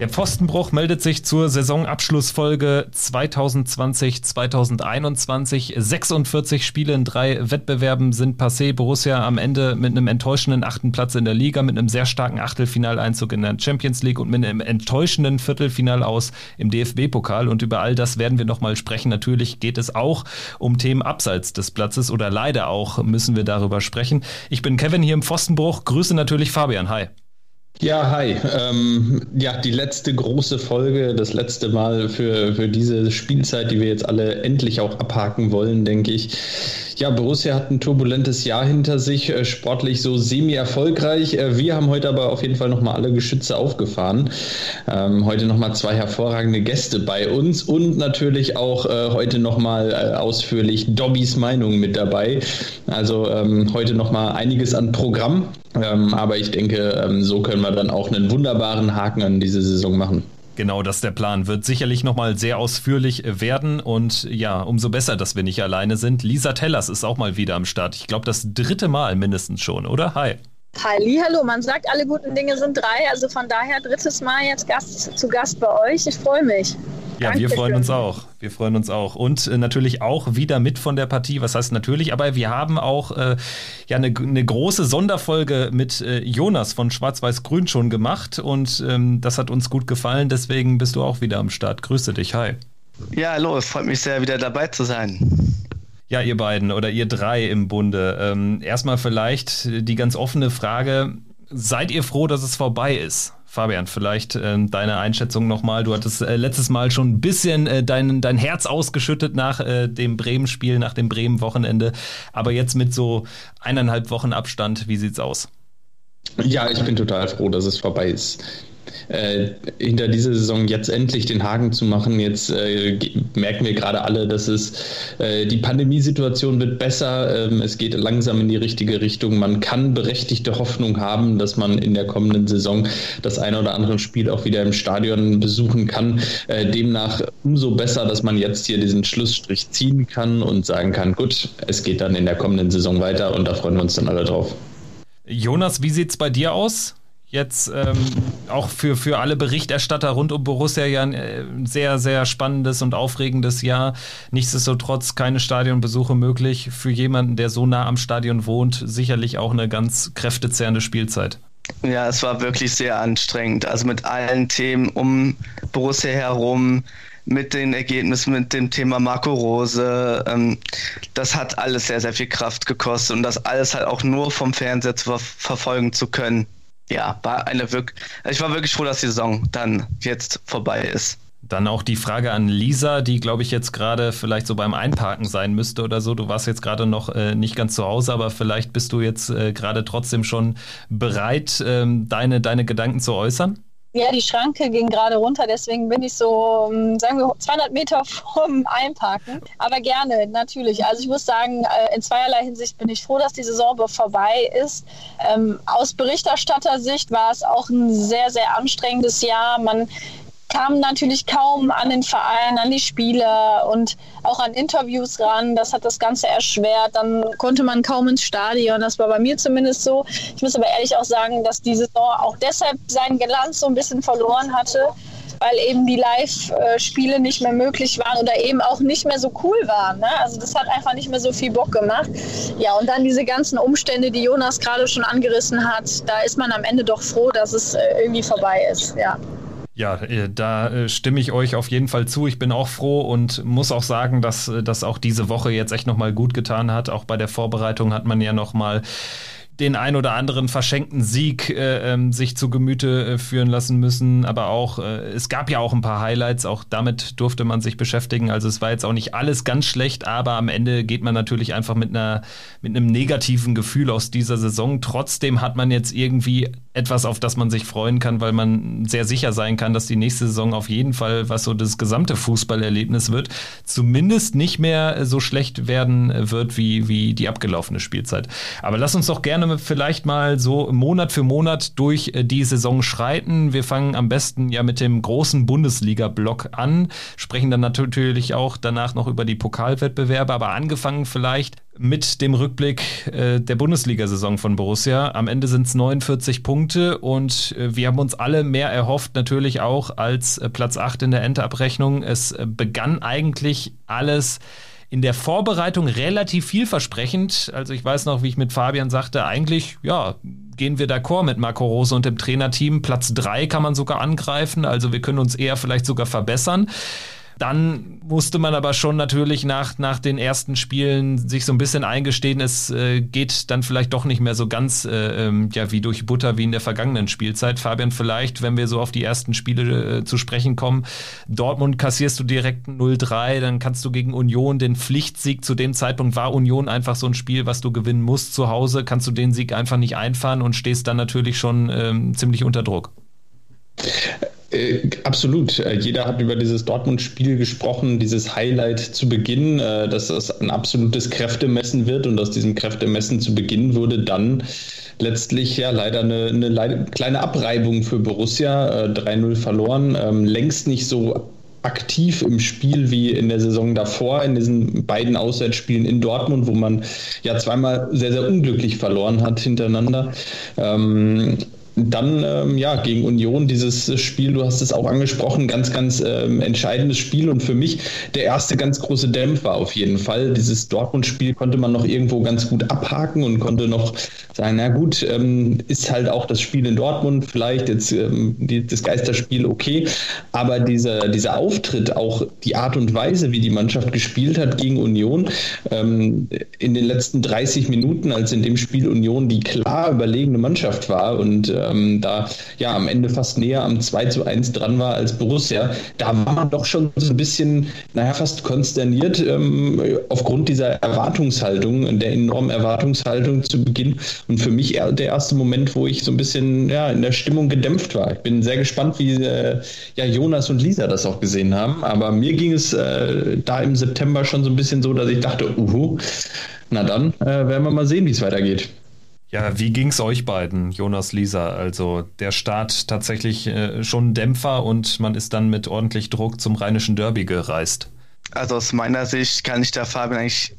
[0.00, 5.80] Der Pfostenbruch meldet sich zur Saisonabschlussfolge 2020-2021.
[5.80, 8.74] 46 Spiele in drei Wettbewerben sind passé.
[8.74, 12.40] Borussia am Ende mit einem enttäuschenden achten Platz in der Liga, mit einem sehr starken
[12.40, 17.46] Achtelfinaleinzug in der Champions League und mit einem enttäuschenden Viertelfinal aus im DFB-Pokal.
[17.46, 19.10] Und über all das werden wir nochmal sprechen.
[19.10, 20.24] Natürlich geht es auch
[20.58, 24.24] um Themen abseits des Platzes oder leider auch müssen wir darüber sprechen.
[24.50, 25.84] Ich bin Kevin hier im Pfostenbruch.
[25.84, 26.88] Grüße natürlich Fabian.
[26.88, 27.10] Hi.
[27.80, 28.36] Ja, hi.
[28.56, 33.88] Ähm, ja, die letzte große Folge, das letzte Mal für, für diese Spielzeit, die wir
[33.88, 36.30] jetzt alle endlich auch abhaken wollen, denke ich.
[36.96, 41.34] Ja, Borussia hat ein turbulentes Jahr hinter sich, äh, sportlich so semi-erfolgreich.
[41.34, 44.30] Äh, wir haben heute aber auf jeden Fall nochmal alle Geschütze aufgefahren.
[44.86, 50.14] Ähm, heute nochmal zwei hervorragende Gäste bei uns und natürlich auch äh, heute nochmal äh,
[50.14, 52.38] ausführlich Dobbys Meinung mit dabei.
[52.86, 55.48] Also ähm, heute nochmal einiges an Programm.
[55.74, 59.62] Ähm, aber ich denke, ähm, so können wir dann auch einen wunderbaren Haken an diese
[59.62, 60.22] Saison machen.
[60.56, 61.48] Genau, das ist der Plan.
[61.48, 66.22] Wird sicherlich nochmal sehr ausführlich werden und ja, umso besser, dass wir nicht alleine sind.
[66.22, 67.96] Lisa Tellers ist auch mal wieder am Start.
[67.96, 70.14] Ich glaube, das dritte Mal mindestens schon, oder?
[70.14, 70.36] Hi.
[70.82, 71.42] Halli, hallo.
[71.44, 73.10] Man sagt, alle guten Dinge sind drei.
[73.10, 76.06] Also von daher drittes Mal jetzt Gast, zu Gast bei euch.
[76.06, 76.76] Ich freue mich.
[77.18, 77.40] Ja, Dankeschön.
[77.50, 78.22] wir freuen uns auch.
[78.40, 79.14] Wir freuen uns auch.
[79.14, 81.40] Und äh, natürlich auch wieder mit von der Partie.
[81.40, 82.12] Was heißt natürlich?
[82.12, 83.36] Aber wir haben auch äh,
[83.86, 88.38] ja eine, eine große Sonderfolge mit äh, Jonas von Schwarz-Weiß-Grün schon gemacht.
[88.38, 90.28] Und ähm, das hat uns gut gefallen.
[90.28, 91.82] Deswegen bist du auch wieder am Start.
[91.82, 92.34] Grüße dich.
[92.34, 92.54] Hi.
[93.12, 93.56] Ja, hallo.
[93.56, 95.18] Es freut mich sehr, wieder dabei zu sein.
[96.08, 98.18] Ja, ihr beiden oder ihr drei im Bunde.
[98.20, 101.14] Ähm, erstmal vielleicht die ganz offene Frage.
[101.50, 103.32] Seid ihr froh, dass es vorbei ist?
[103.54, 105.84] Fabian, vielleicht äh, deine Einschätzung nochmal.
[105.84, 109.86] Du hattest äh, letztes Mal schon ein bisschen äh, dein, dein Herz ausgeschüttet nach äh,
[109.86, 111.92] dem Bremen-Spiel, nach dem Bremen-Wochenende.
[112.32, 113.26] Aber jetzt mit so
[113.60, 115.48] eineinhalb Wochen Abstand, wie sieht's aus?
[116.42, 118.42] Ja, ich bin total froh, dass es vorbei ist
[119.08, 122.20] äh, hinter dieser Saison jetzt endlich den Haken zu machen.
[122.20, 122.98] Jetzt äh,
[123.34, 124.72] merken wir gerade alle, dass es
[125.18, 127.46] äh, die Pandemiesituation wird besser.
[127.46, 129.38] Ähm, es geht langsam in die richtige Richtung.
[129.38, 132.86] Man kann berechtigte Hoffnung haben, dass man in der kommenden Saison
[133.22, 136.20] das eine oder andere Spiel auch wieder im Stadion besuchen kann.
[136.48, 141.14] Äh, demnach umso besser, dass man jetzt hier diesen Schlussstrich ziehen kann und sagen kann,
[141.14, 144.08] gut, es geht dann in der kommenden Saison weiter und da freuen wir uns dann
[144.08, 144.54] alle drauf.
[145.26, 146.94] Jonas, wie sieht es bei dir aus?
[147.34, 147.98] Jetzt ähm,
[148.48, 152.94] auch für, für alle Berichterstatter rund um Borussia ja ein äh, sehr, sehr spannendes und
[152.94, 153.94] aufregendes Jahr.
[154.30, 156.70] Nichtsdestotrotz keine Stadionbesuche möglich.
[156.70, 161.38] Für jemanden, der so nah am Stadion wohnt, sicherlich auch eine ganz kräftezehrende Spielzeit.
[161.82, 163.66] Ja, es war wirklich sehr anstrengend.
[163.66, 165.36] Also mit allen Themen um
[165.72, 166.84] Borussia herum,
[167.24, 170.22] mit den Ergebnissen, mit dem Thema Marco Rose.
[170.28, 170.58] Ähm,
[171.14, 174.52] das hat alles sehr, sehr viel Kraft gekostet und das alles halt auch nur vom
[174.52, 176.46] Fernseher zu ver verfolgen zu können
[176.90, 181.18] ja, war eine wirklich, ich war wirklich froh, dass die Saison dann jetzt vorbei ist.
[181.42, 185.26] Dann auch die Frage an Lisa, die glaube ich jetzt gerade vielleicht so beim Einparken
[185.26, 186.14] sein müsste oder so.
[186.14, 189.28] Du warst jetzt gerade noch äh, nicht ganz zu Hause, aber vielleicht bist du jetzt
[189.28, 190.56] äh, gerade trotzdem schon
[190.88, 193.58] bereit, ähm, deine, deine Gedanken zu äußern?
[193.96, 198.02] Ja, die Schranke ging gerade runter, deswegen bin ich so, ähm, sagen wir, 200 Meter
[198.34, 199.40] vom Einparken.
[199.58, 200.84] Aber gerne, natürlich.
[200.84, 204.50] Also ich muss sagen, äh, in zweierlei Hinsicht bin ich froh, dass die Saison vorbei
[204.64, 204.84] ist.
[205.32, 209.60] Ähm, aus Berichterstattersicht war es auch ein sehr, sehr anstrengendes Jahr.
[209.60, 209.88] Man
[210.54, 215.56] kamen natürlich kaum an den Verein, an die Spieler und auch an Interviews ran.
[215.56, 216.94] Das hat das Ganze erschwert.
[216.94, 218.80] Dann konnte man kaum ins Stadion.
[218.80, 220.04] Das war bei mir zumindest so.
[220.36, 223.74] Ich muss aber ehrlich auch sagen, dass die Saison auch deshalb seinen Glanz so ein
[223.74, 224.88] bisschen verloren hatte,
[225.40, 229.58] weil eben die Live-Spiele nicht mehr möglich waren oder eben auch nicht mehr so cool
[229.66, 229.98] waren.
[229.98, 230.20] Ne?
[230.20, 232.08] Also das hat einfach nicht mehr so viel Bock gemacht.
[232.58, 236.52] Ja, und dann diese ganzen Umstände, die Jonas gerade schon angerissen hat, da ist man
[236.52, 238.94] am Ende doch froh, dass es äh, irgendwie vorbei ist.
[238.96, 239.18] Ja.
[239.76, 242.28] Ja, äh, da äh, stimme ich euch auf jeden Fall zu.
[242.28, 245.72] Ich bin auch froh und muss auch sagen, dass äh, das auch diese Woche jetzt
[245.72, 246.90] echt nochmal gut getan hat.
[246.90, 248.82] Auch bei der Vorbereitung hat man ja nochmal
[249.60, 254.24] den ein oder anderen verschenkten Sieg äh, ähm, sich zu Gemüte äh, führen lassen müssen.
[254.24, 257.76] Aber auch, äh, es gab ja auch ein paar Highlights, auch damit durfte man sich
[257.76, 258.30] beschäftigen.
[258.30, 261.54] Also es war jetzt auch nicht alles ganz schlecht, aber am Ende geht man natürlich
[261.54, 262.22] einfach mit einer,
[262.62, 264.80] mit einem negativen Gefühl aus dieser Saison.
[264.80, 269.04] Trotzdem hat man jetzt irgendwie etwas, auf das man sich freuen kann, weil man sehr
[269.04, 273.12] sicher sein kann, dass die nächste Saison auf jeden Fall, was so das gesamte Fußballerlebnis
[273.12, 273.28] wird,
[273.62, 278.26] zumindest nicht mehr so schlecht werden wird wie, wie die abgelaufene Spielzeit.
[278.60, 282.82] Aber lass uns doch gerne vielleicht mal so Monat für Monat durch äh, die Saison
[282.82, 283.52] schreiten.
[283.52, 288.94] Wir fangen am besten ja mit dem großen Bundesliga-Block an, sprechen dann natürlich auch danach
[288.94, 295.12] noch über die Pokalwettbewerbe, aber angefangen vielleicht mit dem Rückblick äh, der Bundesliga-Saison von Borussia.
[295.14, 299.60] Am Ende sind es 49 Punkte und äh, wir haben uns alle mehr erhofft, natürlich
[299.60, 302.02] auch als äh, Platz 8 in der Endabrechnung.
[302.02, 304.38] Es äh, begann eigentlich alles
[304.94, 307.50] in der Vorbereitung relativ vielversprechend.
[307.52, 310.14] Also ich weiß noch, wie ich mit Fabian sagte, eigentlich, ja,
[310.56, 312.80] gehen wir d'accord mit Marco Rose und dem Trainerteam.
[312.80, 316.68] Platz 3 kann man sogar angreifen, also wir können uns eher vielleicht sogar verbessern.
[317.38, 321.84] Dann musste man aber schon natürlich nach, nach den ersten Spielen sich so ein bisschen
[321.84, 325.80] eingestehen, es äh, geht dann vielleicht doch nicht mehr so ganz äh, ähm, ja, wie
[325.80, 327.58] durch Butter wie in der vergangenen Spielzeit.
[327.58, 330.84] Fabian, vielleicht, wenn wir so auf die ersten Spiele äh, zu sprechen kommen,
[331.28, 336.16] Dortmund kassierst du direkt 0-3, dann kannst du gegen Union den Pflichtsieg, zu dem Zeitpunkt
[336.16, 339.32] war Union einfach so ein Spiel, was du gewinnen musst zu Hause, kannst du den
[339.32, 342.92] Sieg einfach nicht einfahren und stehst dann natürlich schon ähm, ziemlich unter Druck.
[344.54, 345.58] Äh, absolut.
[345.58, 350.50] Äh, jeder hat über dieses Dortmund-Spiel gesprochen, dieses Highlight zu Beginn, äh, dass das ein
[350.50, 354.42] absolutes Kräftemessen wird und aus diesem Kräftemessen zu Beginn wurde dann
[355.00, 361.28] letztlich ja leider eine, eine kleine Abreibung für Borussia, 3-0 verloren, ähm, längst nicht so
[361.64, 366.52] aktiv im Spiel wie in der Saison davor, in diesen beiden Auswärtsspielen in Dortmund, wo
[366.52, 366.84] man
[367.22, 370.12] ja zweimal sehr, sehr unglücklich verloren hat hintereinander.
[370.58, 371.38] Ähm,
[371.76, 376.40] dann ähm, ja gegen Union dieses Spiel, du hast es auch angesprochen, ganz, ganz ähm,
[376.40, 377.80] entscheidendes Spiel und für mich
[378.14, 380.32] der erste ganz große Dämpfer auf jeden Fall.
[380.32, 383.94] Dieses Dortmund-Spiel konnte man noch irgendwo ganz gut abhaken und konnte noch
[384.32, 388.66] sagen, na gut, ähm, ist halt auch das Spiel in Dortmund vielleicht jetzt ähm, die,
[388.66, 389.86] das Geisterspiel okay,
[390.32, 394.76] aber dieser, dieser Auftritt, auch die Art und Weise, wie die Mannschaft gespielt hat gegen
[394.76, 395.28] Union
[395.70, 396.28] ähm,
[396.58, 401.18] in den letzten 30 Minuten, als in dem Spiel Union die klar überlegene Mannschaft war
[401.18, 402.28] und äh, ähm, da
[402.58, 406.32] ja am Ende fast näher am 2 zu 1 dran war als Borussia, da war
[406.32, 412.50] man doch schon so ein bisschen, naja, fast konsterniert ähm, aufgrund dieser Erwartungshaltung, der enormen
[412.50, 413.96] Erwartungshaltung zu Beginn.
[414.28, 417.48] Und für mich der erste Moment, wo ich so ein bisschen ja, in der Stimmung
[417.48, 418.12] gedämpft war.
[418.12, 419.60] Ich bin sehr gespannt, wie äh,
[419.96, 421.84] ja, Jonas und Lisa das auch gesehen haben.
[421.84, 425.20] Aber mir ging es äh, da im September schon so ein bisschen so, dass ich
[425.20, 425.98] dachte, uhu,
[426.70, 428.68] na dann äh, werden wir mal sehen, wie es weitergeht.
[429.34, 431.56] Ja, wie ging es euch beiden, Jonas, Lisa?
[431.56, 436.54] Also der Start tatsächlich äh, schon Dämpfer und man ist dann mit ordentlich Druck zum
[436.54, 437.90] rheinischen Derby gereist.
[438.30, 440.54] Also aus meiner Sicht kann ich da Fabian eigentlich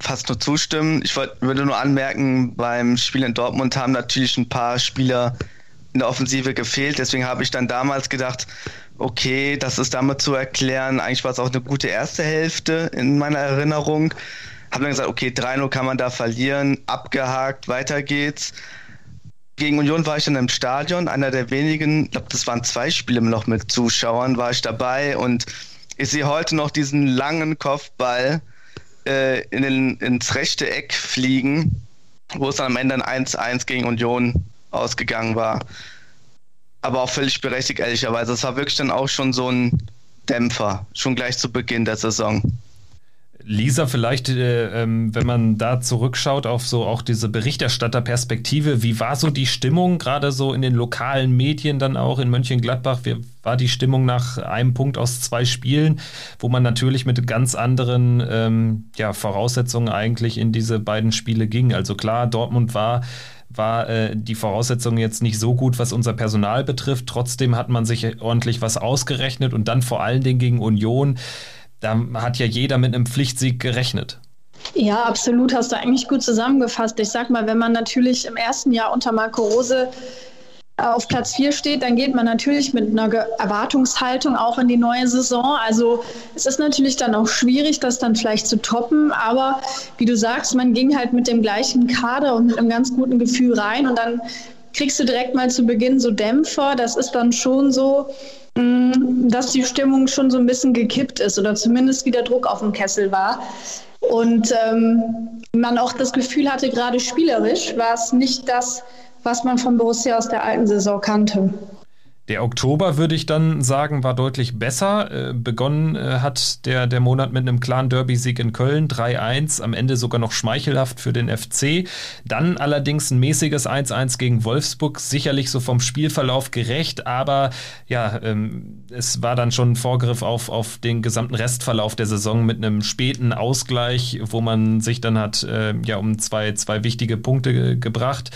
[0.00, 1.02] fast nur zustimmen.
[1.04, 5.36] Ich wollt, würde nur anmerken, beim Spiel in Dortmund haben natürlich ein paar Spieler
[5.92, 6.98] in der Offensive gefehlt.
[6.98, 8.48] Deswegen habe ich dann damals gedacht,
[8.98, 10.98] okay, das ist damit zu erklären.
[10.98, 14.12] Eigentlich war es auch eine gute erste Hälfte in meiner Erinnerung.
[14.70, 18.52] Hab dann gesagt, okay, 3-0 kann man da verlieren, abgehakt, weiter geht's.
[19.56, 22.90] Gegen Union war ich dann im Stadion, einer der wenigen, ich glaube, das waren zwei
[22.90, 25.46] Spiele noch mit Zuschauern, war ich dabei und
[25.96, 28.42] ich sehe heute noch diesen langen Kopfball
[29.06, 31.80] äh, in den, ins rechte Eck fliegen,
[32.34, 34.34] wo es dann am Ende ein 1-1 gegen Union
[34.72, 35.60] ausgegangen war.
[36.82, 38.32] Aber auch völlig berechtigt, ehrlicherweise.
[38.32, 39.78] Es war wirklich dann auch schon so ein
[40.28, 42.42] Dämpfer, schon gleich zu Beginn der Saison.
[43.48, 49.14] Lisa, vielleicht, äh, ähm, wenn man da zurückschaut auf so auch diese Berichterstatterperspektive, wie war
[49.14, 53.00] so die Stimmung, gerade so in den lokalen Medien dann auch in Mönchengladbach?
[53.04, 56.00] Wie war die Stimmung nach einem Punkt aus zwei Spielen,
[56.40, 61.72] wo man natürlich mit ganz anderen ähm, ja, Voraussetzungen eigentlich in diese beiden Spiele ging?
[61.72, 63.02] Also klar, Dortmund war
[63.48, 67.06] war äh, die Voraussetzung jetzt nicht so gut, was unser Personal betrifft.
[67.06, 71.16] Trotzdem hat man sich ordentlich was ausgerechnet und dann vor allen Dingen gegen Union
[71.80, 74.20] da hat ja jeder mit einem Pflichtsieg gerechnet.
[74.74, 76.98] Ja, absolut, hast du eigentlich gut zusammengefasst.
[76.98, 79.88] Ich sag mal, wenn man natürlich im ersten Jahr unter Marco Rose
[80.78, 84.76] äh, auf Platz 4 steht, dann geht man natürlich mit einer Erwartungshaltung auch in die
[84.76, 85.56] neue Saison.
[85.64, 86.04] Also
[86.34, 89.12] es ist natürlich dann auch schwierig, das dann vielleicht zu toppen.
[89.12, 89.60] Aber
[89.98, 93.18] wie du sagst, man ging halt mit dem gleichen Kader und mit einem ganz guten
[93.18, 94.20] Gefühl rein und dann
[94.74, 96.74] kriegst du direkt mal zu Beginn so Dämpfer.
[96.76, 98.10] Das ist dann schon so,
[98.56, 102.72] dass die Stimmung schon so ein bisschen gekippt ist oder zumindest wieder Druck auf dem
[102.72, 103.40] Kessel war.
[104.00, 108.82] Und ähm, man auch das Gefühl hatte, gerade spielerisch war es nicht das,
[109.24, 111.52] was man von Borussia aus der alten Saison kannte.
[112.28, 115.28] Der Oktober, würde ich dann sagen, war deutlich besser.
[115.28, 119.74] Äh, begonnen äh, hat der, der Monat mit einem klaren Derby-Sieg in Köln, 3-1, am
[119.74, 121.88] Ende sogar noch schmeichelhaft für den FC.
[122.24, 127.50] Dann allerdings ein mäßiges 1-1 gegen Wolfsburg, sicherlich so vom Spielverlauf gerecht, aber
[127.86, 132.44] ja, ähm, es war dann schon ein Vorgriff auf, auf den gesamten Restverlauf der Saison
[132.44, 137.16] mit einem späten Ausgleich, wo man sich dann hat äh, ja um zwei, zwei wichtige
[137.16, 138.30] Punkte ge gebracht.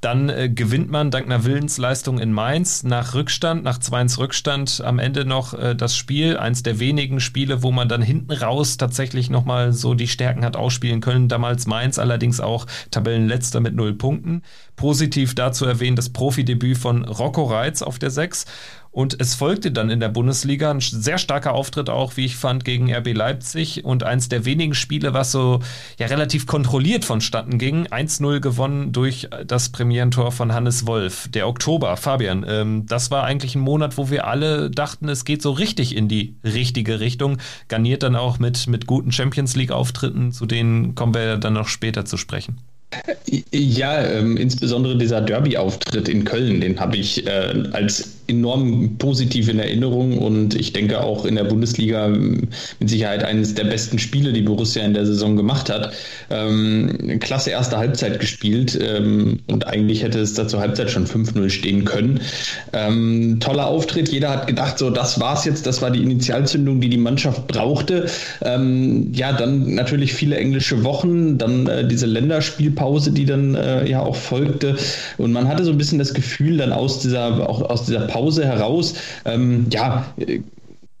[0.00, 5.00] Dann gewinnt man dank einer Willensleistung in Mainz nach Rückstand Rückstand, nach 2-1 Rückstand am
[5.00, 6.36] Ende noch äh, das Spiel.
[6.36, 10.54] Eins der wenigen Spiele, wo man dann hinten raus tatsächlich nochmal so die Stärken hat
[10.54, 11.28] ausspielen können.
[11.28, 14.42] Damals Mainz allerdings auch Tabellenletzter mit null Punkten.
[14.76, 18.44] Positiv dazu erwähnen das Profidebüt von Rocco Reitz auf der 6
[18.94, 22.64] und es folgte dann in der Bundesliga ein sehr starker Auftritt auch, wie ich fand,
[22.64, 25.58] gegen RB Leipzig und eins der wenigen Spiele, was so
[25.98, 27.88] ja relativ kontrolliert vonstatten ging.
[27.88, 31.26] 1-0 gewonnen durch das Premierentor von Hannes Wolf.
[31.28, 35.42] Der Oktober, Fabian, ähm, das war eigentlich ein Monat, wo wir alle dachten, es geht
[35.42, 37.38] so richtig in die richtige Richtung.
[37.66, 42.04] Garniert dann auch mit, mit guten Champions League-Auftritten, zu denen kommen wir dann noch später
[42.04, 42.58] zu sprechen.
[43.50, 49.58] Ja, ähm, insbesondere dieser Derby-Auftritt in Köln, den habe ich äh, als enorm positiv in
[49.58, 52.48] Erinnerung und ich denke auch in der Bundesliga mit
[52.88, 55.92] Sicherheit eines der besten Spiele, die Borussia in der Saison gemacht hat.
[56.30, 61.50] Ähm, klasse erste Halbzeit gespielt ähm, und eigentlich hätte es da zur Halbzeit schon 5-0
[61.50, 62.20] stehen können.
[62.72, 66.88] Ähm, toller Auftritt, jeder hat gedacht, so das war's jetzt, das war die Initialzündung, die
[66.88, 68.06] die Mannschaft brauchte.
[68.42, 74.00] Ähm, ja, dann natürlich viele englische Wochen, dann äh, diese Länderspielpause, die dann äh, ja
[74.00, 74.76] auch folgte
[75.18, 78.46] und man hatte so ein bisschen das Gefühl dann aus dieser auch aus dieser Pause
[78.46, 78.94] heraus,
[79.24, 80.06] ähm, ja,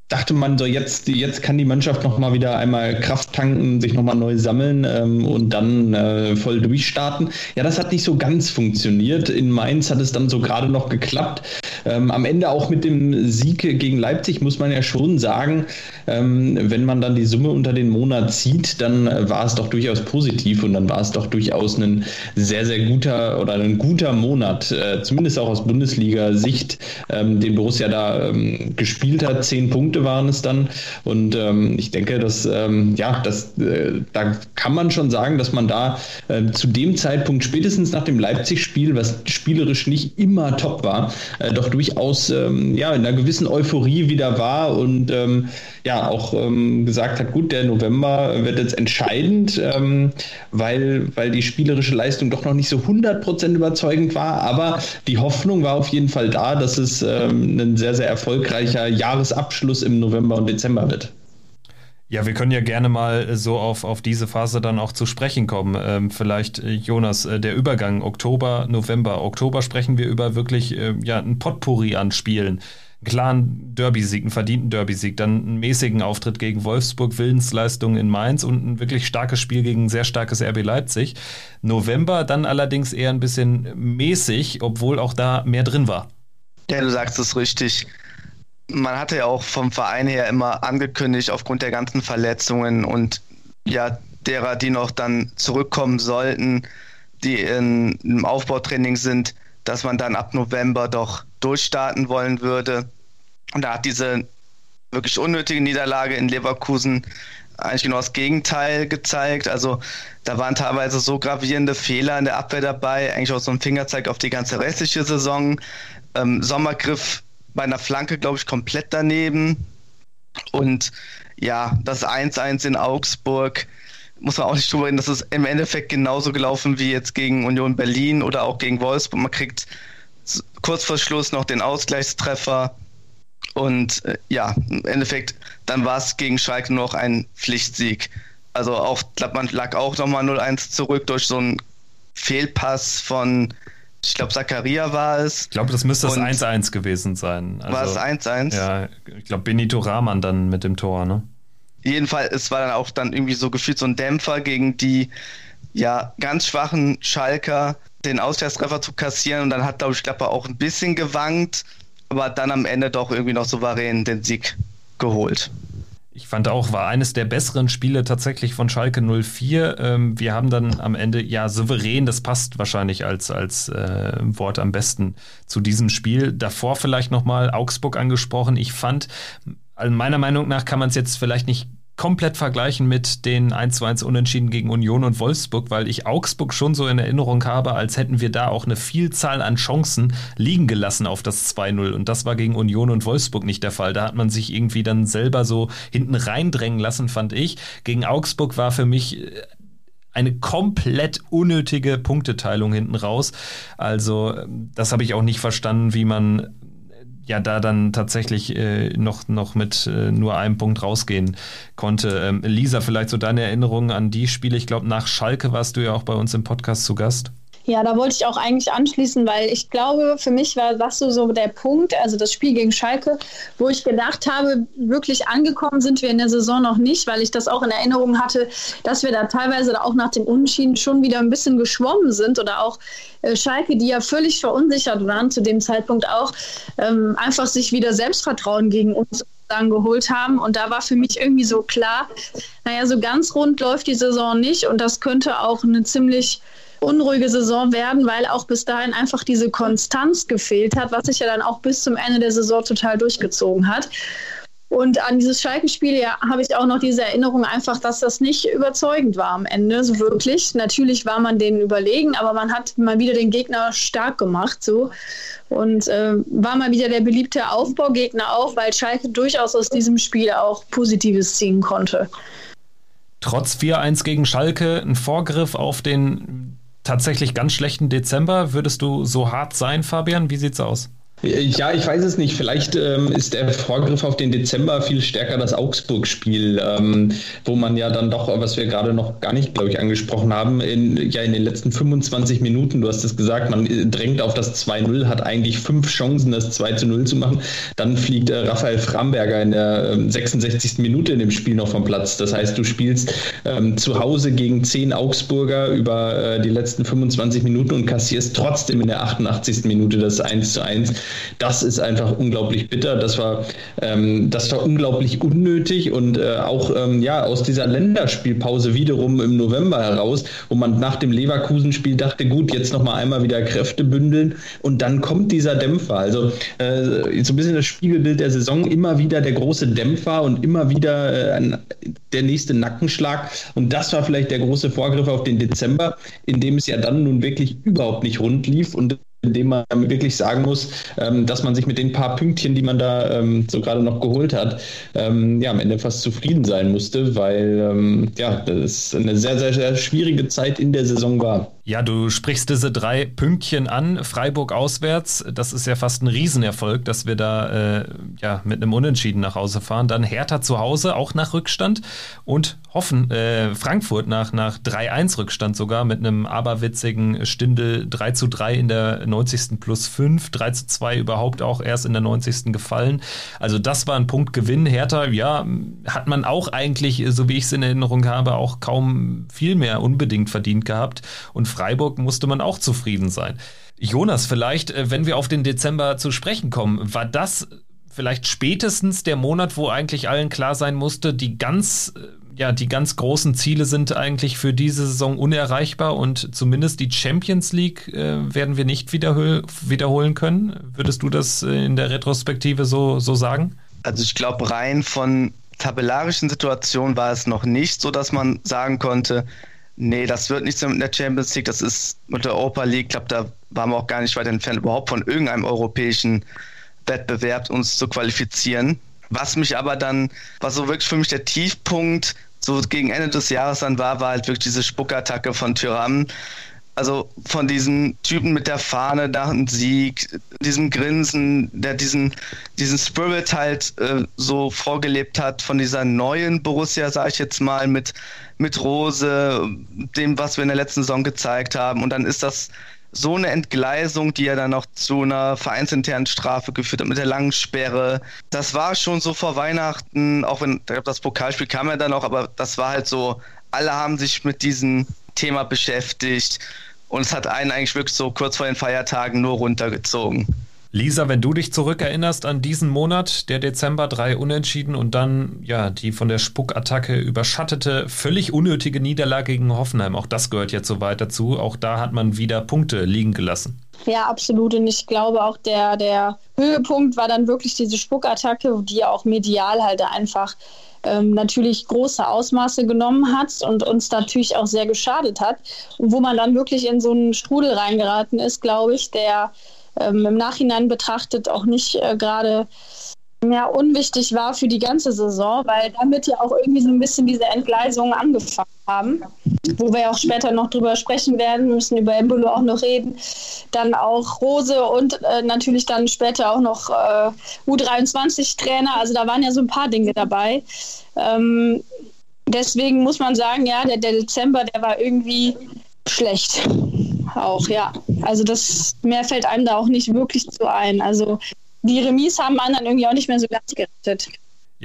[0.08, 3.94] dachte man so, jetzt, jetzt kann die Mannschaft noch mal wieder einmal Kraft tanken, sich
[3.94, 7.30] noch mal neu sammeln ähm, und dann äh, voll durchstarten.
[7.54, 9.28] Ja, das hat nicht so ganz funktioniert.
[9.28, 11.42] In Mainz hat es dann so gerade noch geklappt.
[11.84, 15.66] Ähm, am Ende auch mit dem Sieg gegen Leipzig muss man ja schon sagen,
[16.06, 20.00] ähm, wenn man dann die Summe unter den Monat zieht, dann war es doch durchaus
[20.00, 22.04] positiv und dann war es doch durchaus ein
[22.36, 26.78] sehr, sehr guter oder ein guter Monat, äh, zumindest auch aus Bundesliga-Sicht,
[27.10, 29.44] ähm, den Borussia da ähm, gespielt hat.
[29.44, 30.68] Zehn Punkte waren es dann
[31.04, 35.52] und ähm, ich denke, dass, ähm, ja, das, äh, da kann man schon sagen, dass
[35.52, 40.84] man da äh, zu dem Zeitpunkt, spätestens nach dem Leipzig-Spiel, was spielerisch nicht immer top
[40.84, 45.48] war, äh, doch durchaus ähm, ja, in einer gewissen Euphorie wieder war und ähm,
[45.84, 50.10] ja auch ähm, gesagt hat, gut, der November wird jetzt entscheidend, ähm,
[50.52, 55.62] weil, weil die spielerische Leistung doch noch nicht so 100% überzeugend war, aber die Hoffnung
[55.62, 60.36] war auf jeden Fall da, dass es ähm, ein sehr, sehr erfolgreicher Jahresabschluss im November
[60.36, 61.12] und Dezember wird.
[62.08, 65.46] Ja, wir können ja gerne mal so auf, auf diese Phase dann auch zu sprechen
[65.46, 65.76] kommen.
[65.82, 69.22] Ähm, vielleicht, äh, Jonas, äh, der Übergang Oktober, November.
[69.22, 72.60] Oktober sprechen wir über wirklich äh, ja, ein Potpourri an Spielen.
[73.00, 78.44] Einen klaren Derby-Sieg, einen verdienten Derby-Sieg, dann einen mäßigen Auftritt gegen Wolfsburg, Willensleistung in Mainz
[78.44, 81.14] und ein wirklich starkes Spiel gegen ein sehr starkes RB Leipzig.
[81.62, 86.08] November dann allerdings eher ein bisschen mäßig, obwohl auch da mehr drin war.
[86.70, 87.86] Ja, du sagst es richtig
[88.68, 93.20] man hatte ja auch vom Verein her immer angekündigt, aufgrund der ganzen Verletzungen und
[93.66, 96.62] ja, derer, die noch dann zurückkommen sollten,
[97.22, 102.88] die in, im Aufbautraining sind, dass man dann ab November doch durchstarten wollen würde.
[103.54, 104.26] Und da hat diese
[104.90, 107.04] wirklich unnötige Niederlage in Leverkusen
[107.56, 109.48] eigentlich genau das Gegenteil gezeigt.
[109.48, 109.80] Also
[110.24, 114.08] da waren teilweise so gravierende Fehler in der Abwehr dabei, eigentlich auch so ein Fingerzeig
[114.08, 115.60] auf die ganze restliche Saison.
[116.14, 117.22] Ähm, Sommergriff
[117.54, 119.64] bei einer Flanke, glaube ich, komplett daneben.
[120.52, 120.92] Und
[121.36, 123.66] ja, das 1-1 in Augsburg,
[124.20, 127.46] muss man auch nicht drüber reden, das ist im Endeffekt genauso gelaufen wie jetzt gegen
[127.46, 129.20] Union Berlin oder auch gegen Wolfsburg.
[129.20, 129.66] Man kriegt
[130.62, 132.74] kurz vor Schluss noch den Ausgleichstreffer.
[133.54, 135.34] Und äh, ja, im Endeffekt,
[135.66, 138.10] dann war es gegen Schalke nur noch ein Pflichtsieg.
[138.54, 141.60] Also auch, glaube man lag auch nochmal 0-1 zurück durch so einen
[142.14, 143.52] Fehlpass von
[144.06, 145.42] ich glaube, Zakaria war es.
[145.42, 147.60] Ich glaube, das müsste das 1-1 gewesen sein.
[147.62, 148.54] Also, war es 1-1?
[148.54, 151.22] Ja, ich glaube, Benito Rahman dann mit dem Tor, ne?
[151.82, 155.10] Jedenfalls, es war dann auch dann irgendwie so gefühlt so ein Dämpfer gegen die
[155.72, 159.42] ja ganz schwachen Schalker, den Ausgleichstreffer zu kassieren.
[159.42, 161.64] Und dann hat, glaube ich, Klapper auch ein bisschen gewankt,
[162.08, 164.56] aber dann am Ende doch irgendwie noch souverän den Sieg
[164.98, 165.50] geholt.
[166.16, 169.76] Ich fand auch, war eines der besseren Spiele tatsächlich von Schalke 04.
[169.80, 174.60] Ähm, wir haben dann am Ende, ja, souverän, das passt wahrscheinlich als, als äh, Wort
[174.60, 175.16] am besten
[175.46, 176.32] zu diesem Spiel.
[176.32, 178.56] Davor vielleicht nochmal Augsburg angesprochen.
[178.56, 179.08] Ich fand,
[179.76, 183.84] meiner Meinung nach kann man es jetzt vielleicht nicht komplett vergleichen mit den 1 zu
[183.84, 187.96] 1 Unentschieden gegen Union und Wolfsburg, weil ich Augsburg schon so in Erinnerung habe, als
[187.96, 191.92] hätten wir da auch eine Vielzahl an Chancen liegen gelassen auf das 2-0.
[191.92, 193.92] Und das war gegen Union und Wolfsburg nicht der Fall.
[193.92, 197.58] Da hat man sich irgendwie dann selber so hinten reindrängen lassen, fand ich.
[197.84, 199.42] Gegen Augsburg war für mich äh,
[200.12, 203.32] eine komplett unnötige Punkteteilung hinten raus.
[203.76, 206.54] Also ähm, das habe ich auch nicht verstanden, wie man
[207.26, 211.36] ja da dann tatsächlich äh, noch, noch mit äh, nur einem Punkt rausgehen
[211.76, 212.20] konnte.
[212.20, 214.56] Ähm, Lisa, vielleicht so deine Erinnerungen an die Spiele.
[214.56, 217.32] Ich glaube, nach Schalke warst du ja auch bei uns im Podcast zu Gast.
[217.66, 221.32] Ja, da wollte ich auch eigentlich anschließen, weil ich glaube, für mich war das so,
[221.32, 223.18] der Punkt, also das Spiel gegen Schalke,
[223.56, 227.30] wo ich gedacht habe, wirklich angekommen sind wir in der Saison noch nicht, weil ich
[227.30, 228.48] das auch in Erinnerung hatte,
[228.82, 232.62] dass wir da teilweise auch nach dem Unschieden schon wieder ein bisschen geschwommen sind oder
[232.62, 232.78] auch
[233.22, 236.32] äh, Schalke, die ja völlig verunsichert waren zu dem Zeitpunkt auch,
[236.76, 240.38] ähm, einfach sich wieder Selbstvertrauen gegen uns dann geholt haben.
[240.38, 242.08] Und da war für mich irgendwie so klar,
[242.64, 246.42] naja, so ganz rund läuft die Saison nicht und das könnte auch eine ziemlich
[246.84, 251.26] unruhige Saison werden, weil auch bis dahin einfach diese Konstanz gefehlt hat, was sich ja
[251.26, 253.88] dann auch bis zum Ende der Saison total durchgezogen hat.
[254.74, 258.46] Und an dieses Schalke-Spiel ja, habe ich auch noch diese Erinnerung einfach, dass das nicht
[258.52, 260.52] überzeugend war am Ende, so wirklich.
[260.54, 264.90] Natürlich war man denen überlegen, aber man hat mal wieder den Gegner stark gemacht, so.
[265.48, 270.32] Und äh, war mal wieder der beliebte Aufbaugegner auch, weil Schalke durchaus aus diesem Spiel
[270.32, 272.08] auch Positives ziehen konnte.
[273.20, 278.52] Trotz 4-1 gegen Schalke ein Vorgriff auf den tatsächlich ganz schlechten Dezember.
[278.52, 280.30] Würdest du so hart sein, Fabian?
[280.30, 280.90] Wie sieht's aus?
[281.24, 282.34] Ja, ich weiß es nicht.
[282.34, 287.12] Vielleicht ähm, ist der Vorgriff auf den Dezember viel stärker das Augsburg-Spiel, ähm,
[287.44, 290.60] wo man ja dann doch, was wir gerade noch gar nicht, glaube ich, angesprochen haben,
[290.60, 294.66] in, ja in den letzten 25 Minuten, du hast es gesagt, man drängt auf das
[294.66, 297.40] 2-0, hat eigentlich fünf Chancen, das 2-0 zu machen.
[297.76, 300.78] Dann fliegt äh, Raphael Framberger in der äh, 66.
[300.78, 302.16] Minute in dem Spiel noch vom Platz.
[302.16, 303.14] Das heißt, du spielst
[303.44, 308.80] ähm, zu Hause gegen zehn Augsburger über äh, die letzten 25 Minuten und kassierst trotzdem
[308.80, 309.64] in der 88.
[309.64, 310.92] Minute das 1 1.
[311.38, 312.96] Das ist einfach unglaublich bitter.
[312.96, 313.44] Das war,
[313.82, 319.36] ähm, das war unglaublich unnötig und äh, auch ähm, ja, aus dieser Länderspielpause wiederum im
[319.36, 324.34] November heraus, wo man nach dem Leverkusen-Spiel dachte, gut, jetzt nochmal einmal wieder Kräfte bündeln
[324.62, 325.98] und dann kommt dieser Dämpfer.
[325.98, 330.44] Also äh, so ein bisschen das Spiegelbild der Saison, immer wieder der große Dämpfer und
[330.44, 331.58] immer wieder äh,
[332.12, 333.30] der nächste Nackenschlag.
[333.54, 337.04] Und das war vielleicht der große Vorgriff auf den Dezember, in dem es ja dann
[337.04, 341.54] nun wirklich überhaupt nicht rund lief und indem man wirklich sagen muss, ähm, dass man
[341.54, 344.60] sich mit den paar Pünktchen, die man da ähm, so gerade noch geholt hat,
[344.94, 349.76] ähm, ja, am Ende fast zufrieden sein musste, weil ja, das eine sehr, sehr, sehr
[349.76, 351.53] schwierige Zeit in der Saison war.
[351.66, 354.04] Ja, du sprichst diese drei Pünktchen an.
[354.04, 357.88] Freiburg auswärts, das ist ja fast ein Riesenerfolg, dass wir da äh,
[358.20, 359.88] ja, mit einem Unentschieden nach Hause fahren.
[359.88, 361.80] Dann Hertha zu Hause, auch nach Rückstand.
[362.26, 368.26] Und Hoffen, äh, Frankfurt nach, nach 3-1 Rückstand sogar mit einem aberwitzigen Stindel 3 zu
[368.26, 369.60] 3 in der 90.
[369.60, 372.52] plus 5, 3 zu 2 überhaupt auch erst in der 90.
[372.52, 373.00] gefallen.
[373.38, 374.66] Also das war ein Punktgewinn.
[374.66, 375.46] Hertha, ja,
[375.86, 379.80] hat man auch eigentlich, so wie ich es in Erinnerung habe, auch kaum viel mehr
[379.80, 381.02] unbedingt verdient gehabt.
[381.32, 383.38] Und Freiburg musste man auch zufrieden sein.
[383.78, 387.48] Jonas, vielleicht, äh, wenn wir auf den Dezember zu sprechen kommen, war das
[387.90, 392.00] vielleicht spätestens der Monat, wo eigentlich allen klar sein musste, die ganz äh,
[392.36, 397.52] ja, die ganz großen Ziele sind eigentlich für diese Saison unerreichbar und zumindest die Champions
[397.52, 400.72] League äh, werden wir nicht wiederhol wiederholen können.
[400.74, 403.56] Würdest du das äh, in der Retrospektive so, so sagen?
[403.84, 408.78] Also ich glaube, rein von tabellarischen Situationen war es noch nicht so, dass man sagen
[408.78, 409.24] konnte,
[409.76, 412.88] nee, das wird nichts mit der Champions League, das ist mit der Europa League, ich
[412.90, 416.24] glaube, da waren wir auch gar nicht weit entfernt, überhaupt von irgendeinem europäischen
[416.86, 418.78] Wettbewerb uns zu qualifizieren.
[419.10, 420.10] Was mich aber dann,
[420.40, 424.10] was so wirklich für mich der Tiefpunkt so gegen Ende des Jahres dann war, war
[424.10, 426.06] halt wirklich diese Spuckattacke von Tyram.
[426.76, 430.08] Also von diesen Typen mit der Fahne nach dem Sieg,
[430.40, 432.12] diesem Grinsen, der diesen,
[432.58, 437.68] diesen Spirit halt äh, so vorgelebt hat, von dieser neuen Borussia, sage ich jetzt mal,
[437.68, 437.94] mit,
[438.38, 439.48] mit Rose,
[439.96, 441.82] dem, was wir in der letzten Saison gezeigt haben.
[441.82, 442.50] Und dann ist das
[442.92, 447.06] so eine Entgleisung, die ja dann noch zu einer vereinsinternen Strafe geführt hat mit der
[447.06, 448.00] langen Sperre.
[448.30, 452.28] Das war schon so vor Weihnachten, auch wenn das Pokalspiel kam ja dann noch, aber
[452.36, 453.20] das war halt so,
[453.50, 456.38] alle haben sich mit diesem Thema beschäftigt
[456.88, 460.26] und es hat einen eigentlich wirklich so kurz vor den Feiertagen nur runtergezogen.
[460.74, 465.70] Lisa, wenn du dich zurückerinnerst an diesen Monat, der Dezember, drei Unentschieden und dann ja
[465.70, 470.80] die von der Spuckattacke überschattete, völlig unnötige Niederlage gegen Hoffenheim, auch das gehört jetzt so
[470.80, 471.38] weit dazu.
[471.38, 473.60] Auch da hat man wieder Punkte liegen gelassen.
[473.86, 474.52] Ja, absolut.
[474.52, 479.04] Und ich glaube auch, der, der Höhepunkt war dann wirklich diese Spuckattacke, die ja auch
[479.04, 480.34] medial halt einfach
[480.82, 485.36] ähm, natürlich große Ausmaße genommen hat und uns natürlich auch sehr geschadet hat.
[485.78, 489.30] Und wo man dann wirklich in so einen Strudel reingeraten ist, glaube ich, der
[489.80, 492.46] ähm, im Nachhinein betrachtet auch nicht äh, gerade
[493.32, 497.06] ja, unwichtig war für die ganze Saison, weil damit ja auch irgendwie so ein bisschen
[497.06, 499.02] diese Entgleisungen angefangen haben,
[499.56, 502.96] wo wir auch später noch drüber sprechen werden, müssen über Embolo auch noch reden,
[503.50, 507.10] dann auch Rose und äh, natürlich dann später auch noch äh,
[507.50, 510.42] U23-Trainer, also da waren ja so ein paar Dinge dabei.
[510.96, 511.62] Ähm,
[512.28, 515.36] deswegen muss man sagen, ja, der, der Dezember, der war irgendwie
[515.86, 516.48] schlecht
[517.16, 517.72] auch, ja.
[518.02, 520.80] Also das mehr fällt einem da auch nicht wirklich zu ein.
[520.80, 521.18] Also
[521.62, 524.08] die Remis haben anderen irgendwie auch nicht mehr so ganz gerettet.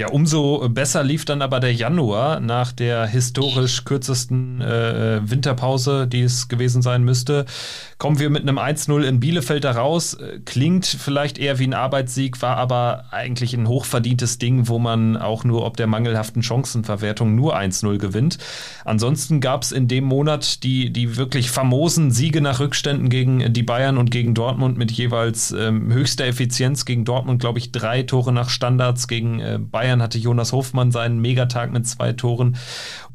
[0.00, 6.22] Ja, umso besser lief dann aber der Januar nach der historisch kürzesten äh, Winterpause, die
[6.22, 7.44] es gewesen sein müsste.
[7.98, 10.16] Kommen wir mit einem 1-0 in Bielefeld da raus.
[10.46, 15.44] Klingt vielleicht eher wie ein Arbeitssieg, war aber eigentlich ein hochverdientes Ding, wo man auch
[15.44, 18.38] nur ob der mangelhaften Chancenverwertung nur 1-0 gewinnt.
[18.86, 23.62] Ansonsten gab es in dem Monat die, die wirklich famosen Siege nach Rückständen gegen die
[23.62, 26.86] Bayern und gegen Dortmund mit jeweils ähm, höchster Effizienz.
[26.86, 30.92] Gegen Dortmund, glaube ich, drei Tore nach Standards, gegen äh, Bayern Bayern hatte Jonas Hofmann
[30.92, 32.56] seinen Megatag mit zwei Toren.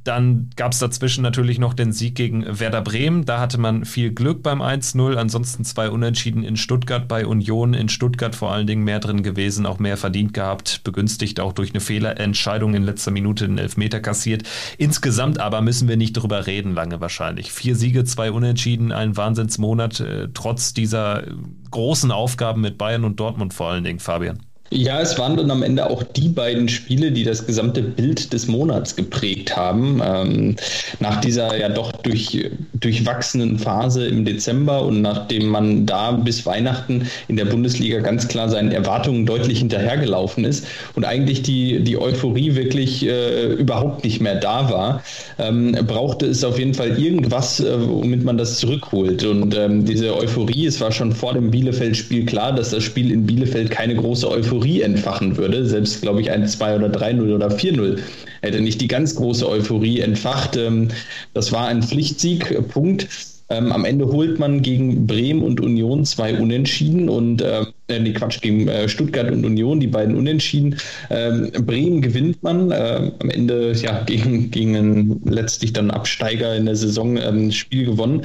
[0.04, 3.24] Dann gab es dazwischen natürlich noch den Sieg gegen Werder Bremen.
[3.24, 5.16] Da hatte man viel Glück beim 1-0.
[5.16, 7.74] Ansonsten zwei Unentschieden in Stuttgart bei Union.
[7.74, 10.82] In Stuttgart vor allen Dingen mehr drin gewesen, auch mehr verdient gehabt.
[10.84, 14.44] Begünstigt auch durch eine Fehlerentscheidung in letzter Minute den Elfmeter kassiert.
[14.78, 17.54] Insgesamt aber müssen wir nicht drüber reden, lange wahrscheinlich.
[17.54, 21.24] Vier Siege, zwei Unentschieden, ein Wahnsinnsmonat, äh, trotz dieser
[21.72, 24.42] großen Aufgaben mit Bayern und Dortmund vor allen Dingen, Fabian.
[24.76, 28.48] Ja, es waren dann am Ende auch die beiden Spiele, die das gesamte Bild des
[28.48, 30.02] Monats geprägt haben.
[30.04, 30.58] Ähm,
[31.00, 37.08] nach dieser ja doch durch, durchwachsenen Phase im Dezember und nachdem man da bis Weihnachten
[37.30, 42.56] in der Bundesliga ganz klar seinen Erwartungen deutlich hinterhergelaufen ist und eigentlich die, die Euphorie
[42.56, 45.04] wirklich äh, überhaupt nicht mehr da war,
[45.38, 49.24] ähm, brauchte es auf jeden Fall irgendwas, äh, womit man das zurückholt.
[49.24, 53.26] Und ähm, diese Euphorie, es war schon vor dem Bielefeld-Spiel klar, dass das Spiel in
[53.26, 55.66] Bielefeld keine große Euphorie Euphorie entfachen würde.
[55.66, 58.00] Selbst, glaube ich, ein 2 oder 3-0 oder 4-0
[58.42, 60.58] hätte nicht die ganz große Euphorie entfacht.
[60.58, 60.90] Ähm,
[61.34, 63.08] das war ein Pflichtsieg, Punkt.
[63.48, 68.42] Ähm, am Ende holt man gegen Bremen und Union zwei Unentschieden und äh, nee, Quatsch,
[68.42, 70.78] gegen äh, Stuttgart und Union, die beiden Unentschieden.
[71.12, 76.76] Ähm, Bremen gewinnt man äh, am Ende ja gegen, gegen letztlich dann Absteiger in der
[76.76, 78.24] Saison ähm, Spiel gewonnen.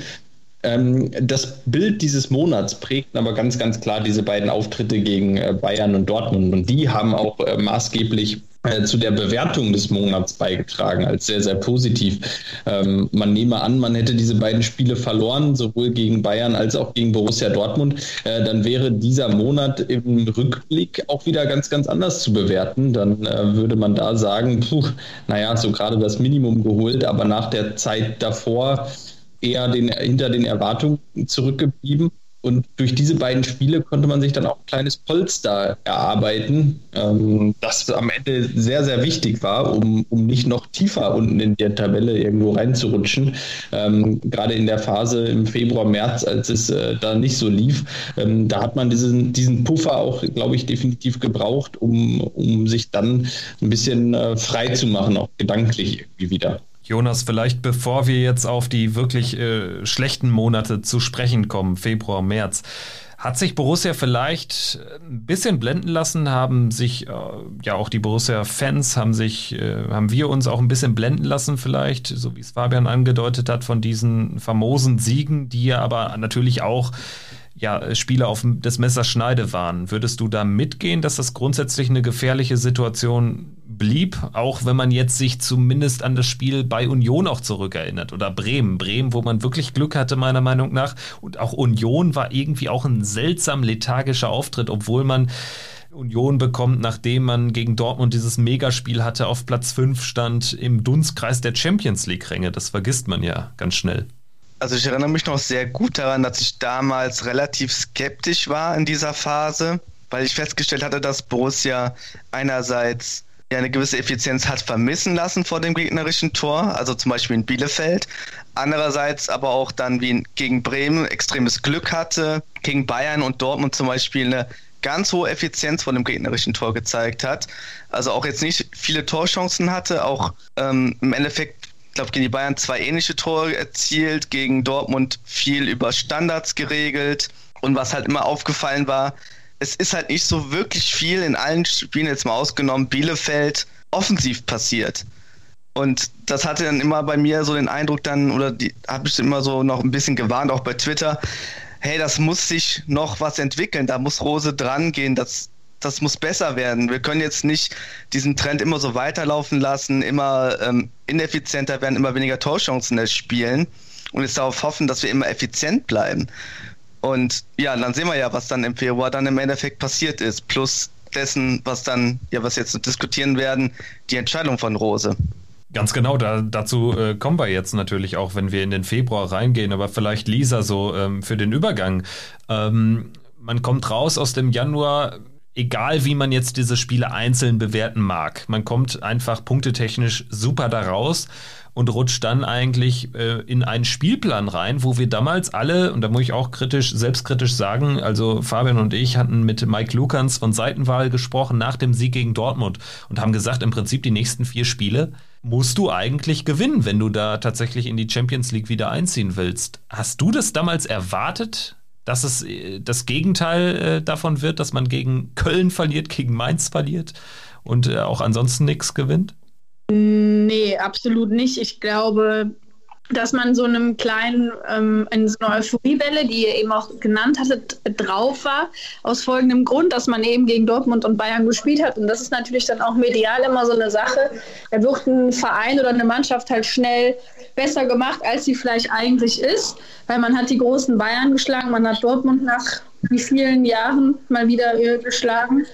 [0.62, 5.55] Ähm, das Bild dieses Monats prägt aber ganz, ganz klar diese beiden Auftritte gegen äh,
[5.61, 6.53] Bayern und Dortmund.
[6.53, 11.40] Und die haben auch äh, maßgeblich äh, zu der Bewertung des Monats beigetragen, als sehr,
[11.42, 12.18] sehr positiv.
[12.66, 16.92] Ähm, man nehme an, man hätte diese beiden Spiele verloren, sowohl gegen Bayern als auch
[16.92, 17.94] gegen Borussia Dortmund,
[18.25, 22.92] äh, dann wäre dieser Monat im Rückblick auch wieder ganz, ganz anders zu bewerten.
[22.92, 24.85] Dann äh, würde man da sagen, puh,
[25.27, 28.88] naja, so gerade das Minimum geholt, aber nach der Zeit davor
[29.40, 32.11] eher den, hinter den Erwartungen zurückgeblieben.
[32.42, 37.55] Und durch diese beiden Spiele konnte man sich dann auch ein kleines Polster erarbeiten, ähm,
[37.61, 41.74] das am Ende sehr, sehr wichtig war, um, um nicht noch tiefer unten in der
[41.74, 43.35] Tabelle irgendwo reinzurutschen.
[43.72, 47.85] Ähm, gerade in der Phase im Februar, März, als es äh, da nicht so lief,
[48.16, 52.90] ähm, da hat man diesen, diesen Puffer auch, glaube ich, definitiv gebraucht, um, um sich
[52.90, 53.29] dann
[53.61, 56.61] ein bisschen äh, frei zu machen, auch gedanklich irgendwie wieder.
[56.90, 62.20] Jonas, vielleicht bevor wir jetzt auf die wirklich äh, schlechten Monate zu sprechen kommen, Februar,
[62.20, 62.64] März,
[63.16, 67.12] hat sich Borussia vielleicht ein bisschen blenden lassen, haben sich äh,
[67.62, 71.59] ja auch die Borussia-Fans, haben sich, äh, haben wir uns auch ein bisschen blenden lassen
[71.59, 76.62] vielleicht, so wie es Fabian angedeutet hat, von diesen famosen Siegen, die ja aber natürlich
[76.62, 76.90] auch
[77.55, 79.92] ja, Spiele auf des Messers Schneide waren.
[79.92, 85.19] Würdest du da mitgehen, dass das grundsätzlich eine gefährliche Situation blieb, auch wenn man jetzt
[85.19, 88.79] sich zumindest an das Spiel bei Union auch zurückerinnert oder Bremen.
[88.79, 90.95] Bremen, wo man wirklich Glück hatte, meiner Meinung nach.
[91.21, 95.31] Und auch Union war irgendwie auch ein seltsam lethargischer Auftritt, obwohl man
[95.90, 101.40] Union bekommt, nachdem man gegen Dortmund dieses Megaspiel hatte, auf Platz 5 stand im Dunstkreis
[101.40, 102.53] der Champions League-Ränge.
[102.53, 104.07] Das vergisst man ja ganz schnell.
[104.59, 108.85] Also ich erinnere mich noch sehr gut daran, dass ich damals relativ skeptisch war in
[108.85, 111.95] dieser Phase, weil ich festgestellt hatte, dass Borussia
[112.31, 117.35] einerseits ja eine gewisse Effizienz hat vermissen lassen vor dem gegnerischen Tor, also zum Beispiel
[117.35, 118.07] in Bielefeld.
[118.55, 123.89] Andererseits aber auch dann wie gegen Bremen extremes Glück hatte gegen Bayern und Dortmund zum
[123.89, 124.47] Beispiel eine
[124.83, 127.49] ganz hohe Effizienz von dem gegnerischen Tor gezeigt hat.
[127.91, 132.29] Also auch jetzt nicht viele Torchancen hatte, auch ähm, im Endeffekt, ich glaube, gegen die
[132.29, 137.29] Bayern zwei ähnliche Tore erzielt, gegen Dortmund viel über Standards geregelt.
[137.63, 139.15] Und was halt immer aufgefallen war,
[139.61, 144.44] es ist halt nicht so wirklich viel in allen Spielen, jetzt mal ausgenommen, Bielefeld offensiv
[144.46, 145.05] passiert.
[145.75, 148.57] Und das hatte dann immer bei mir so den Eindruck dann, oder
[148.88, 151.20] habe ich immer so noch ein bisschen gewarnt, auch bei Twitter,
[151.81, 156.16] hey, das muss sich noch was entwickeln, da muss Rose dran gehen, das, das muss
[156.16, 156.90] besser werden.
[156.90, 157.75] Wir können jetzt nicht
[158.12, 163.66] diesen Trend immer so weiterlaufen lassen, immer ähm, ineffizienter werden, immer weniger Torchancen spielen
[164.12, 166.27] und jetzt darauf hoffen, dass wir immer effizient bleiben.
[167.01, 170.47] Und ja, dann sehen wir ja, was dann im Februar dann im Endeffekt passiert ist,
[170.49, 173.73] plus dessen, was dann, ja, was jetzt diskutieren werden,
[174.11, 175.17] die Entscheidung von Rose.
[175.73, 179.31] Ganz genau, da, dazu äh, kommen wir jetzt natürlich auch, wenn wir in den Februar
[179.31, 182.03] reingehen, aber vielleicht Lisa so ähm, für den Übergang.
[182.49, 185.21] Ähm, man kommt raus aus dem Januar,
[185.55, 188.49] egal wie man jetzt diese Spiele einzeln bewerten mag.
[188.49, 191.29] Man kommt einfach punktetechnisch super da raus
[191.75, 196.09] und rutscht dann eigentlich äh, in einen Spielplan rein, wo wir damals alle, und da
[196.09, 200.53] muss ich auch kritisch, selbstkritisch sagen, also Fabian und ich hatten mit Mike Lukans von
[200.53, 202.79] Seitenwahl gesprochen nach dem Sieg gegen Dortmund
[203.09, 207.09] und haben gesagt, im Prinzip die nächsten vier Spiele musst du eigentlich gewinnen, wenn du
[207.09, 209.81] da tatsächlich in die Champions League wieder einziehen willst.
[209.89, 214.89] Hast du das damals erwartet, dass es äh, das Gegenteil äh, davon wird, dass man
[214.89, 217.15] gegen Köln verliert, gegen Mainz verliert
[217.63, 219.35] und äh, auch ansonsten nichts gewinnt?
[220.51, 221.59] Nee, absolut nicht.
[221.59, 222.51] Ich glaube,
[223.11, 227.39] dass man so einem kleinen, ähm, in so einer Euphoriewelle, die ihr eben auch genannt
[227.39, 228.69] hattet, drauf war,
[229.05, 231.97] aus folgendem Grund, dass man eben gegen Dortmund und Bayern gespielt hat.
[231.99, 234.29] Und das ist natürlich dann auch medial immer so eine Sache.
[234.73, 237.17] Da wird ein Verein oder eine Mannschaft halt schnell
[237.55, 239.77] besser gemacht, als sie vielleicht eigentlich ist,
[240.09, 244.49] weil man hat die großen Bayern geschlagen, man hat Dortmund nach wie vielen Jahren mal
[244.49, 245.65] wieder geschlagen.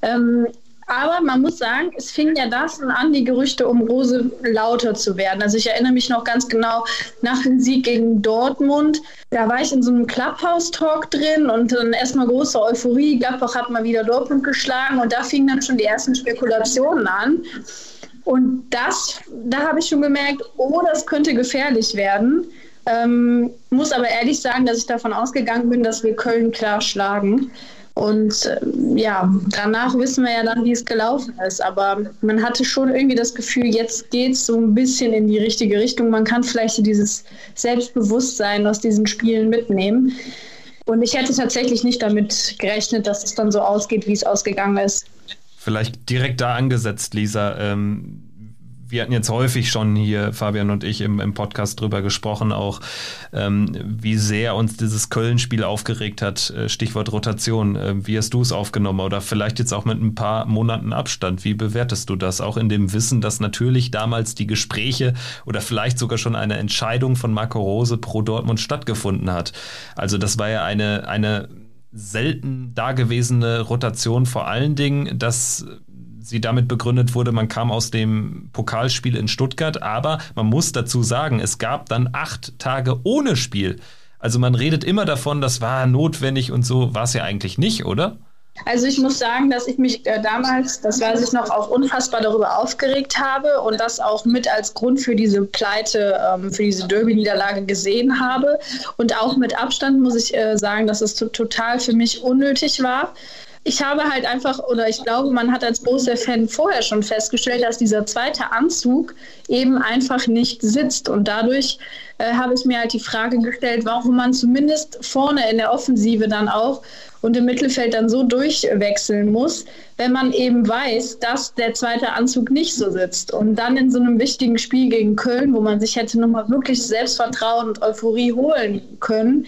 [0.00, 0.46] Ähm,
[0.86, 5.16] aber man muss sagen, es fing ja das an, die Gerüchte um Rose lauter zu
[5.16, 5.42] werden.
[5.42, 6.84] Also ich erinnere mich noch ganz genau
[7.22, 9.00] nach dem Sieg gegen Dortmund.
[9.30, 13.18] Da war ich in so einem Clubhouse-Talk drin und dann erstmal große Euphorie.
[13.18, 17.42] Gladbach hat mal wieder Dortmund geschlagen und da fingen dann schon die ersten Spekulationen an.
[18.24, 22.46] Und das, da habe ich schon gemerkt, oh, das könnte gefährlich werden.
[22.86, 27.50] Ähm, muss aber ehrlich sagen, dass ich davon ausgegangen bin, dass wir Köln klar schlagen.
[27.94, 28.58] Und äh,
[28.96, 31.62] ja, danach wissen wir ja dann, wie es gelaufen ist.
[31.62, 35.38] Aber man hatte schon irgendwie das Gefühl, jetzt geht es so ein bisschen in die
[35.38, 36.10] richtige Richtung.
[36.10, 40.12] Man kann vielleicht dieses Selbstbewusstsein aus diesen Spielen mitnehmen.
[40.86, 44.76] Und ich hätte tatsächlich nicht damit gerechnet, dass es dann so ausgeht, wie es ausgegangen
[44.76, 45.06] ist.
[45.56, 47.56] Vielleicht direkt da angesetzt, Lisa.
[47.58, 48.23] Ähm
[48.94, 52.80] wir hatten jetzt häufig schon hier, Fabian und ich, im, im Podcast drüber gesprochen, auch
[53.32, 56.50] ähm, wie sehr uns dieses Köln-Spiel aufgeregt hat.
[56.50, 57.74] Äh, Stichwort Rotation.
[57.74, 59.00] Äh, wie hast du es aufgenommen?
[59.00, 61.44] Oder vielleicht jetzt auch mit ein paar Monaten Abstand.
[61.44, 62.40] Wie bewertest du das?
[62.40, 67.16] Auch in dem Wissen, dass natürlich damals die Gespräche oder vielleicht sogar schon eine Entscheidung
[67.16, 69.52] von Marco Rose pro Dortmund stattgefunden hat.
[69.96, 71.48] Also das war ja eine, eine
[71.90, 75.66] selten dagewesene Rotation, vor allen Dingen, dass
[76.24, 81.02] sie damit begründet wurde, man kam aus dem Pokalspiel in Stuttgart, aber man muss dazu
[81.02, 83.76] sagen, es gab dann acht Tage ohne Spiel.
[84.18, 87.84] Also man redet immer davon, das war notwendig und so war es ja eigentlich nicht,
[87.84, 88.16] oder?
[88.66, 92.20] Also ich muss sagen, dass ich mich äh, damals, das weiß ich noch, auch unfassbar
[92.20, 96.86] darüber aufgeregt habe und das auch mit als Grund für diese Pleite, ähm, für diese
[96.86, 98.58] Derby-Niederlage gesehen habe.
[98.96, 103.12] Und auch mit Abstand muss ich äh, sagen, dass es total für mich unnötig war
[103.66, 107.78] ich habe halt einfach, oder ich glaube, man hat als Borussia-Fan vorher schon festgestellt, dass
[107.78, 109.14] dieser zweite Anzug
[109.48, 111.08] eben einfach nicht sitzt.
[111.08, 111.78] Und dadurch
[112.18, 116.28] äh, habe ich mir halt die Frage gestellt, warum man zumindest vorne in der Offensive
[116.28, 116.82] dann auch
[117.22, 119.64] und im Mittelfeld dann so durchwechseln muss,
[119.96, 123.32] wenn man eben weiß, dass der zweite Anzug nicht so sitzt.
[123.32, 126.82] Und dann in so einem wichtigen Spiel gegen Köln, wo man sich hätte nochmal wirklich
[126.82, 129.46] Selbstvertrauen und Euphorie holen können,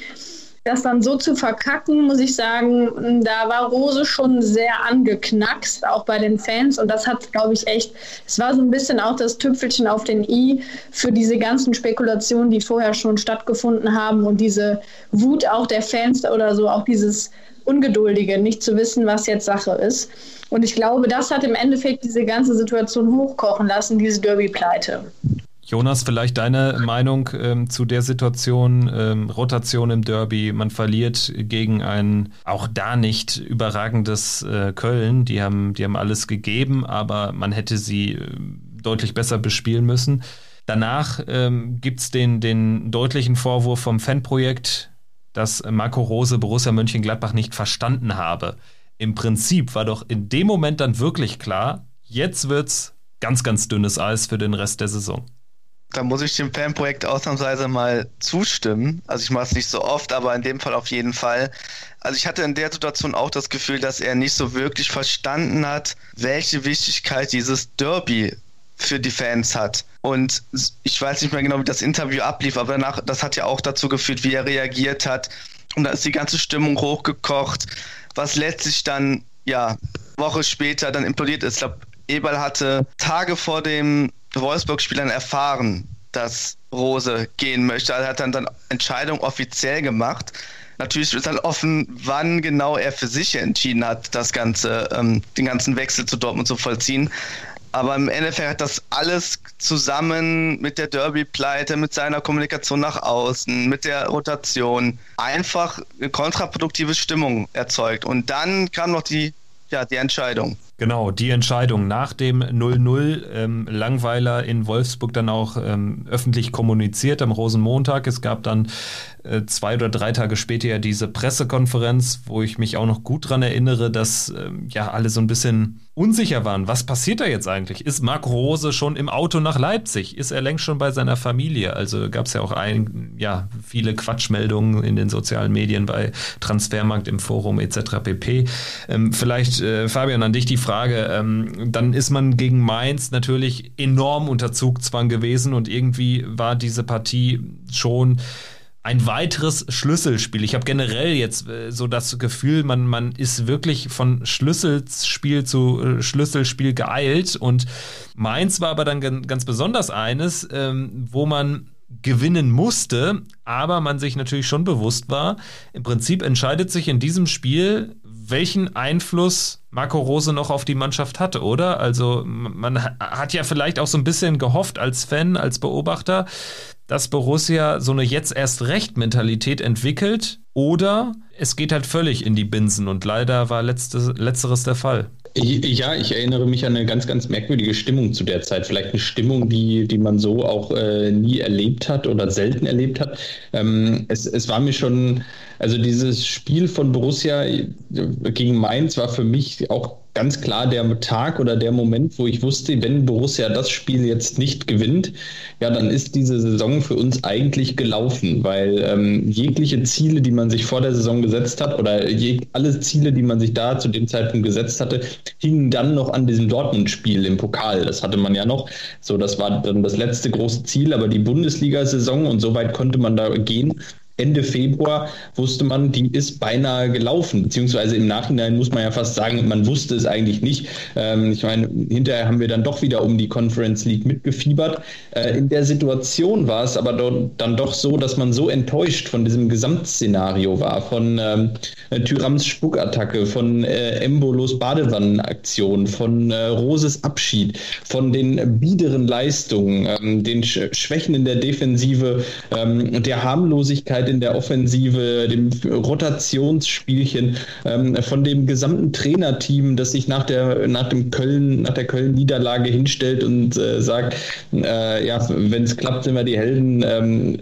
[0.67, 6.05] das dann so zu verkacken, muss ich sagen, da war Rose schon sehr angeknackst, auch
[6.05, 6.79] bei den Fans.
[6.79, 7.95] Und das hat, glaube ich, echt,
[8.27, 12.51] es war so ein bisschen auch das Tüpfelchen auf den i für diese ganzen Spekulationen,
[12.51, 14.81] die vorher schon stattgefunden haben und diese
[15.13, 17.31] Wut auch der Fans oder so, auch dieses
[17.65, 20.11] Ungeduldige, nicht zu wissen, was jetzt Sache ist.
[20.51, 25.05] Und ich glaube, das hat im Endeffekt diese ganze Situation hochkochen lassen, diese Derby-Pleite.
[25.67, 31.83] Jonas, vielleicht deine Meinung ähm, zu der Situation, ähm, Rotation im Derby, man verliert gegen
[31.83, 37.51] ein auch da nicht überragendes äh, Köln, die haben, die haben alles gegeben, aber man
[37.51, 38.31] hätte sie äh,
[38.81, 40.23] deutlich besser bespielen müssen.
[40.67, 44.93] Danach ähm, gibt es den, den deutlichen Vorwurf vom Fanprojekt,
[45.33, 48.57] dass Marco Rose Borussia Mönchengladbach nicht verstanden habe.
[48.99, 53.99] Im Prinzip war doch in dem Moment dann wirklich klar, jetzt wird's ganz, ganz dünnes
[53.99, 55.25] Eis für den Rest der Saison.
[55.93, 59.03] Da muss ich dem Fanprojekt ausnahmsweise mal zustimmen.
[59.07, 61.51] Also ich mache es nicht so oft, aber in dem Fall auf jeden Fall.
[62.01, 65.67] Also ich hatte in der Situation auch das Gefühl, dass er nicht so wirklich verstanden
[65.67, 68.37] hat, welche Wichtigkeit dieses Derby
[68.77, 69.85] für die Fans hat.
[70.03, 70.43] Und
[70.83, 73.61] ich weiß nicht mehr genau, wie das Interview ablief, aber danach, das hat ja auch
[73.61, 75.31] dazu geführt, wie er reagiert hat.
[75.75, 77.67] Und da ist die ganze Stimmung hochgekocht,
[78.15, 79.77] was letztlich dann, ja,
[80.17, 81.55] Woche später dann implodiert ist.
[81.55, 87.93] Ich glaube, Eberl hatte Tage vor dem Wolfsburg-Spielern erfahren, dass Rose gehen möchte.
[87.93, 90.33] Er hat dann dann Entscheidung offiziell gemacht.
[90.79, 95.47] Natürlich ist dann offen, wann genau er für sich entschieden hat, das Ganze, ähm, den
[95.47, 97.11] ganzen Wechsel zu Dortmund zu vollziehen.
[97.73, 103.69] Aber im Endeffekt hat das alles zusammen mit der Derby-Pleite, mit seiner Kommunikation nach außen,
[103.69, 108.07] mit der Rotation einfach eine kontraproduktive Stimmung erzeugt.
[108.07, 109.35] Und dann kam noch die,
[109.69, 110.57] ja, die Entscheidung.
[110.79, 117.23] Genau, die Entscheidung nach dem 0-0, ähm, Langweiler in Wolfsburg dann auch ähm, öffentlich kommuniziert
[117.23, 118.07] am Rosenmontag.
[118.07, 118.69] Es gab dann
[119.23, 123.31] äh, zwei oder drei Tage später ja diese Pressekonferenz, wo ich mich auch noch gut
[123.31, 126.69] dran erinnere, dass ähm, ja alle so ein bisschen unsicher waren.
[126.69, 127.87] Was passiert da jetzt eigentlich?
[127.87, 130.19] Ist Marc Rose schon im Auto nach Leipzig?
[130.19, 131.75] Ist er längst schon bei seiner Familie?
[131.75, 137.09] Also gab es ja auch ein, ja, viele Quatschmeldungen in den sozialen Medien bei Transfermarkt
[137.09, 138.03] im Forum etc.
[138.03, 138.45] pp.
[138.91, 141.09] Ähm, vielleicht, äh, Fabian, an dich die Frage.
[141.11, 146.83] Ähm, dann ist man gegen Mainz natürlich enorm unter Zugzwang gewesen und irgendwie war diese
[146.83, 147.41] Partie
[147.73, 148.19] schon
[148.83, 150.45] ein weiteres Schlüsselspiel.
[150.45, 155.83] Ich habe generell jetzt äh, so das Gefühl, man, man ist wirklich von Schlüsselspiel zu
[155.83, 157.35] äh, Schlüsselspiel geeilt.
[157.35, 157.67] Und
[158.15, 161.67] Mainz war aber dann ganz besonders eines, ähm, wo man
[162.03, 165.37] gewinnen musste, aber man sich natürlich schon bewusst war,
[165.73, 167.97] im Prinzip entscheidet sich in diesem Spiel,
[168.31, 171.81] welchen Einfluss Marco Rose noch auf die Mannschaft hatte, oder?
[171.81, 176.27] Also man hat ja vielleicht auch so ein bisschen gehofft als Fan, als Beobachter,
[176.87, 182.35] dass Borussia so eine jetzt erst recht Mentalität entwickelt oder es geht halt völlig in
[182.35, 185.11] die Binsen und leider war letzte, letzteres der Fall.
[185.39, 188.67] Ja, ich erinnere mich an eine ganz, ganz merkwürdige Stimmung zu der Zeit.
[188.67, 193.01] Vielleicht eine Stimmung, die, die man so auch äh, nie erlebt hat oder selten erlebt
[193.01, 193.19] hat.
[193.53, 195.23] Ähm, es, es war mir schon,
[195.59, 197.45] also dieses Spiel von Borussia
[197.91, 202.43] gegen Mainz war für mich auch ganz klar der Tag oder der Moment, wo ich
[202.43, 205.13] wusste, wenn Borussia das Spiel jetzt nicht gewinnt,
[205.61, 210.49] ja, dann ist diese Saison für uns eigentlich gelaufen, weil ähm, jegliche Ziele, die man
[210.49, 213.89] sich vor der Saison gesetzt hat oder je, alle Ziele, die man sich da zu
[213.89, 215.03] dem Zeitpunkt gesetzt hatte,
[215.39, 217.85] hingen dann noch an diesem Dortmund-Spiel im Pokal.
[217.85, 218.71] Das hatte man ja noch.
[219.03, 222.99] So, das war dann das letzte große Ziel, aber die Bundesliga-Saison und so weit konnte
[222.99, 223.75] man da gehen.
[224.19, 229.15] Ende Februar wusste man, die ist beinahe gelaufen, beziehungsweise im Nachhinein muss man ja fast
[229.15, 230.69] sagen, man wusste es eigentlich nicht.
[230.97, 234.81] Ähm, ich meine, hinterher haben wir dann doch wieder um die Conference League mitgefiebert.
[235.11, 239.09] Äh, in der Situation war es aber do, dann doch so, dass man so enttäuscht
[239.09, 241.51] von diesem Gesamtszenario war, von ähm,
[242.05, 250.25] Tyrams Spuckattacke, von äh, Embolos Badewannenaktion, von äh, Roses Abschied, von den biederen Leistungen, ähm,
[250.25, 252.25] den Sch Schwächen in der Defensive,
[252.57, 260.09] ähm, der Harmlosigkeit in der Offensive, dem Rotationsspielchen, ähm, von dem gesamten Trainerteam, das sich
[260.09, 264.17] nach der, nach dem Köln, nach der Köln-Niederlage hinstellt und äh, sagt,
[264.53, 266.85] äh, ja, wenn es klappt, sind wir die Helden.
[266.87, 267.39] Ähm,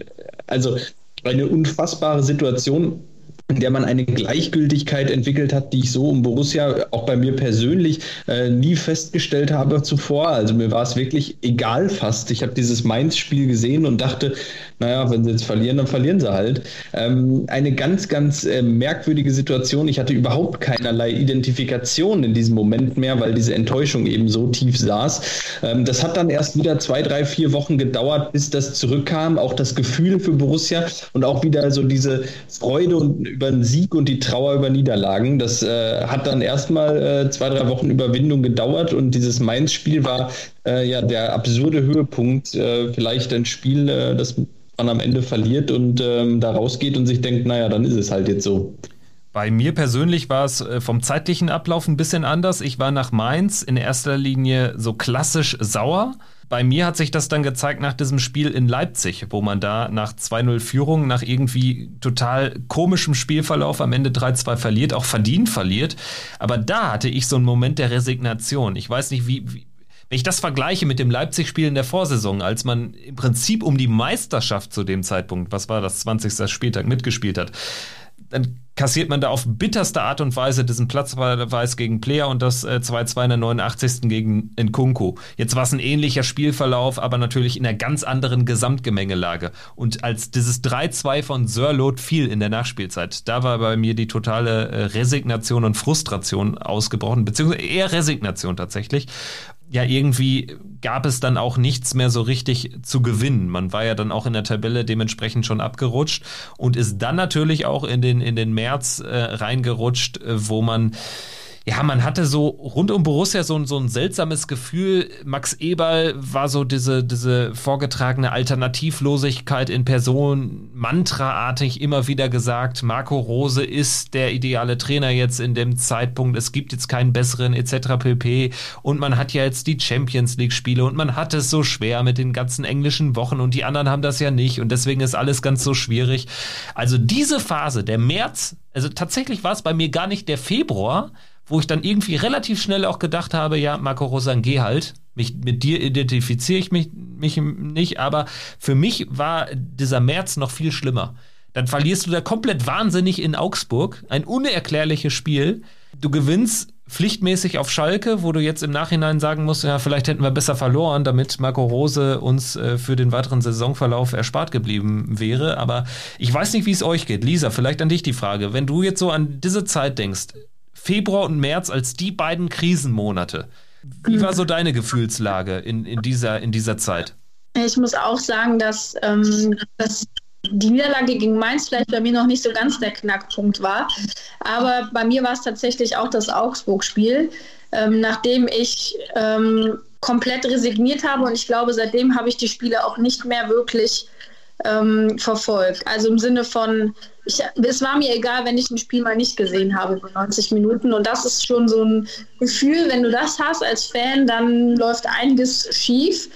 [0.47, 0.77] also
[1.23, 2.99] eine unfassbare Situation
[3.47, 7.35] in der man eine Gleichgültigkeit entwickelt hat, die ich so um Borussia auch bei mir
[7.35, 10.29] persönlich äh, nie festgestellt habe zuvor.
[10.29, 12.31] Also mir war es wirklich egal fast.
[12.31, 14.33] Ich habe dieses Mainz-Spiel gesehen und dachte,
[14.79, 16.63] naja, wenn sie jetzt verlieren, dann verlieren sie halt.
[16.93, 19.87] Ähm, eine ganz, ganz äh, merkwürdige Situation.
[19.87, 24.77] Ich hatte überhaupt keinerlei Identifikation in diesem Moment mehr, weil diese Enttäuschung eben so tief
[24.77, 25.21] saß.
[25.63, 29.39] Ähm, das hat dann erst wieder zwei, drei, vier Wochen gedauert, bis das zurückkam.
[29.39, 33.95] Auch das Gefühl für Borussia und auch wieder so diese Freude und über den Sieg
[33.95, 35.39] und die Trauer über Niederlagen.
[35.39, 40.31] Das äh, hat dann erstmal äh, zwei, drei Wochen Überwindung gedauert und dieses Mainz-Spiel war
[40.65, 42.55] äh, ja der absurde Höhepunkt.
[42.55, 44.35] Äh, vielleicht ein Spiel, äh, das
[44.77, 48.11] man am Ende verliert und ähm, da rausgeht und sich denkt, naja, dann ist es
[48.11, 48.75] halt jetzt so.
[49.31, 52.59] Bei mir persönlich war es äh, vom zeitlichen Ablauf ein bisschen anders.
[52.59, 56.15] Ich war nach Mainz in erster Linie so klassisch sauer
[56.47, 59.89] bei mir hat sich das dann gezeigt nach diesem Spiel in Leipzig, wo man da
[59.89, 65.95] nach 2-0 Führung, nach irgendwie total komischem Spielverlauf am Ende 3-2 verliert, auch verdient verliert.
[66.37, 68.75] Aber da hatte ich so einen Moment der Resignation.
[68.75, 69.65] Ich weiß nicht, wie, wie
[70.09, 73.77] wenn ich das vergleiche mit dem Leipzig-Spiel in der Vorsaison, als man im Prinzip um
[73.77, 76.49] die Meisterschaft zu dem Zeitpunkt, was war das, 20.
[76.49, 77.51] Spieltag, mitgespielt hat,
[78.29, 82.67] dann kassiert man da auf bitterste Art und Weise diesen Platzverweis gegen Player und das
[82.67, 84.01] 2-2 äh, in der 89.
[84.09, 85.15] gegen Nkunku.
[85.37, 89.51] Jetzt war es ein ähnlicher Spielverlauf, aber natürlich in einer ganz anderen Gesamtgemengelage.
[89.75, 94.07] Und als dieses 3-2 von Sörlot fiel in der Nachspielzeit, da war bei mir die
[94.07, 99.07] totale äh, Resignation und Frustration ausgebrochen, beziehungsweise eher Resignation tatsächlich
[99.69, 103.49] ja, irgendwie gab es dann auch nichts mehr so richtig zu gewinnen.
[103.49, 106.23] Man war ja dann auch in der Tabelle dementsprechend schon abgerutscht
[106.57, 110.95] und ist dann natürlich auch in den, in den März äh, reingerutscht, äh, wo man
[111.67, 115.09] ja, man hatte so rund um Borussia so, so ein seltsames Gefühl.
[115.23, 123.17] Max Eberl war so diese, diese vorgetragene Alternativlosigkeit in Person, mantraartig immer wieder gesagt, Marco
[123.17, 127.97] Rose ist der ideale Trainer jetzt in dem Zeitpunkt, es gibt jetzt keinen besseren etc.
[127.97, 128.51] pp.
[128.83, 132.03] Und man hat ja jetzt die Champions League Spiele und man hat es so schwer
[132.03, 135.15] mit den ganzen englischen Wochen und die anderen haben das ja nicht und deswegen ist
[135.15, 136.27] alles ganz so schwierig.
[136.75, 141.11] Also diese Phase, der März, also tatsächlich war es bei mir gar nicht der Februar,
[141.45, 144.93] wo ich dann irgendwie relativ schnell auch gedacht habe, ja, Marco Rosan, geh halt.
[145.13, 148.25] Mich, mit dir identifiziere ich mich, mich nicht, aber
[148.59, 151.15] für mich war dieser März noch viel schlimmer.
[151.53, 155.61] Dann verlierst du da komplett wahnsinnig in Augsburg, ein unerklärliches Spiel.
[156.01, 160.21] Du gewinnst pflichtmäßig auf Schalke, wo du jetzt im Nachhinein sagen musst, ja, vielleicht hätten
[160.21, 165.57] wir besser verloren, damit Marco Rose uns äh, für den weiteren Saisonverlauf erspart geblieben wäre.
[165.57, 165.85] Aber
[166.19, 167.23] ich weiß nicht, wie es euch geht.
[167.23, 168.53] Lisa, vielleicht an dich die Frage.
[168.53, 170.27] Wenn du jetzt so an diese Zeit denkst,
[170.85, 173.47] Februar und März als die beiden Krisenmonate.
[174.03, 177.15] Wie war so deine Gefühlslage in, in, dieser, in dieser Zeit?
[177.55, 180.05] Ich muss auch sagen, dass, ähm, dass
[180.43, 183.87] die Niederlage gegen Mainz vielleicht bei mir noch nicht so ganz der Knackpunkt war.
[184.41, 187.31] Aber bei mir war es tatsächlich auch das Augsburg-Spiel,
[187.71, 191.23] ähm, nachdem ich ähm, komplett resigniert habe.
[191.23, 194.07] Und ich glaube, seitdem habe ich die Spiele auch nicht mehr wirklich
[194.63, 195.87] ähm, verfolgt.
[195.87, 196.93] Also im Sinne von,
[197.25, 200.51] ich, es war mir egal, wenn ich ein Spiel mal nicht gesehen habe über 90
[200.51, 200.93] Minuten.
[200.93, 202.07] Und das ist schon so ein
[202.39, 206.29] Gefühl, wenn du das hast als Fan, dann läuft einiges schief.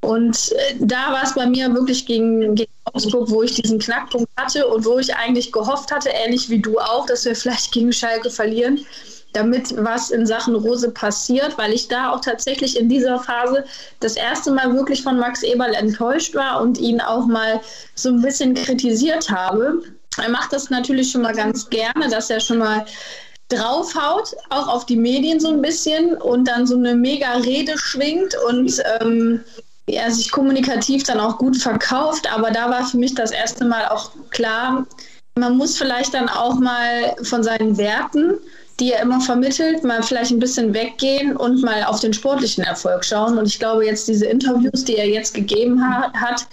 [0.00, 4.28] Und äh, da war es bei mir wirklich gegen, gegen Augsburg, wo ich diesen Knackpunkt
[4.36, 7.92] hatte und wo ich eigentlich gehofft hatte, ähnlich wie du auch, dass wir vielleicht gegen
[7.92, 8.84] Schalke verlieren
[9.34, 13.64] damit was in Sachen Rose passiert, weil ich da auch tatsächlich in dieser Phase
[14.00, 17.60] das erste Mal wirklich von Max Eberl enttäuscht war und ihn auch mal
[17.94, 19.82] so ein bisschen kritisiert habe.
[20.18, 22.84] Er macht das natürlich schon mal ganz gerne, dass er schon mal
[23.48, 28.34] draufhaut, auch auf die Medien so ein bisschen und dann so eine mega Rede schwingt
[28.48, 29.44] und ähm,
[29.86, 32.32] er sich kommunikativ dann auch gut verkauft.
[32.32, 34.86] Aber da war für mich das erste Mal auch klar,
[35.36, 38.38] man muss vielleicht dann auch mal von seinen Werten
[38.80, 43.04] die er immer vermittelt, mal vielleicht ein bisschen weggehen und mal auf den sportlichen Erfolg
[43.04, 43.38] schauen.
[43.38, 46.46] Und ich glaube, jetzt diese Interviews, die er jetzt gegeben ha hat,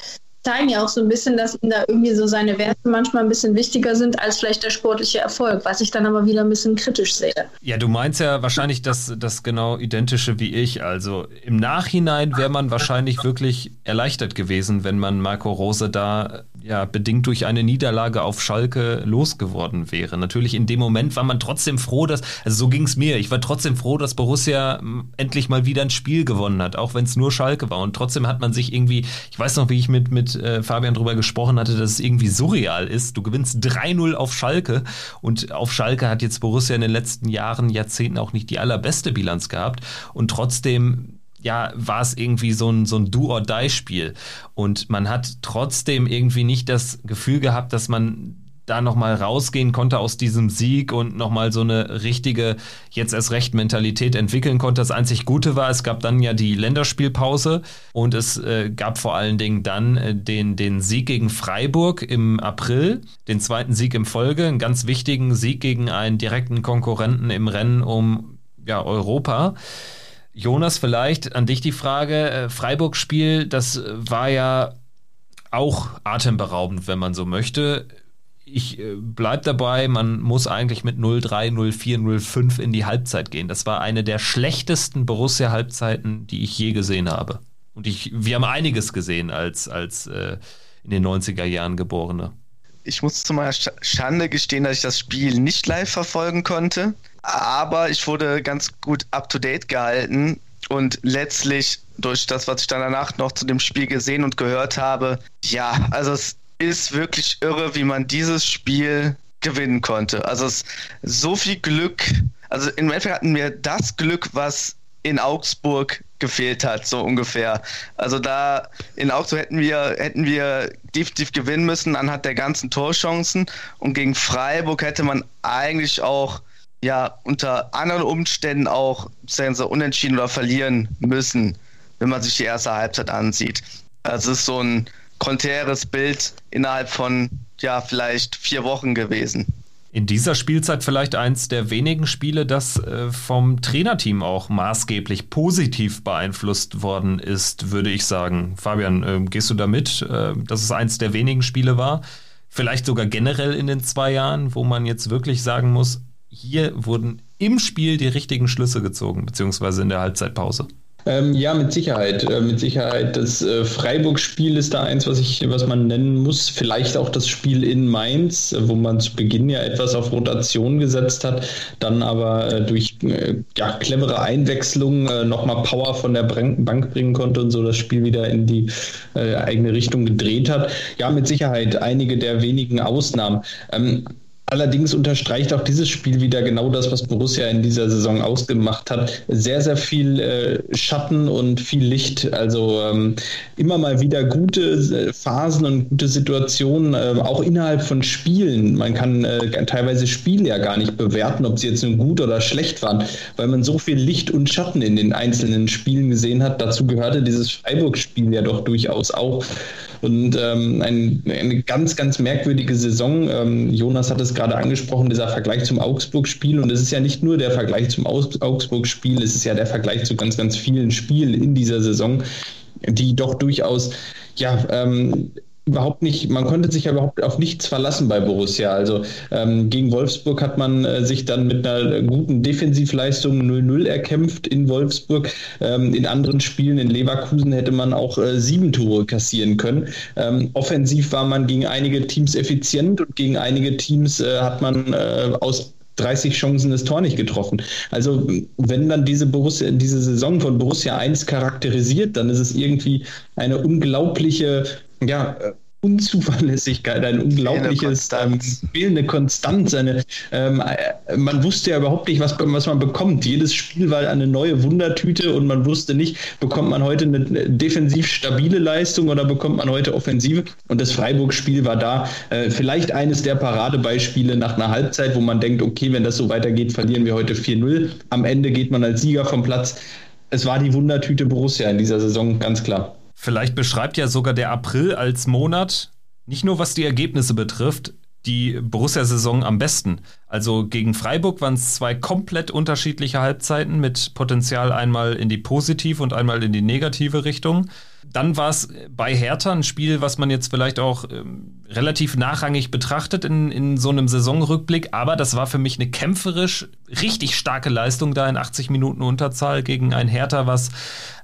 [0.44, 3.30] zeigen ja auch so ein bisschen, dass ihm da irgendwie so seine Werte manchmal ein
[3.30, 6.76] bisschen wichtiger sind als vielleicht der sportliche Erfolg, was ich dann aber wieder ein bisschen
[6.76, 7.34] kritisch sehe.
[7.62, 10.84] Ja, du meinst ja wahrscheinlich das, das genau identische wie ich.
[10.84, 16.86] Also im Nachhinein wäre man wahrscheinlich wirklich erleichtert gewesen, wenn man Marco Rose da ja
[16.86, 20.18] bedingt durch eine Niederlage auf Schalke losgeworden wäre.
[20.18, 23.32] Natürlich in dem Moment war man trotzdem froh, dass, also so ging es mir, ich
[23.32, 27.06] war trotzdem froh, dass Borussia hm, endlich mal wieder ein Spiel gewonnen hat, auch wenn
[27.06, 27.80] es nur Schalke war.
[27.80, 30.94] Und trotzdem hat man sich irgendwie, ich weiß noch, wie ich mit, mit äh, Fabian
[30.94, 33.18] drüber gesprochen hatte, dass es irgendwie surreal ist.
[33.18, 34.84] Du gewinnst 3-0 auf Schalke
[35.22, 39.12] und auf Schalke hat jetzt Borussia in den letzten Jahren, Jahrzehnten auch nicht die allerbeste
[39.12, 39.82] Bilanz gehabt
[40.14, 44.14] und trotzdem ja, war es irgendwie so ein, so ein Do-or-Die-Spiel.
[44.54, 50.00] Und man hat trotzdem irgendwie nicht das Gefühl gehabt, dass man da nochmal rausgehen konnte
[50.00, 52.58] aus diesem Sieg und nochmal so eine richtige,
[52.92, 54.82] jetzt erst recht Mentalität entwickeln konnte.
[54.82, 57.62] Das einzig Gute war, es gab dann ja die Länderspielpause
[57.94, 62.40] und es äh, gab vor allen Dingen dann äh, den, den Sieg gegen Freiburg im
[62.40, 67.48] April, den zweiten Sieg im Folge, einen ganz wichtigen Sieg gegen einen direkten Konkurrenten im
[67.48, 69.56] Rennen um ja, Europa.
[70.34, 72.30] Jonas, vielleicht an dich die Frage.
[72.30, 74.74] Äh, Freiburg-Spiel, das war ja
[75.52, 77.88] auch atemberaubend, wenn man so möchte.
[78.52, 83.48] Ich äh, bleib dabei, man muss eigentlich mit 0-3, 0-4, 0-5 in die Halbzeit gehen.
[83.48, 87.40] Das war eine der schlechtesten Borussia-Halbzeiten, die ich je gesehen habe.
[87.74, 90.38] Und ich, wir haben einiges gesehen als, als äh,
[90.84, 92.34] in den 90er Jahren Geborene.
[92.84, 97.90] Ich muss zu meiner Schande gestehen, dass ich das Spiel nicht live verfolgen konnte aber
[97.90, 100.40] ich wurde ganz gut up-to-date gehalten
[100.70, 104.78] und letztlich durch das, was ich dann danach noch zu dem Spiel gesehen und gehört
[104.78, 110.26] habe, ja, also es ist wirklich irre, wie man dieses Spiel gewinnen konnte.
[110.26, 110.64] Also es
[111.02, 112.04] so viel Glück,
[112.50, 117.62] also im Endeffekt hatten wir das Glück, was in Augsburg gefehlt hat, so ungefähr.
[117.98, 123.48] Also da in Augsburg hätten wir, hätten wir definitiv gewinnen müssen anhand der ganzen Torchancen
[123.80, 126.42] und gegen Freiburg hätte man eigentlich auch
[126.84, 131.58] ja unter anderen Umständen auch sie, unentschieden oder verlieren müssen,
[131.98, 133.64] wenn man sich die erste Halbzeit ansieht.
[134.04, 134.88] Also es ist so ein
[135.22, 139.46] konträres Bild innerhalb von ja vielleicht vier Wochen gewesen.
[139.92, 146.04] In dieser Spielzeit vielleicht eins der wenigen Spiele, das äh, vom Trainerteam auch maßgeblich positiv
[146.04, 148.56] beeinflusst worden ist, würde ich sagen.
[148.58, 152.02] Fabian, äh, gehst du damit, äh, dass es eins der wenigen Spiele war?
[152.48, 157.22] Vielleicht sogar generell in den zwei Jahren, wo man jetzt wirklich sagen muss, hier wurden
[157.38, 160.68] im Spiel die richtigen Schlüsse gezogen, beziehungsweise in der Halbzeitpause.
[161.06, 162.30] Ähm, ja, mit Sicherheit.
[162.30, 163.18] Äh, mit Sicherheit.
[163.18, 166.50] Das äh, Freiburg-Spiel ist da eins, was ich, was man nennen muss.
[166.50, 171.24] Vielleicht auch das Spiel in Mainz, wo man zu Beginn ja etwas auf Rotation gesetzt
[171.24, 171.48] hat,
[171.80, 177.14] dann aber äh, durch äh, ja, clevere Einwechslung äh, nochmal Power von der Bank bringen
[177.14, 178.70] konnte und so das Spiel wieder in die
[179.16, 180.72] äh, eigene Richtung gedreht hat.
[181.00, 183.42] Ja, mit Sicherheit einige der wenigen Ausnahmen.
[183.72, 184.06] Ähm,
[184.52, 189.24] Allerdings unterstreicht auch dieses Spiel wieder genau das, was Borussia in dieser Saison ausgemacht hat.
[189.30, 192.34] Sehr, sehr viel äh, Schatten und viel Licht.
[192.34, 193.16] Also ähm,
[193.56, 198.76] immer mal wieder gute äh, Phasen und gute Situationen, äh, auch innerhalb von Spielen.
[198.76, 202.42] Man kann äh, teilweise Spiele ja gar nicht bewerten, ob sie jetzt nun gut oder
[202.42, 203.06] schlecht waren,
[203.38, 206.62] weil man so viel Licht und Schatten in den einzelnen Spielen gesehen hat.
[206.62, 209.46] Dazu gehörte dieses Freiburg-Spiel ja doch durchaus auch.
[210.02, 213.30] Und ähm, ein, eine ganz, ganz merkwürdige Saison.
[213.30, 216.60] Ähm, Jonas hat es gerade angesprochen, dieser Vergleich zum Augsburg-Spiel.
[216.60, 220.04] Und es ist ja nicht nur der Vergleich zum Augsburg-Spiel, es ist ja der Vergleich
[220.06, 222.24] zu ganz, ganz vielen Spielen in dieser Saison,
[222.88, 223.92] die doch durchaus
[224.38, 225.32] ja, ähm,
[225.66, 228.72] überhaupt nicht, man konnte sich ja überhaupt auf nichts verlassen bei Borussia.
[228.72, 234.48] Also ähm, gegen Wolfsburg hat man äh, sich dann mit einer guten Defensivleistung 0-0 erkämpft
[234.48, 235.30] in Wolfsburg.
[235.60, 239.90] Ähm, in anderen Spielen in Leverkusen hätte man auch äh, sieben Tore kassieren können.
[240.16, 244.94] Ähm, offensiv war man gegen einige Teams effizient und gegen einige Teams äh, hat man
[244.94, 247.62] äh, aus 30 Chancen das Tor nicht getroffen.
[247.92, 253.04] Also wenn dann diese Borussia, diese Saison von Borussia 1 charakterisiert, dann ist es irgendwie
[253.36, 254.64] eine unglaubliche
[255.06, 258.40] ja, äh, Unzuverlässigkeit, ein unglaubliches ähm,
[258.72, 259.74] fehlende Konstanz.
[259.74, 263.26] Eine, ähm, äh, man wusste ja überhaupt nicht, was, was man bekommt.
[263.26, 268.06] Jedes Spiel war eine neue Wundertüte und man wusste nicht, bekommt man heute eine defensiv
[268.06, 270.44] stabile Leistung oder bekommt man heute Offensive.
[270.68, 275.40] Und das Freiburg-Spiel war da äh, vielleicht eines der Paradebeispiele nach einer Halbzeit, wo man
[275.40, 277.90] denkt, okay, wenn das so weitergeht, verlieren wir heute 4-0.
[278.12, 279.78] Am Ende geht man als Sieger vom Platz.
[280.30, 282.96] Es war die Wundertüte Borussia in dieser Saison, ganz klar.
[283.24, 285.92] Vielleicht beschreibt ja sogar der April als Monat,
[286.26, 287.94] nicht nur was die Ergebnisse betrifft,
[288.26, 290.00] die Borussia-Saison am besten.
[290.26, 296.02] Also gegen Freiburg waren es zwei komplett unterschiedliche Halbzeiten mit Potenzial einmal in die positive
[296.02, 297.70] und einmal in die negative Richtung.
[298.12, 302.72] Dann war es bei Hertha ein Spiel, was man jetzt vielleicht auch ähm, relativ nachrangig
[302.72, 307.70] betrachtet in, in so einem Saisonrückblick, aber das war für mich eine kämpferisch richtig starke
[307.70, 310.72] Leistung da in 80 Minuten Unterzahl gegen ein Hertha, was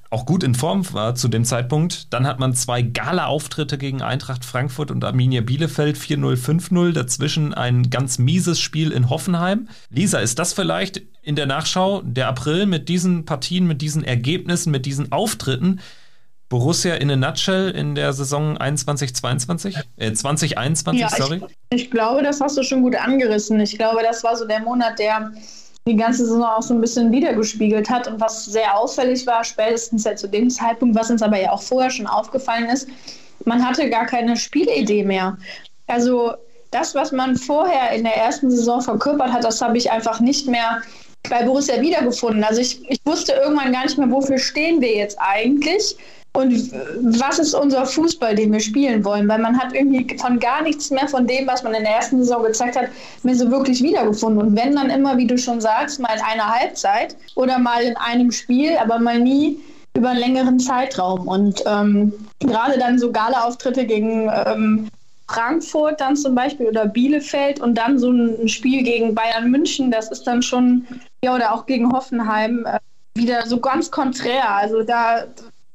[0.10, 2.14] auch gut in Form war zu dem Zeitpunkt.
[2.14, 6.94] Dann hat man zwei Gala-Auftritte gegen Eintracht Frankfurt und Arminia Bielefeld 4-0, 5-0.
[6.94, 9.68] Dazwischen ein ganz mieses Spiel in Hoffenheim.
[9.90, 14.72] Lisa, ist das vielleicht in der Nachschau der April mit diesen Partien, mit diesen Ergebnissen,
[14.72, 15.82] mit diesen Auftritten?
[16.50, 19.78] Borussia in a nutshell in der Saison 21, 22?
[19.98, 21.42] Äh, 2021, ja, sorry.
[21.70, 23.60] Ich, ich glaube, das hast du schon gut angerissen.
[23.60, 25.34] Ich glaube, das war so der Monat, der
[25.88, 30.04] die ganze Saison auch so ein bisschen wiedergespiegelt hat und was sehr auffällig war, spätestens
[30.04, 32.88] ja zu dem Zeitpunkt, was uns aber ja auch vorher schon aufgefallen ist,
[33.46, 35.38] man hatte gar keine Spielidee mehr.
[35.88, 36.34] Also
[36.72, 40.48] das, was man vorher in der ersten Saison verkörpert hat, das habe ich einfach nicht
[40.48, 40.82] mehr
[41.30, 42.44] bei Borussia wiedergefunden.
[42.44, 45.96] Also ich, ich wusste irgendwann gar nicht mehr, wofür stehen wir jetzt eigentlich
[46.38, 46.72] und
[47.20, 49.28] was ist unser Fußball, den wir spielen wollen?
[49.28, 52.20] Weil man hat irgendwie von gar nichts mehr von dem, was man in der ersten
[52.20, 52.90] Saison gezeigt hat,
[53.24, 54.40] mehr so wirklich wiedergefunden.
[54.40, 57.98] Und wenn dann immer, wie du schon sagst, mal in einer Halbzeit oder mal in
[57.98, 59.58] einem Spiel, aber mal nie
[59.96, 61.28] über einen längeren Zeitraum.
[61.28, 64.90] Und ähm, gerade dann so Gala-Auftritte gegen ähm,
[65.28, 70.12] Frankfurt dann zum Beispiel oder Bielefeld und dann so ein Spiel gegen Bayern München, das
[70.12, 70.86] ist dann schon,
[71.24, 72.78] ja, oder auch gegen Hoffenheim, äh,
[73.16, 74.48] wieder so ganz konträr.
[74.52, 75.24] Also da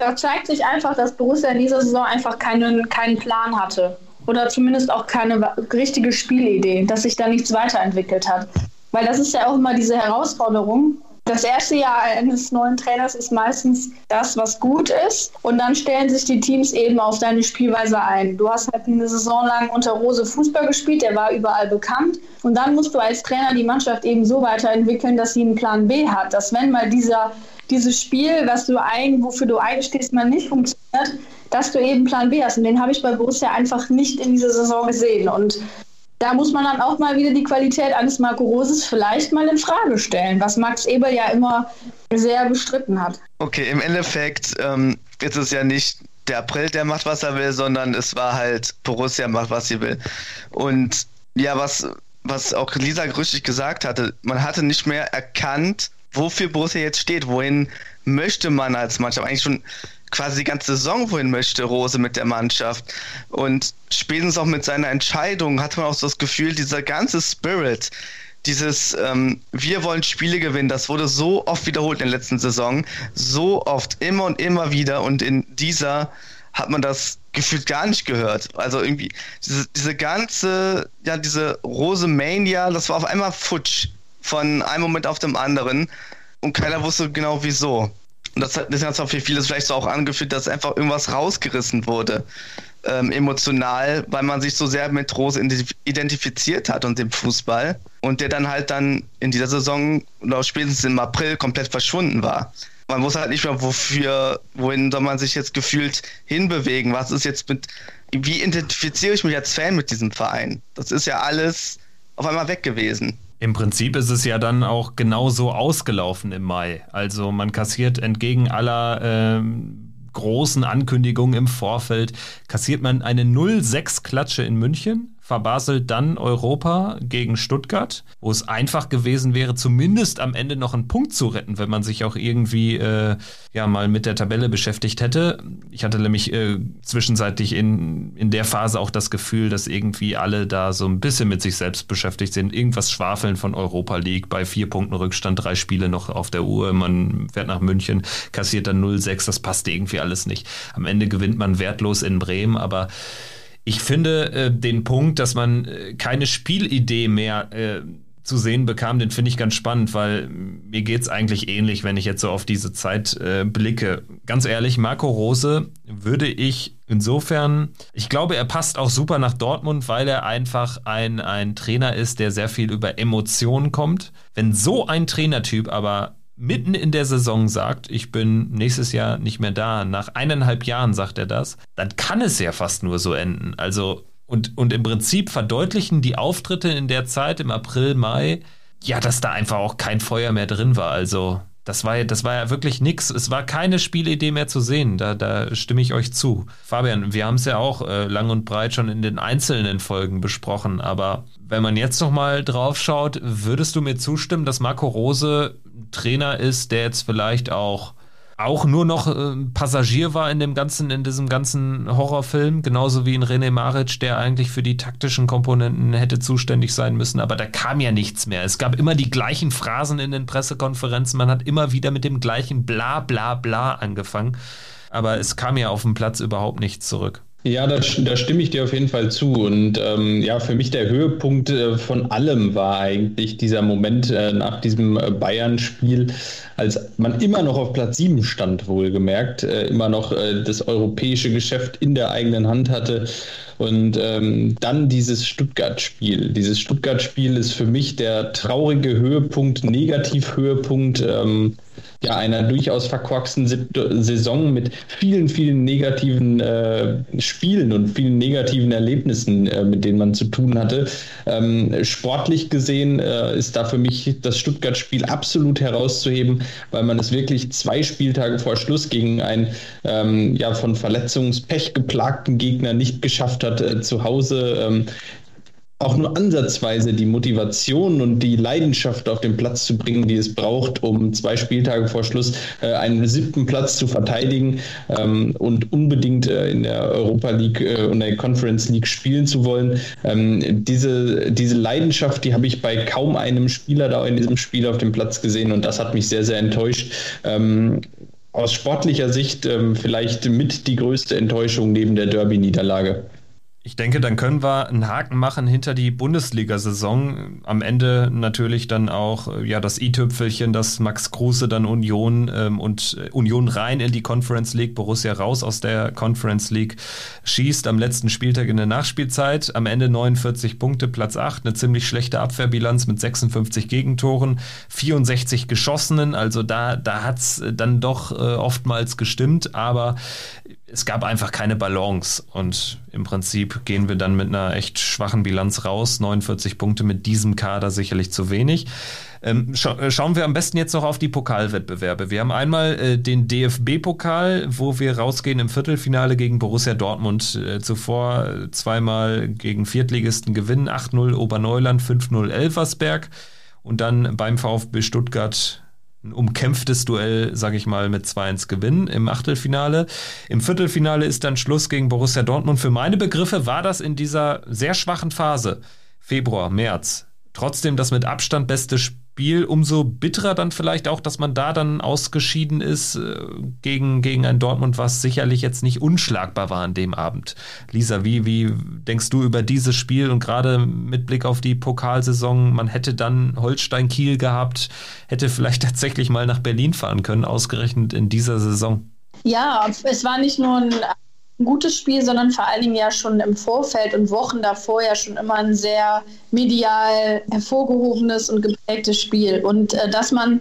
[0.03, 3.97] da zeigt sich einfach, dass Borussia in dieser Saison einfach keinen, keinen Plan hatte.
[4.27, 8.49] Oder zumindest auch keine richtige Spielidee, dass sich da nichts weiterentwickelt hat.
[8.91, 10.99] Weil das ist ja auch immer diese Herausforderung.
[11.25, 15.33] Das erste Jahr eines neuen Trainers ist meistens das, was gut ist.
[15.43, 18.37] Und dann stellen sich die Teams eben auf deine Spielweise ein.
[18.37, 22.19] Du hast halt eine Saison lang unter Rose Fußball gespielt, der war überall bekannt.
[22.43, 25.87] Und dann musst du als Trainer die Mannschaft eben so weiterentwickeln, dass sie einen Plan
[25.87, 26.33] B hat.
[26.33, 27.31] Dass wenn mal dieser
[27.73, 31.19] dieses Spiel, was du ein, wofür du einstehst, mal nicht funktioniert,
[31.51, 32.59] dass du eben Plan B hast.
[32.59, 35.29] Und den habe ich bei Borussia einfach nicht in dieser Saison gesehen.
[35.29, 35.59] Und
[36.19, 39.59] da muss man dann auch mal wieder die Qualität eines Marco Roses vielleicht mal in
[39.59, 41.69] Frage stellen, was Max Eberl ja immer
[42.15, 43.19] sehr bestritten hat.
[43.41, 45.99] Okay, im Endeffekt ähm, ist es ja nicht
[46.29, 49.81] der April, der macht, was er will, sondern es war halt Borussia macht, was sie
[49.81, 49.99] will.
[50.51, 51.89] Und ja, was,
[52.23, 57.27] was auch Lisa richtig gesagt hatte, man hatte nicht mehr erkannt, wofür Borussia jetzt steht,
[57.27, 57.69] wohin
[58.05, 59.27] möchte man als Mannschaft.
[59.27, 59.63] Eigentlich schon
[60.11, 62.95] quasi die ganze Saison, wohin möchte Rose mit der Mannschaft.
[63.31, 67.91] Und spätestens auch mit seiner Entscheidung hat man auch so das Gefühl, dieser ganze Spirit,
[68.47, 72.85] dieses ähm, wir wollen Spiele gewinnen, das wurde so oft wiederholt in der letzten Saison,
[73.15, 76.13] so oft, immer und immer wieder und in dieser
[76.53, 78.49] hat man das gefühlt gar nicht gehört.
[78.59, 79.11] Also irgendwie
[79.47, 83.89] diese, diese ganze, ja, diese Rose Mania, das war auf einmal futsch
[84.23, 85.89] von einem Moment auf dem anderen
[86.41, 87.91] und keiner wusste genau wieso.
[88.35, 91.87] Und das hat, das hat für vieles vielleicht so auch angefühlt, dass einfach irgendwas rausgerissen
[91.87, 92.25] wurde
[92.85, 95.41] ähm, emotional, weil man sich so sehr mit Rose
[95.85, 100.85] identifiziert hat und dem Fußball und der dann halt dann in dieser Saison oder spätestens
[100.85, 102.53] im April komplett verschwunden war.
[102.89, 106.93] Man wusste halt nicht mehr, wofür, wohin soll man sich jetzt gefühlt hinbewegen.
[106.93, 107.67] Was ist jetzt mit,
[108.13, 110.61] wie identifiziere ich mich als Fan mit diesem Verein?
[110.75, 111.79] Das ist ja alles
[112.17, 113.17] auf einmal weg gewesen.
[113.43, 116.85] Im Prinzip ist es ja dann auch genauso ausgelaufen im Mai.
[116.93, 122.13] Also man kassiert entgegen aller ähm, großen Ankündigungen im Vorfeld,
[122.47, 129.33] kassiert man eine 0-6-Klatsche in München verbaselt dann Europa gegen Stuttgart, wo es einfach gewesen
[129.33, 133.17] wäre, zumindest am Ende noch einen Punkt zu retten, wenn man sich auch irgendwie äh,
[133.55, 135.43] ja mal mit der Tabelle beschäftigt hätte.
[135.71, 140.47] Ich hatte nämlich äh, zwischenzeitlich in, in der Phase auch das Gefühl, dass irgendwie alle
[140.47, 142.53] da so ein bisschen mit sich selbst beschäftigt sind.
[142.53, 146.75] Irgendwas schwafeln von Europa League bei vier Punkten Rückstand, drei Spiele noch auf der Uhr.
[146.75, 148.03] Man fährt nach München,
[148.33, 150.47] kassiert dann 0-6, das passte irgendwie alles nicht.
[150.75, 152.89] Am Ende gewinnt man wertlos in Bremen, aber
[153.65, 157.83] ich finde äh, den Punkt, dass man äh, keine Spielidee mehr äh,
[158.25, 161.97] zu sehen bekam, den finde ich ganz spannend, weil mir geht es eigentlich ähnlich, wenn
[161.97, 164.05] ich jetzt so auf diese Zeit äh, blicke.
[164.27, 169.89] Ganz ehrlich, Marco Rose würde ich insofern, ich glaube, er passt auch super nach Dortmund,
[169.89, 174.13] weil er einfach ein, ein Trainer ist, der sehr viel über Emotionen kommt.
[174.35, 179.39] Wenn so ein Trainertyp aber mitten in der Saison sagt, ich bin nächstes Jahr nicht
[179.39, 183.15] mehr da, nach eineinhalb Jahren sagt er das, dann kann es ja fast nur so
[183.15, 183.55] enden.
[183.59, 188.41] Also, und, und im Prinzip verdeutlichen die Auftritte in der Zeit im April, Mai,
[188.83, 190.91] ja, dass da einfach auch kein Feuer mehr drin war.
[190.91, 193.11] Also, das war, das war ja wirklich nix.
[193.11, 194.99] Es war keine Spielidee mehr zu sehen.
[194.99, 196.47] Da, da stimme ich euch zu.
[196.65, 200.21] Fabian, wir haben es ja auch äh, lang und breit schon in den einzelnen Folgen
[200.21, 200.81] besprochen.
[200.81, 205.61] Aber wenn man jetzt nochmal drauf schaut, würdest du mir zustimmen, dass Marco Rose
[205.93, 207.95] Trainer ist, der jetzt vielleicht auch
[208.39, 213.15] auch nur noch äh, Passagier war in dem ganzen, in diesem ganzen Horrorfilm, genauso wie
[213.15, 217.47] in René Maric, der eigentlich für die taktischen Komponenten hätte zuständig sein müssen, aber da
[217.47, 218.43] kam ja nichts mehr.
[218.45, 222.21] Es gab immer die gleichen Phrasen in den Pressekonferenzen, man hat immer wieder mit dem
[222.21, 224.37] gleichen Bla bla bla angefangen,
[224.91, 227.23] aber es kam ja auf dem Platz überhaupt nichts zurück.
[227.45, 229.33] Ja, da, da, stimme ich dir auf jeden Fall zu.
[229.33, 234.33] Und ähm, ja, für mich der Höhepunkt äh, von allem war eigentlich dieser Moment äh,
[234.33, 236.07] nach diesem äh, Bayern-Spiel,
[236.57, 241.33] als man immer noch auf Platz 7 stand, wohlgemerkt, äh, immer noch äh, das europäische
[241.33, 243.07] Geschäft in der eigenen Hand hatte.
[243.59, 246.31] Und ähm, dann dieses Stuttgart-Spiel.
[246.31, 251.01] Dieses Stuttgart-Spiel ist für mich der traurige Höhepunkt, Negativ-Höhepunkt.
[251.01, 251.57] Ähm,
[252.03, 259.47] ja, einer durchaus verkorksten Saison mit vielen, vielen negativen äh, Spielen und vielen negativen Erlebnissen,
[259.47, 260.89] äh, mit denen man zu tun hatte.
[261.27, 267.13] Ähm, sportlich gesehen äh, ist da für mich das Stuttgart-Spiel absolut herauszuheben, weil man es
[267.13, 269.49] wirklich zwei Spieltage vor Schluss gegen einen
[269.85, 274.87] ähm, ja, von Verletzungspech geplagten Gegner nicht geschafft hat, äh, zu Hause ähm,
[275.83, 280.35] auch nur ansatzweise die Motivation und die Leidenschaft auf den Platz zu bringen, die es
[280.35, 286.29] braucht, um zwei Spieltage vor Schluss äh, einen siebten Platz zu verteidigen ähm, und unbedingt
[286.29, 289.81] äh, in der Europa League äh, und der Conference League spielen zu wollen.
[290.05, 294.67] Ähm, diese, diese Leidenschaft, die habe ich bei kaum einem Spieler da in diesem Spiel
[294.67, 296.93] auf dem Platz gesehen und das hat mich sehr, sehr enttäuscht.
[297.25, 297.81] Ähm,
[298.33, 303.05] aus sportlicher Sicht ähm, vielleicht mit die größte Enttäuschung neben der Derby-Niederlage.
[303.65, 307.43] Ich denke, dann können wir einen Haken machen hinter die Bundesliga-Saison.
[307.45, 312.99] Am Ende natürlich dann auch ja das i-Tüpfelchen, dass Max Kruse dann Union ähm, und
[313.01, 316.75] äh, Union rein in die Conference League, Borussia raus aus der Conference League
[317.23, 319.55] schießt am letzten Spieltag in der Nachspielzeit.
[319.55, 324.41] Am Ende 49 Punkte, Platz 8, eine ziemlich schlechte Abwehrbilanz mit 56 Gegentoren,
[324.71, 326.17] 64 geschossenen.
[326.17, 329.95] Also da, da hat's dann doch äh, oftmals gestimmt, aber
[330.73, 335.23] es gab einfach keine Balance und im Prinzip gehen wir dann mit einer echt schwachen
[335.23, 336.01] Bilanz raus.
[336.01, 338.67] 49 Punkte mit diesem Kader sicherlich zu wenig.
[339.23, 342.11] Ähm, scha äh, schauen wir am besten jetzt noch auf die Pokalwettbewerbe.
[342.11, 347.35] Wir haben einmal äh, den DFB-Pokal, wo wir rausgehen im Viertelfinale gegen Borussia Dortmund.
[347.35, 353.11] Äh, zuvor zweimal gegen Viertligisten gewinnen, 8-0 Oberneuland, 5-0 Elversberg
[353.63, 355.62] und dann beim VfB Stuttgart
[356.05, 359.87] ein umkämpftes Duell, sage ich mal, mit 2-1 gewinnen im Achtelfinale.
[360.29, 362.59] Im Viertelfinale ist dann Schluss gegen Borussia Dortmund.
[362.59, 365.61] Für meine Begriffe war das in dieser sehr schwachen Phase,
[366.01, 371.19] Februar, März, trotzdem das mit Abstand beste Spiel Spiel umso bitterer dann vielleicht auch, dass
[371.19, 373.27] man da dann ausgeschieden ist äh,
[373.61, 377.35] gegen, gegen ein Dortmund, was sicherlich jetzt nicht unschlagbar war an dem Abend.
[377.71, 382.55] Lisa, wie, wie denkst du über dieses Spiel und gerade mit Blick auf die Pokalsaison,
[382.55, 384.71] man hätte dann Holstein-Kiel gehabt,
[385.09, 388.89] hätte vielleicht tatsächlich mal nach Berlin fahren können, ausgerechnet in dieser Saison?
[389.25, 390.71] Ja, es war nicht nur ein
[391.43, 394.95] ein gutes Spiel, sondern vor allen Dingen ja schon im Vorfeld und Wochen davor ja
[394.95, 399.45] schon immer ein sehr medial hervorgehobenes und geprägtes Spiel.
[399.45, 400.41] Und äh, dass man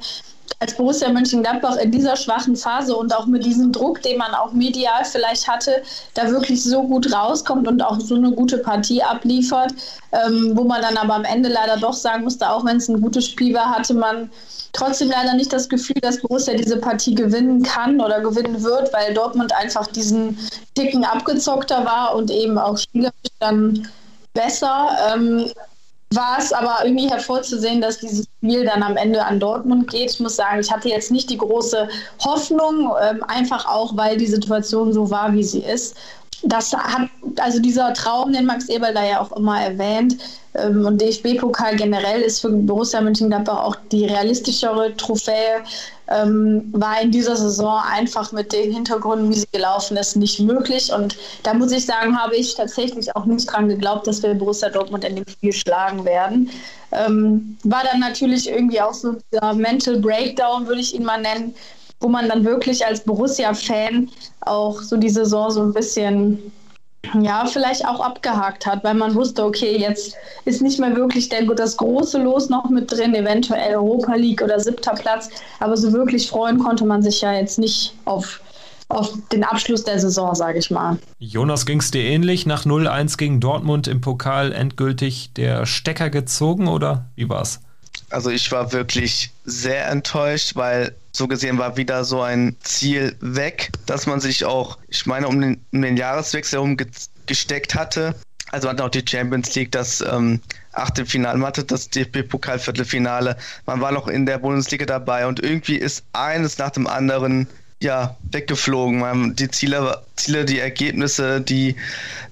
[0.60, 4.54] als Borussia Mönchengladbach in dieser schwachen Phase und auch mit diesem Druck, den man auch
[4.54, 5.82] medial vielleicht hatte,
[6.14, 9.74] da wirklich so gut rauskommt und auch so eine gute Partie abliefert,
[10.12, 13.02] ähm, wo man dann aber am Ende leider doch sagen musste, auch wenn es ein
[13.02, 14.30] gutes Spiel war, hatte man
[14.74, 19.14] trotzdem leider nicht das Gefühl, dass Borussia diese Partie gewinnen kann oder gewinnen wird, weil
[19.14, 20.38] Dortmund einfach diesen
[20.76, 23.88] Ticken abgezockter war und eben auch spielerisch dann
[24.34, 24.98] besser.
[25.14, 25.52] Ähm,
[26.14, 30.12] war es aber irgendwie hervorzusehen, dass dieses Spiel dann am Ende an Dortmund geht.
[30.12, 31.88] Ich muss sagen, ich hatte jetzt nicht die große
[32.24, 35.96] Hoffnung, ähm, einfach auch, weil die Situation so war, wie sie ist
[36.44, 40.18] das hat, also dieser Traum, den Max Eberl da ja auch immer erwähnt,
[40.54, 45.64] ähm, und DFB-Pokal generell ist für Borussia Mönchengladbach auch die realistischere Trophäe,
[46.10, 50.92] ähm, war in dieser Saison einfach mit den Hintergründen, wie sie gelaufen ist, nicht möglich.
[50.92, 54.70] Und da muss ich sagen, habe ich tatsächlich auch nicht dran geglaubt, dass wir Borussia
[54.70, 56.50] Dortmund in dem Spiel schlagen werden.
[56.92, 61.56] Ähm, war dann natürlich irgendwie auch so dieser Mental Breakdown, würde ich ihn mal nennen,
[62.02, 64.10] wo man dann wirklich als Borussia-Fan
[64.42, 66.40] auch so die Saison so ein bisschen
[67.20, 71.44] ja, vielleicht auch abgehakt hat, weil man wusste, okay, jetzt ist nicht mehr wirklich der,
[71.44, 75.30] das große Los noch mit drin, eventuell Europa League oder siebter Platz,
[75.60, 78.40] aber so wirklich freuen konnte man sich ja jetzt nicht auf,
[78.88, 81.00] auf den Abschluss der Saison, sage ich mal.
[81.20, 82.46] Jonas, ging es dir ähnlich?
[82.46, 87.62] Nach 0-1 gegen Dortmund im Pokal endgültig der Stecker gezogen oder wie war's?
[88.10, 93.72] Also ich war wirklich sehr enttäuscht, weil so gesehen war wieder so ein Ziel weg,
[93.86, 96.78] dass man sich auch, ich meine, um den, um den Jahreswechsel herum
[97.26, 98.16] gesteckt hatte.
[98.52, 100.42] Also man hat auch die Champions League, das ähm,
[100.74, 106.04] Achtelfinale, man hatte das DFB-Pokal-Viertelfinale, man war noch in der Bundesliga dabei und irgendwie ist
[106.14, 107.48] eines nach dem anderen
[107.82, 109.00] ja, weggeflogen.
[109.00, 111.76] Man, die Ziele, Ziele, die Ergebnisse, die,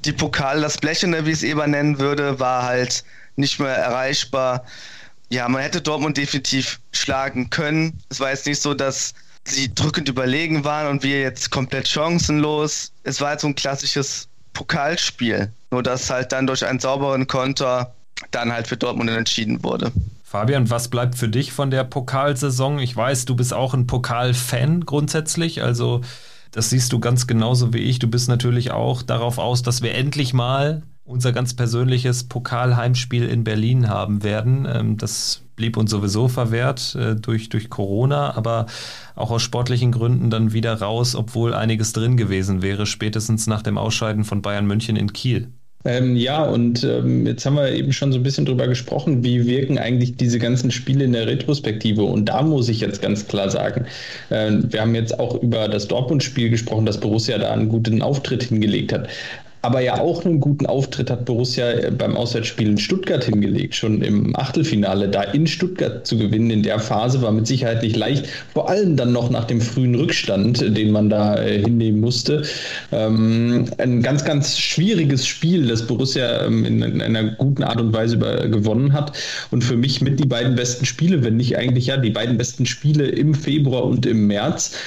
[0.06, 3.04] die Pokal, das Blechende, wie es Eber nennen würde, war halt
[3.36, 4.64] nicht mehr erreichbar.
[5.30, 8.02] Ja, man hätte Dortmund definitiv schlagen können.
[8.10, 9.14] Es war jetzt nicht so, dass
[9.46, 12.92] sie drückend überlegen waren und wir jetzt komplett chancenlos.
[13.04, 15.52] Es war halt so ein klassisches Pokalspiel.
[15.72, 17.94] Nur dass halt dann durch einen sauberen Konter
[18.32, 19.92] dann halt für Dortmund entschieden wurde.
[20.24, 22.80] Fabian, was bleibt für dich von der Pokalsaison?
[22.80, 26.02] Ich weiß, du bist auch ein Pokalfan grundsätzlich, also
[26.52, 28.00] das siehst du ganz genauso wie ich.
[28.00, 33.44] Du bist natürlich auch darauf aus, dass wir endlich mal unser ganz persönliches Pokalheimspiel in
[33.44, 34.68] Berlin haben werden.
[34.72, 38.68] Ähm, das blieb uns sowieso verwehrt äh, durch, durch Corona, aber
[39.16, 43.78] auch aus sportlichen Gründen dann wieder raus, obwohl einiges drin gewesen wäre, spätestens nach dem
[43.78, 45.50] Ausscheiden von Bayern München in Kiel.
[45.86, 49.48] Ähm, ja, und ähm, jetzt haben wir eben schon so ein bisschen drüber gesprochen, wie
[49.48, 52.04] wirken eigentlich diese ganzen Spiele in der Retrospektive.
[52.04, 53.86] Und da muss ich jetzt ganz klar sagen,
[54.30, 58.44] äh, wir haben jetzt auch über das Dortmund-Spiel gesprochen, dass Borussia da einen guten Auftritt
[58.44, 59.08] hingelegt hat.
[59.62, 64.02] Aber ja auch einen guten Auftritt hat Borussia äh, beim Auswärtsspiel in Stuttgart hingelegt, schon
[64.02, 65.10] im Achtelfinale.
[65.10, 68.28] Da in Stuttgart zu gewinnen in der Phase war mit Sicherheit nicht leicht.
[68.54, 72.44] Vor allem dann noch nach dem frühen Rückstand, den man da äh, hinnehmen musste.
[72.94, 77.92] Ähm, ein ganz, ganz schwieriges Spiel, das Borussia ähm, in, in, einer guten Art und
[77.92, 79.18] Weise gewonnen hat.
[79.52, 82.66] Und für mich mit die beiden besten Spiele, wenn nicht eigentlich ja die beiden besten
[82.66, 84.78] Spiele im Februar und im März.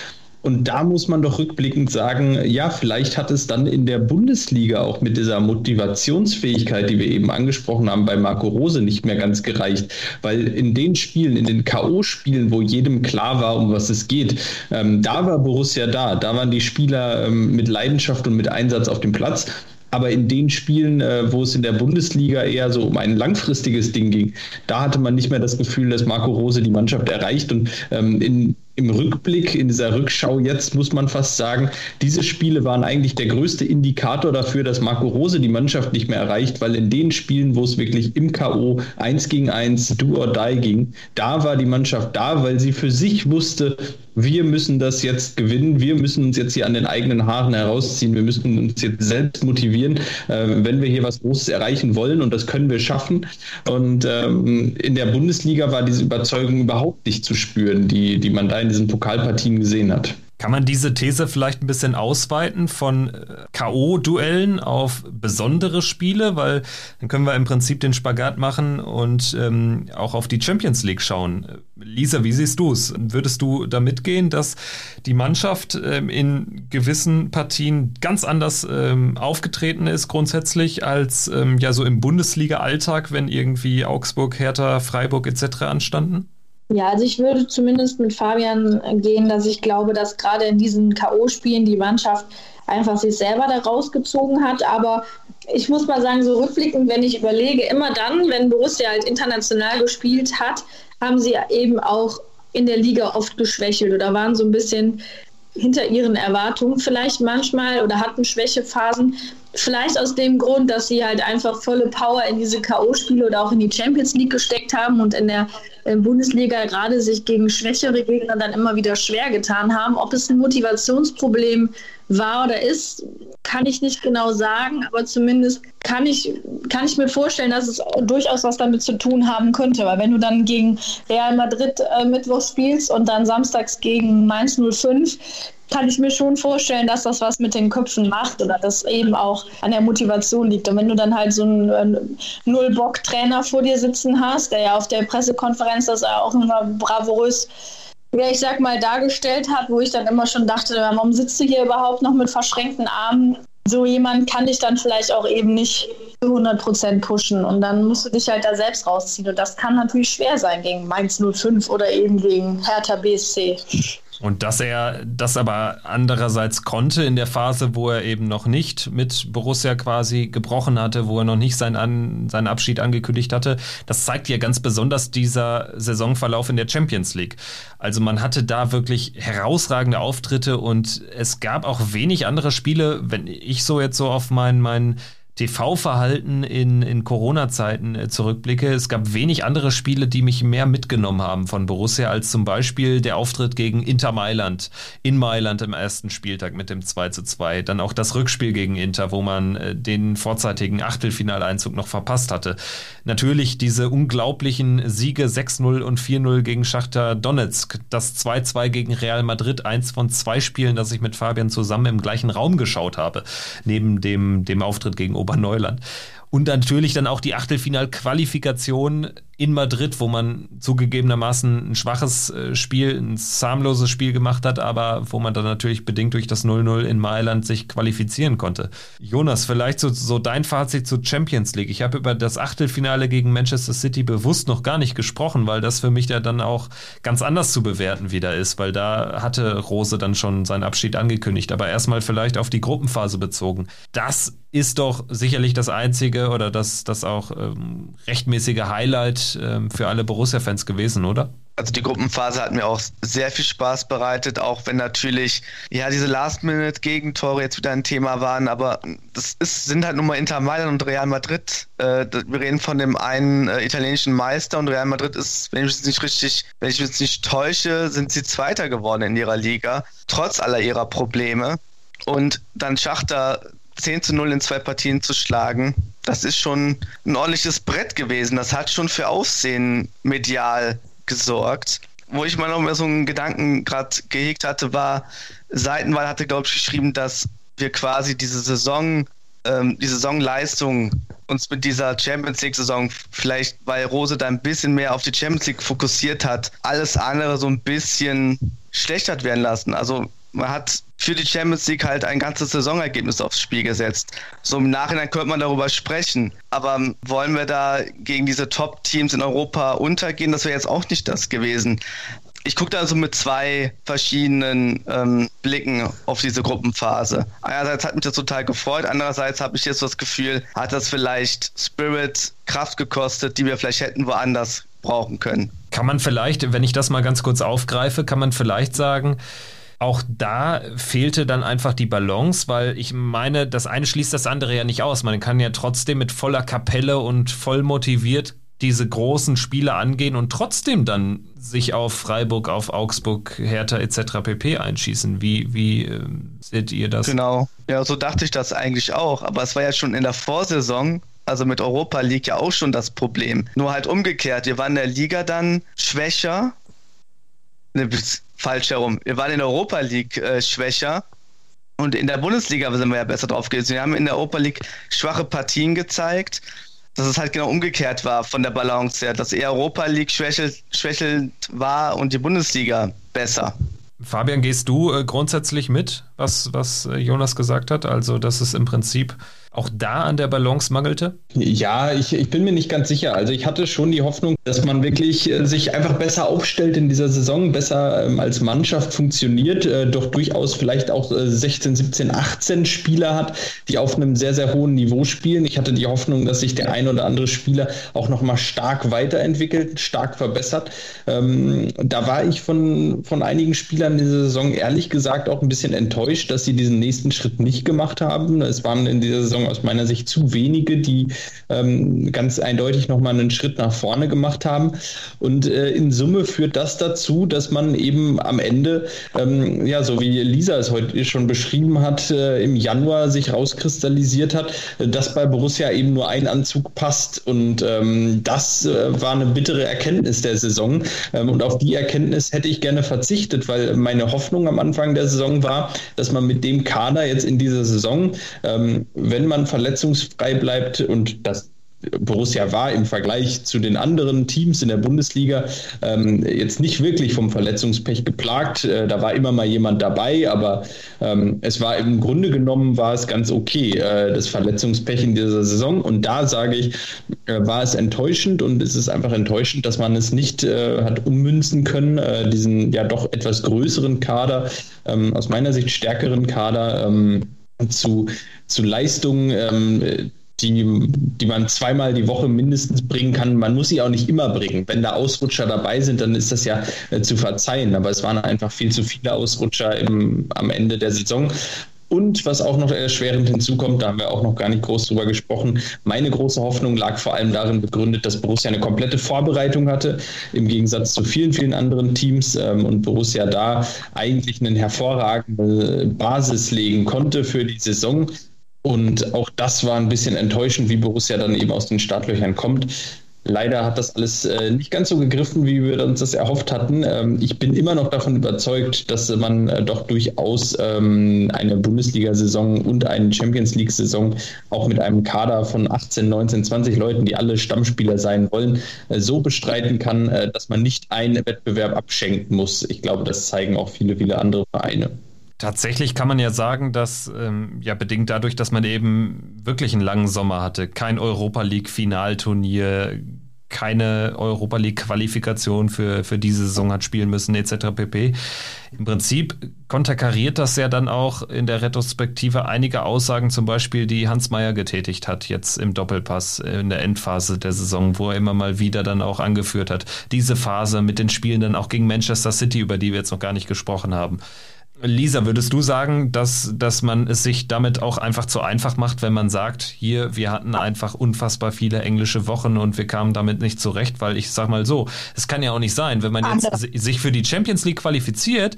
[0.43, 4.81] Und da muss man doch rückblickend sagen, ja, vielleicht hat es dann in der Bundesliga
[4.81, 9.45] auch mit dieser Motivationsfähigkeit, die wir eben angesprochen haben, bei Marco Rose nicht mehr ganz
[9.45, 9.93] gereicht.
[10.21, 14.41] Weil in den Spielen, in den K.O.-Spielen, wo jedem klar war, um was es geht,
[14.73, 16.17] ähm, da war Borussia da.
[16.17, 19.47] Da waren die Spieler ähm, mit Leidenschaft und mit Einsatz auf dem Platz.
[19.93, 23.93] Aber in den Spielen, äh, wo es in der Bundesliga eher so um ein langfristiges
[23.93, 24.33] Ding ging,
[24.67, 27.53] da hatte man nicht mehr das Gefühl, dass Marco Rose die Mannschaft erreicht.
[27.53, 31.71] Und ähm, in, im Rückblick, in dieser Rückschau jetzt muss man fast sagen,
[32.01, 36.21] diese Spiele waren eigentlich der größte Indikator dafür, dass Marco Rose die Mannschaft nicht mehr
[36.21, 38.81] erreicht, weil in den Spielen, wo es wirklich im K.O.
[38.97, 42.91] eins gegen eins, do or die ging, da war die Mannschaft da, weil sie für
[42.91, 43.77] sich wusste,
[44.15, 48.15] wir müssen das jetzt gewinnen, wir müssen uns jetzt hier an den eigenen Haaren herausziehen,
[48.15, 49.97] wir müssen uns jetzt selbst motivieren,
[50.29, 53.27] äh, wenn wir hier was Großes erreichen wollen und das können wir schaffen.
[53.69, 58.49] Und ähm, in der Bundesliga war diese Überzeugung überhaupt nicht zu spüren, die, die man
[58.49, 60.15] da in diesen Pokalpartien gesehen hat.
[60.43, 66.35] Kann man diese These vielleicht ein bisschen ausweiten von äh, K.O.-Duellen auf besondere Spiele?
[66.35, 66.63] Weil
[66.99, 71.01] dann können wir im Prinzip den Spagat machen und ähm, auch auf die Champions League
[71.01, 71.47] schauen.
[71.77, 72.93] Lisa, wie siehst du es?
[72.99, 74.57] Würdest du da mitgehen, dass
[75.07, 81.73] die Mannschaft ähm, in gewissen Partien ganz anders ähm, aufgetreten ist grundsätzlich als ähm, ja
[81.73, 85.63] so im Bundesliga-Alltag, wenn irgendwie Augsburg, Hertha, Freiburg etc.
[85.63, 86.32] anstanden?
[86.73, 90.95] Ja, also ich würde zumindest mit Fabian gehen, dass ich glaube, dass gerade in diesen
[90.95, 92.27] K.O.-Spielen die Mannschaft
[92.67, 94.65] einfach sich selber da rausgezogen hat.
[94.65, 95.05] Aber
[95.53, 99.81] ich muss mal sagen, so rückblickend, wenn ich überlege, immer dann, wenn Borussia halt international
[99.81, 100.65] gespielt hat,
[101.01, 102.19] haben sie eben auch
[102.53, 105.03] in der Liga oft geschwächelt oder waren so ein bisschen
[105.55, 109.17] hinter ihren Erwartungen vielleicht manchmal oder hatten Schwächephasen.
[109.55, 113.53] Vielleicht aus dem Grund, dass sie halt einfach volle Power in diese K.O.-Spiele oder auch
[113.53, 115.47] in die Champions League gesteckt haben und in der
[115.85, 119.97] äh, Bundesliga gerade sich gegen schwächere Gegner dann immer wieder schwer getan haben.
[119.97, 121.69] Ob es ein Motivationsproblem
[122.09, 123.05] war oder ist,
[123.43, 126.33] kann ich nicht genau sagen, aber zumindest kann ich,
[126.69, 129.85] kann ich mir vorstellen, dass es durchaus was damit zu tun haben könnte.
[129.85, 130.79] Weil wenn du dann gegen
[131.09, 135.19] Real Madrid äh, Mittwoch spielst und dann samstags gegen Mainz 05,
[135.73, 139.15] kann ich mir schon vorstellen, dass das was mit den Köpfen macht oder das eben
[139.15, 140.69] auch an der Motivation liegt.
[140.69, 142.01] Und wenn du dann halt so einen äh,
[142.45, 147.49] Null-Bock-Trainer vor dir sitzen hast, der ja auf der Pressekonferenz das auch immer bravourös
[148.15, 151.45] ja, ich sag mal, dargestellt hat, wo ich dann immer schon dachte, warum sitzt du
[151.45, 153.39] hier überhaupt noch mit verschränkten Armen?
[153.67, 155.89] So jemand kann dich dann vielleicht auch eben nicht
[156.21, 159.57] zu 100 Prozent pushen und dann musst du dich halt da selbst rausziehen und das
[159.57, 163.57] kann natürlich schwer sein gegen Mainz 05 oder eben gegen Hertha BSC.
[164.23, 168.91] Und dass er das aber andererseits konnte in der Phase, wo er eben noch nicht
[168.93, 173.57] mit Borussia quasi gebrochen hatte, wo er noch nicht seinen, An seinen Abschied angekündigt hatte,
[173.87, 177.35] das zeigt ja ganz besonders dieser Saisonverlauf in der Champions League.
[177.79, 183.27] Also man hatte da wirklich herausragende Auftritte und es gab auch wenig andere Spiele, wenn
[183.27, 185.01] ich so jetzt so auf meinen, meinen
[185.35, 191.23] TV-Verhalten in, in Corona-Zeiten äh, zurückblicke, es gab wenig andere Spiele, die mich mehr mitgenommen
[191.23, 194.71] haben von Borussia, als zum Beispiel der Auftritt gegen Inter Mailand
[195.03, 197.63] in Mailand im ersten Spieltag mit dem 2 zu 2.
[197.63, 202.57] Dann auch das Rückspiel gegen Inter, wo man äh, den vorzeitigen Achtelfinaleinzug noch verpasst hatte.
[203.05, 209.65] Natürlich diese unglaublichen Siege 6-0 und 4-0 gegen Schachter Donetsk, das 2-2 gegen Real Madrid,
[209.65, 213.25] eins von zwei Spielen, das ich mit Fabian zusammen im gleichen Raum geschaut habe,
[213.65, 215.81] neben dem, dem Auftritt gegen Oberneuland.
[216.31, 219.11] Und natürlich dann auch die Achtelfinalqualifikation
[219.43, 225.03] in Madrid, wo man zugegebenermaßen ein schwaches äh, Spiel, ein zahmloses Spiel gemacht hat, aber
[225.11, 228.71] wo man dann natürlich bedingt durch das 0-0 in Mailand sich qualifizieren konnte.
[229.01, 231.71] Jonas, vielleicht so, so dein Fazit zur Champions League.
[231.71, 235.81] Ich habe über das Achtelfinale gegen Manchester City bewusst noch gar nicht gesprochen, weil das
[235.81, 236.69] für mich ja dann auch
[237.03, 241.51] ganz anders zu bewerten wieder ist, weil da hatte Rose dann schon seinen Abschied angekündigt.
[241.51, 243.67] Aber erstmal vielleicht auf die Gruppenphase bezogen.
[243.91, 249.89] Das ist doch sicherlich das einzige oder das, das auch ähm, rechtmäßige Highlight ähm, für
[249.89, 251.31] alle Borussia-Fans gewesen, oder?
[251.57, 256.07] Also die Gruppenphase hat mir auch sehr viel Spaß bereitet, auch wenn natürlich ja diese
[256.07, 258.81] Last-Minute-Gegentore jetzt wieder ein Thema waren, aber
[259.13, 261.69] das ist, sind halt nun mal Inter Mailand und Real Madrid.
[261.77, 265.73] Äh, wir reden von dem einen äh, italienischen Meister und Real Madrid ist, wenn ich
[265.73, 269.85] es nicht richtig, wenn ich es nicht täusche, sind sie Zweiter geworden in ihrer Liga,
[270.07, 271.59] trotz aller ihrer Probleme.
[272.07, 273.41] Und dann Schachter
[273.77, 276.77] 10 zu 0 in zwei Partien zu schlagen, das ist schon
[277.07, 278.37] ein ordentliches Brett gewesen.
[278.37, 281.81] Das hat schon für Aufsehen medial gesorgt.
[282.09, 285.05] Wo ich mal noch mal so einen Gedanken gerade gehegt hatte, war,
[285.49, 289.07] Seitenwahl hatte, glaube ich, geschrieben, dass wir quasi diese Saison,
[289.45, 290.91] ähm, die Saisonleistung
[291.29, 295.47] uns mit dieser Champions League-Saison, vielleicht weil Rose da ein bisschen mehr auf die Champions
[295.47, 298.39] League fokussiert hat, alles andere so ein bisschen
[298.73, 299.73] schlechter werden lassen.
[299.73, 304.13] Also man hat für die Champions League halt ein ganzes Saisonergebnis aufs Spiel gesetzt.
[304.43, 306.33] So im Nachhinein könnte man darüber sprechen.
[306.51, 310.31] Aber wollen wir da gegen diese Top-Teams in Europa untergehen?
[310.31, 311.81] Das wäre jetzt auch nicht das gewesen.
[312.45, 317.27] Ich gucke da so mit zwei verschiedenen ähm, Blicken auf diese Gruppenphase.
[317.43, 321.53] Einerseits hat mich das total gefreut, andererseits habe ich jetzt das Gefühl, hat das vielleicht
[321.59, 325.51] Spirit Kraft gekostet, die wir vielleicht hätten woanders brauchen können.
[325.71, 329.19] Kann man vielleicht, wenn ich das mal ganz kurz aufgreife, kann man vielleicht sagen,
[329.83, 334.55] auch da fehlte dann einfach die Balance, weil ich meine, das eine schließt das andere
[334.57, 335.03] ja nicht aus.
[335.03, 340.31] Man kann ja trotzdem mit voller Kapelle und voll motiviert diese großen Spiele angehen und
[340.31, 344.21] trotzdem dann sich auf Freiburg, auf Augsburg, Hertha etc.
[344.23, 344.59] pp.
[344.59, 345.21] einschießen.
[345.21, 346.01] Wie, wie äh,
[346.41, 347.07] seht ihr das?
[347.07, 349.25] Genau, ja, so dachte ich das eigentlich auch.
[349.25, 352.73] Aber es war ja schon in der Vorsaison also mit Europa League ja auch schon
[352.73, 353.47] das Problem.
[353.55, 356.53] Nur halt umgekehrt, wir waren in der Liga dann schwächer.
[357.75, 357.89] Ne,
[358.37, 358.99] falsch herum.
[359.05, 361.05] Wir waren in der Europa League äh, schwächer.
[361.79, 363.73] Und in der Bundesliga sind wir ja besser drauf gewesen.
[363.73, 364.61] Wir haben in der Europa League
[364.91, 366.43] schwache Partien gezeigt,
[366.95, 370.63] dass es halt genau umgekehrt war von der Balance her, dass eher Europa League schwächelt,
[370.71, 373.57] schwächelt war und die Bundesliga besser.
[374.03, 377.87] Fabian, gehst du äh, grundsätzlich mit, was, was äh, Jonas gesagt hat?
[377.87, 379.17] Also, dass es im Prinzip
[379.53, 381.19] auch da an der Balance mangelte?
[381.35, 383.15] Ja, ich, ich bin mir nicht ganz sicher.
[383.15, 386.89] Also ich hatte schon die Hoffnung, dass man wirklich äh, sich einfach besser aufstellt in
[386.89, 392.15] dieser Saison, besser ähm, als Mannschaft funktioniert, äh, doch durchaus vielleicht auch äh, 16, 17,
[392.15, 393.37] 18 Spieler hat,
[393.69, 395.45] die auf einem sehr, sehr hohen Niveau spielen.
[395.45, 399.79] Ich hatte die Hoffnung, dass sich der ein oder andere Spieler auch nochmal stark weiterentwickelt,
[399.81, 400.71] stark verbessert.
[401.07, 405.75] Ähm, da war ich von, von einigen Spielern dieser Saison ehrlich gesagt auch ein bisschen
[405.75, 408.41] enttäuscht, dass sie diesen nächsten Schritt nicht gemacht haben.
[408.41, 411.09] Es waren in dieser Saison Saison aus meiner Sicht zu wenige, die
[411.49, 414.73] ähm, ganz eindeutig nochmal einen Schritt nach vorne gemacht haben.
[415.19, 418.87] Und äh, in Summe führt das dazu, dass man eben am Ende,
[419.19, 424.35] ähm, ja, so wie Lisa es heute schon beschrieben hat, äh, im Januar sich rauskristallisiert
[424.35, 427.27] hat, dass bei Borussia eben nur ein Anzug passt.
[427.27, 430.83] Und ähm, das äh, war eine bittere Erkenntnis der Saison.
[431.13, 435.09] Ähm, und auf die Erkenntnis hätte ich gerne verzichtet, weil meine Hoffnung am Anfang der
[435.09, 438.13] Saison war, dass man mit dem Kader jetzt in dieser Saison,
[438.45, 441.51] ähm, wenn man man verletzungsfrei bleibt und das
[442.01, 445.45] Borussia war im Vergleich zu den anderen Teams in der Bundesliga
[445.83, 448.65] ähm, jetzt nicht wirklich vom Verletzungspech geplagt.
[448.65, 450.63] Äh, da war immer mal jemand dabei, aber
[451.01, 455.43] ähm, es war im Grunde genommen war es ganz okay, äh, das Verletzungspech in dieser
[455.43, 455.81] Saison.
[455.81, 456.75] Und da sage ich,
[457.27, 461.05] äh, war es enttäuschend und es ist einfach enttäuschend, dass man es nicht äh, hat
[461.05, 464.49] ummünzen können, äh, diesen ja doch etwas größeren Kader,
[464.85, 467.23] ähm, aus meiner Sicht stärkeren Kader ähm,
[467.69, 468.07] zu,
[468.47, 470.11] zu Leistungen, ähm,
[470.41, 473.37] die, die man zweimal die Woche mindestens bringen kann.
[473.37, 474.65] Man muss sie auch nicht immer bringen.
[474.67, 477.75] Wenn da Ausrutscher dabei sind, dann ist das ja äh, zu verzeihen.
[477.75, 481.31] Aber es waren einfach viel zu viele Ausrutscher im, am Ende der Saison.
[481.93, 485.05] Und was auch noch erschwerend hinzukommt, da haben wir auch noch gar nicht groß drüber
[485.05, 489.99] gesprochen, meine große Hoffnung lag vor allem darin begründet, dass Borussia eine komplette Vorbereitung hatte,
[490.33, 496.51] im Gegensatz zu vielen, vielen anderen Teams ähm, und Borussia da eigentlich eine hervorragende Basis
[496.51, 498.11] legen konnte für die Saison.
[498.63, 502.69] Und auch das war ein bisschen enttäuschend, wie Borussia dann eben aus den Startlöchern kommt.
[503.25, 506.83] Leider hat das alles äh, nicht ganz so gegriffen, wie wir uns das erhofft hatten.
[506.85, 512.63] Ähm, ich bin immer noch davon überzeugt, dass man äh, doch durchaus ähm, eine Bundesliga-Saison
[512.63, 514.17] und eine Champions League-Saison
[514.51, 518.99] auch mit einem Kader von 18, 19, 20 Leuten, die alle Stammspieler sein wollen, äh,
[518.99, 522.65] so bestreiten kann, äh, dass man nicht einen Wettbewerb abschenken muss.
[522.65, 524.91] Ich glaube, das zeigen auch viele, viele andere Vereine.
[525.43, 529.83] Tatsächlich kann man ja sagen, dass ähm, ja bedingt dadurch, dass man eben wirklich einen
[529.83, 533.01] langen Sommer hatte, kein Europa League Finalturnier,
[533.49, 537.75] keine Europa League Qualifikation für, für diese Saison hat spielen müssen, etc.
[537.75, 538.13] pp.
[538.71, 539.37] Im Prinzip
[539.67, 544.53] konterkariert das ja dann auch in der Retrospektive einige Aussagen, zum Beispiel, die Hans Meyer
[544.53, 548.85] getätigt hat, jetzt im Doppelpass in der Endphase der Saison, wo er immer mal wieder
[548.85, 549.87] dann auch angeführt hat.
[550.13, 553.19] Diese Phase mit den Spielen dann auch gegen Manchester City, über die wir jetzt noch
[553.19, 554.19] gar nicht gesprochen haben.
[554.83, 559.03] Lisa, würdest du sagen, dass, dass man es sich damit auch einfach zu einfach macht,
[559.03, 563.41] wenn man sagt, hier, wir hatten einfach unfassbar viele englische Wochen und wir kamen damit
[563.41, 566.25] nicht zurecht, weil ich sag mal so, es kann ja auch nicht sein, wenn man
[566.25, 568.57] jetzt sich für die Champions League qualifiziert,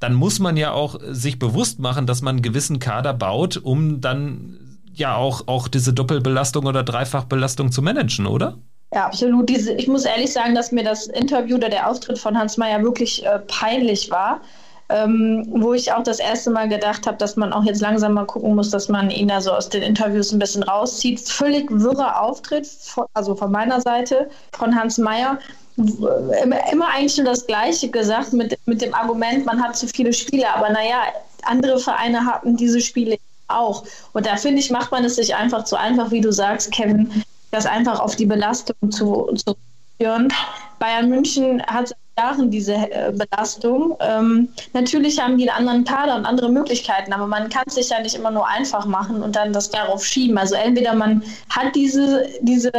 [0.00, 4.00] dann muss man ja auch sich bewusst machen, dass man einen gewissen Kader baut, um
[4.00, 4.58] dann
[4.94, 8.58] ja auch, auch diese Doppelbelastung oder Dreifachbelastung zu managen, oder?
[8.94, 9.48] Ja, absolut.
[9.48, 12.82] Diese, ich muss ehrlich sagen, dass mir das Interview oder der Auftritt von Hans Meyer
[12.82, 14.40] wirklich äh, peinlich war
[14.88, 18.24] ähm, wo ich auch das erste Mal gedacht habe, dass man auch jetzt langsam mal
[18.24, 21.20] gucken muss, dass man ihn da so aus den Interviews ein bisschen rauszieht.
[21.20, 22.68] Völlig wirrer Auftritt,
[23.14, 25.38] also von meiner Seite, von Hans Meyer.
[25.76, 30.12] immer, immer eigentlich nur das Gleiche gesagt mit, mit dem Argument, man hat zu viele
[30.12, 30.48] Spiele.
[30.54, 31.02] Aber naja,
[31.42, 33.16] andere Vereine hatten diese Spiele
[33.48, 33.84] auch.
[34.12, 37.24] Und da finde ich, macht man es sich einfach zu einfach, wie du sagst, Kevin,
[37.50, 39.56] das einfach auf die Belastung zu, zu
[39.98, 40.32] führen.
[40.78, 43.96] Bayern München hat Jahren diese äh, Belastung.
[44.00, 47.90] Ähm, natürlich haben die einen anderen Kader und andere Möglichkeiten, aber man kann es sich
[47.90, 50.38] ja nicht immer nur einfach machen und dann das darauf schieben.
[50.38, 52.72] Also entweder man hat diese, diese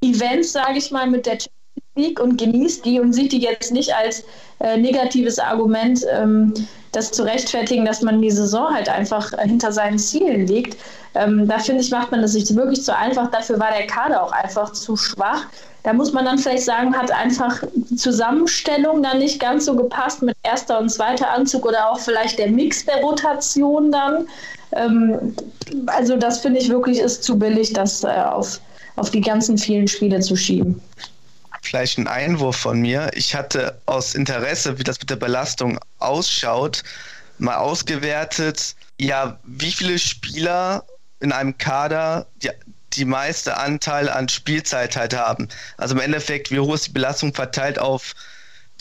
[0.00, 3.72] Events, sage ich mal, mit der Champions League und genießt die und sieht die jetzt
[3.72, 4.24] nicht als
[4.60, 6.54] äh, negatives Argument, ähm,
[6.92, 10.78] das zu rechtfertigen, dass man die Saison halt einfach äh, hinter seinen Zielen liegt.
[11.14, 13.30] Ähm, da finde ich, macht man das sich wirklich zu einfach.
[13.30, 15.46] Dafür war der Kader auch einfach zu schwach.
[15.86, 20.20] Da muss man dann vielleicht sagen, hat einfach die Zusammenstellung dann nicht ganz so gepasst
[20.20, 24.26] mit erster und zweiter Anzug oder auch vielleicht der Mix der Rotation dann.
[24.72, 25.36] Ähm,
[25.86, 28.60] also das finde ich wirklich ist zu billig, das äh, auf,
[28.96, 30.82] auf die ganzen vielen Spiele zu schieben.
[31.62, 33.08] Vielleicht ein Einwurf von mir.
[33.14, 36.82] Ich hatte aus Interesse, wie das mit der Belastung ausschaut,
[37.38, 40.82] mal ausgewertet, ja, wie viele Spieler
[41.20, 42.50] in einem Kader die,
[42.96, 45.48] die meiste Anteil an Spielzeit halt haben.
[45.76, 48.14] Also im Endeffekt, wie hoch ist die Belastung verteilt auf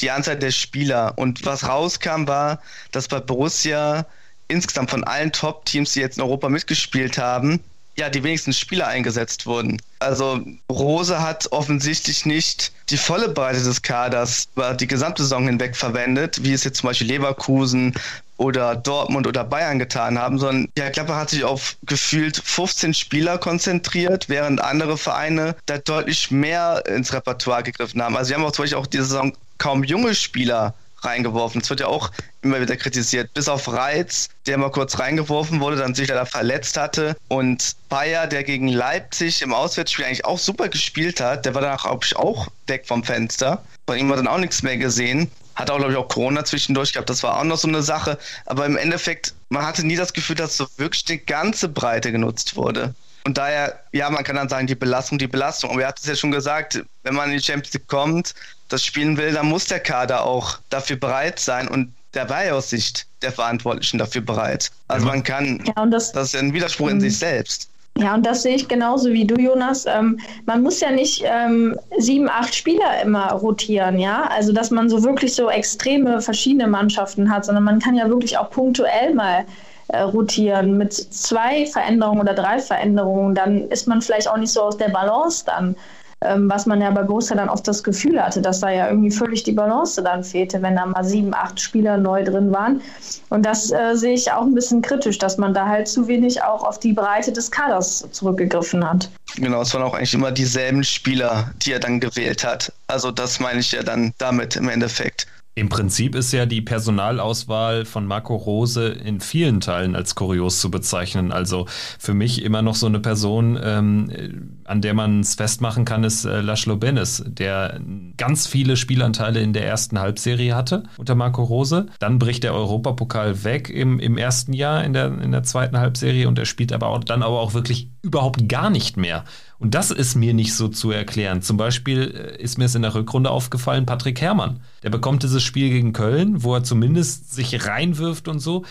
[0.01, 1.13] die Anzahl der Spieler.
[1.17, 2.61] Und was rauskam, war,
[2.91, 4.05] dass bei Borussia
[4.47, 7.59] insgesamt von allen Top-Teams, die jetzt in Europa mitgespielt haben,
[7.97, 9.81] ja, die wenigsten Spieler eingesetzt wurden.
[9.99, 15.77] Also Rose hat offensichtlich nicht die volle Breite des Kaders über die gesamte Saison hinweg
[15.77, 17.93] verwendet, wie es jetzt zum Beispiel Leverkusen,
[18.37, 23.37] oder Dortmund oder Bayern getan haben, sondern ja, Klapper hat sich auf gefühlt 15 Spieler
[23.37, 28.17] konzentriert, während andere Vereine da deutlich mehr ins Repertoire gegriffen haben.
[28.17, 30.73] Also sie haben auch zum Beispiel auch diese Saison kaum junge Spieler
[31.05, 31.61] reingeworfen.
[31.61, 32.11] Das wird ja auch
[32.41, 33.33] immer wieder kritisiert.
[33.33, 37.15] Bis auf Reiz, der mal kurz reingeworfen wurde, dann sich leider verletzt hatte.
[37.27, 41.85] Und Bayer, der gegen Leipzig im Auswärtsspiel eigentlich auch super gespielt hat, der war danach,
[41.85, 43.63] auch weg vom Fenster.
[43.87, 45.31] Von ihm hat dann auch nichts mehr gesehen.
[45.55, 47.09] Hat auch, glaube ich, auch Corona zwischendurch gehabt.
[47.09, 48.17] Das war auch noch so eine Sache.
[48.45, 52.55] Aber im Endeffekt, man hatte nie das Gefühl, dass so wirklich die ganze Breite genutzt
[52.55, 52.93] wurde.
[53.25, 55.71] Und daher, ja, man kann dann sagen, die Belastung, die Belastung.
[55.71, 58.35] Aber er hat es ja schon gesagt, wenn man in die Champions League kommt,
[58.69, 61.67] das spielen will, dann muss der Kader auch dafür bereit sein.
[61.67, 64.71] Und der war ja aus Sicht der Verantwortlichen dafür bereit.
[64.87, 67.69] Also man kann, ja, das, das, ist ein Widerspruch in sich selbst.
[67.97, 69.85] Ja, und das sehe ich genauso wie du, Jonas.
[69.85, 74.23] Ähm, man muss ja nicht ähm, sieben, acht Spieler immer rotieren, ja.
[74.23, 78.37] Also, dass man so wirklich so extreme verschiedene Mannschaften hat, sondern man kann ja wirklich
[78.37, 79.45] auch punktuell mal
[79.87, 83.33] äh, rotieren mit zwei Veränderungen oder drei Veränderungen.
[83.33, 85.75] Dann ist man vielleicht auch nicht so aus der Balance dann
[86.21, 89.11] ähm, was man ja bei Borussia dann oft das Gefühl hatte, dass da ja irgendwie
[89.11, 92.81] völlig die Balance dann fehlte, wenn da mal sieben, acht Spieler neu drin waren.
[93.29, 96.41] Und das äh, sehe ich auch ein bisschen kritisch, dass man da halt zu wenig
[96.43, 99.09] auch auf die Breite des Kaders zurückgegriffen hat.
[99.35, 102.71] Genau, es waren auch eigentlich immer dieselben Spieler, die er dann gewählt hat.
[102.87, 105.27] Also das meine ich ja dann damit im Endeffekt.
[105.57, 110.69] Im Prinzip ist ja die Personalauswahl von Marco Rose in vielen Teilen als kurios zu
[110.69, 111.31] bezeichnen.
[111.31, 111.65] Also
[111.97, 116.25] für mich immer noch so eine Person, ähm, an der man es festmachen kann, ist
[116.25, 117.79] äh, Laszlo Benes, der
[118.17, 121.85] ganz viele Spielanteile in der ersten Halbserie hatte unter Marco Rose.
[121.99, 126.27] Dann bricht der Europapokal weg im, im ersten Jahr in der, in der zweiten Halbserie
[126.27, 129.23] und er spielt aber auch, dann aber auch wirklich überhaupt gar nicht mehr.
[129.59, 131.41] Und das ist mir nicht so zu erklären.
[131.41, 134.61] Zum Beispiel äh, ist mir es in der Rückrunde aufgefallen, Patrick Herrmann.
[134.83, 138.63] Der bekommt dieses Spiel gegen Köln, wo er zumindest sich reinwirft und so.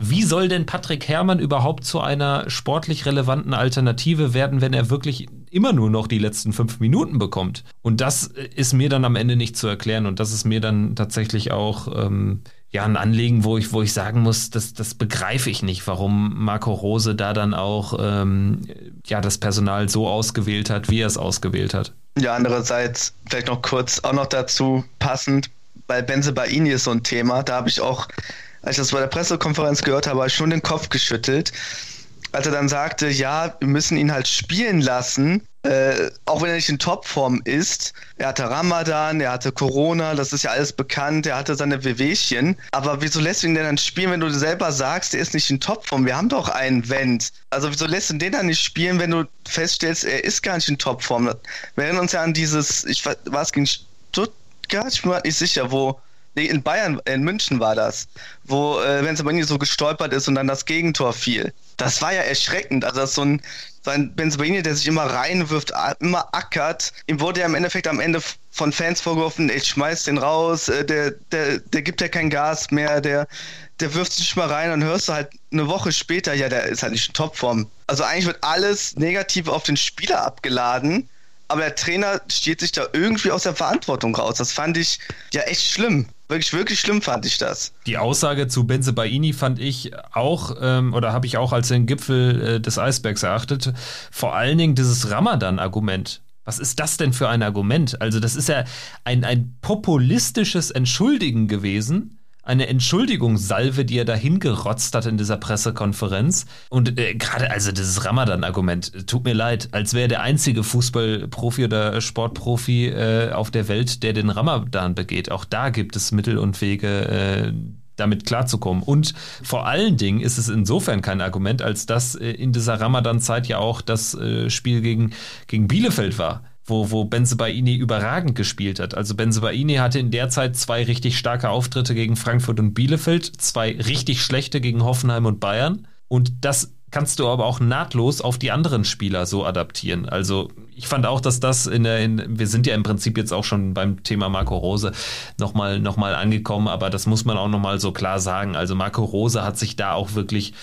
[0.00, 5.26] Wie soll denn Patrick Herrmann überhaupt zu einer sportlich relevanten Alternative werden, wenn er wirklich
[5.50, 7.64] immer nur noch die letzten fünf Minuten bekommt?
[7.82, 10.06] Und das äh, ist mir dann am Ende nicht zu erklären.
[10.06, 13.92] Und das ist mir dann tatsächlich auch ähm, ja ein Anliegen, wo ich, wo ich
[13.92, 18.62] sagen muss, das, das begreife ich nicht, warum Marco Rose da dann auch ähm,
[19.06, 21.92] ja das Personal so ausgewählt hat, wie er es ausgewählt hat.
[22.18, 25.50] Ja, andererseits vielleicht noch kurz auch noch dazu passend,
[25.86, 28.08] weil Benze Baini ist so ein Thema, da habe ich auch,
[28.62, 31.52] als ich das bei der Pressekonferenz gehört habe, schon den Kopf geschüttelt,
[32.32, 36.56] als er dann sagte, ja, wir müssen ihn halt spielen lassen, äh, auch wenn er
[36.56, 37.92] nicht in Topform ist.
[38.16, 42.56] Er hatte Ramadan, er hatte Corona, das ist ja alles bekannt, er hatte seine Wehwehchen.
[42.70, 45.50] Aber wieso lässt du ihn denn dann spielen, wenn du selber sagst, er ist nicht
[45.50, 46.06] in Topform?
[46.06, 47.32] Wir haben doch einen Wendt.
[47.50, 50.68] Also wieso lässt du den dann nicht spielen, wenn du feststellst, er ist gar nicht
[50.68, 51.26] in Topform?
[51.26, 55.38] Wir erinnern uns ja an dieses, ich war es gegen Stuttgart, ich bin mir nicht
[55.38, 56.00] sicher, wo
[56.34, 58.06] in Bayern, in München war das,
[58.44, 61.52] wo äh, Benzemaini so gestolpert ist und dann das Gegentor fiel.
[61.76, 62.84] Das war ja erschreckend.
[62.84, 63.42] Also das ist so ein,
[63.84, 66.92] so ein Benzemaini, der sich immer reinwirft, immer ackert.
[67.06, 68.20] Ihm wurde ja im Endeffekt am Ende
[68.50, 72.70] von Fans vorgeworfen, ich schmeiß den raus, äh, der, der, der gibt ja kein Gas
[72.70, 73.26] mehr, der,
[73.80, 76.82] der wirft sich mal rein und hörst du halt eine Woche später, ja, der ist
[76.82, 77.70] halt nicht in Topform.
[77.86, 81.08] Also eigentlich wird alles negativ auf den Spieler abgeladen
[81.48, 84.36] aber der Trainer steht sich da irgendwie aus der Verantwortung raus.
[84.36, 85.00] Das fand ich
[85.32, 86.06] ja echt schlimm.
[86.28, 87.72] Wirklich, wirklich schlimm fand ich das.
[87.86, 91.86] Die Aussage zu Benze Baini fand ich auch, ähm, oder habe ich auch als den
[91.86, 93.72] Gipfel äh, des Eisbergs erachtet.
[94.10, 96.20] Vor allen Dingen dieses Ramadan-Argument.
[96.44, 98.00] Was ist das denn für ein Argument?
[98.00, 98.64] Also, das ist ja
[99.04, 102.17] ein, ein populistisches Entschuldigen gewesen
[102.48, 106.46] eine Entschuldigungssalve, die er da hingerotzt hat in dieser Pressekonferenz.
[106.70, 112.00] Und äh, gerade, also dieses Ramadan-Argument, tut mir leid, als wäre der einzige Fußballprofi oder
[112.00, 115.30] Sportprofi äh, auf der Welt, der den Ramadan begeht.
[115.30, 117.52] Auch da gibt es Mittel und Wege, äh,
[117.96, 118.82] damit klarzukommen.
[118.82, 119.12] Und
[119.42, 123.58] vor allen Dingen ist es insofern kein Argument, als dass äh, in dieser Ramadan-Zeit ja
[123.58, 125.12] auch das äh, Spiel gegen,
[125.48, 128.94] gegen Bielefeld war wo, wo Benzebaini überragend gespielt hat.
[128.94, 133.76] Also Benzebaini hatte in der Zeit zwei richtig starke Auftritte gegen Frankfurt und Bielefeld, zwei
[133.76, 135.86] richtig schlechte gegen Hoffenheim und Bayern.
[136.08, 140.08] Und das kannst du aber auch nahtlos auf die anderen Spieler so adaptieren.
[140.08, 143.32] Also ich fand auch, dass das in der, in, wir sind ja im Prinzip jetzt
[143.32, 144.92] auch schon beim Thema Marco Rose
[145.38, 148.56] nochmal noch mal angekommen, aber das muss man auch nochmal so klar sagen.
[148.56, 150.54] Also Marco Rose hat sich da auch wirklich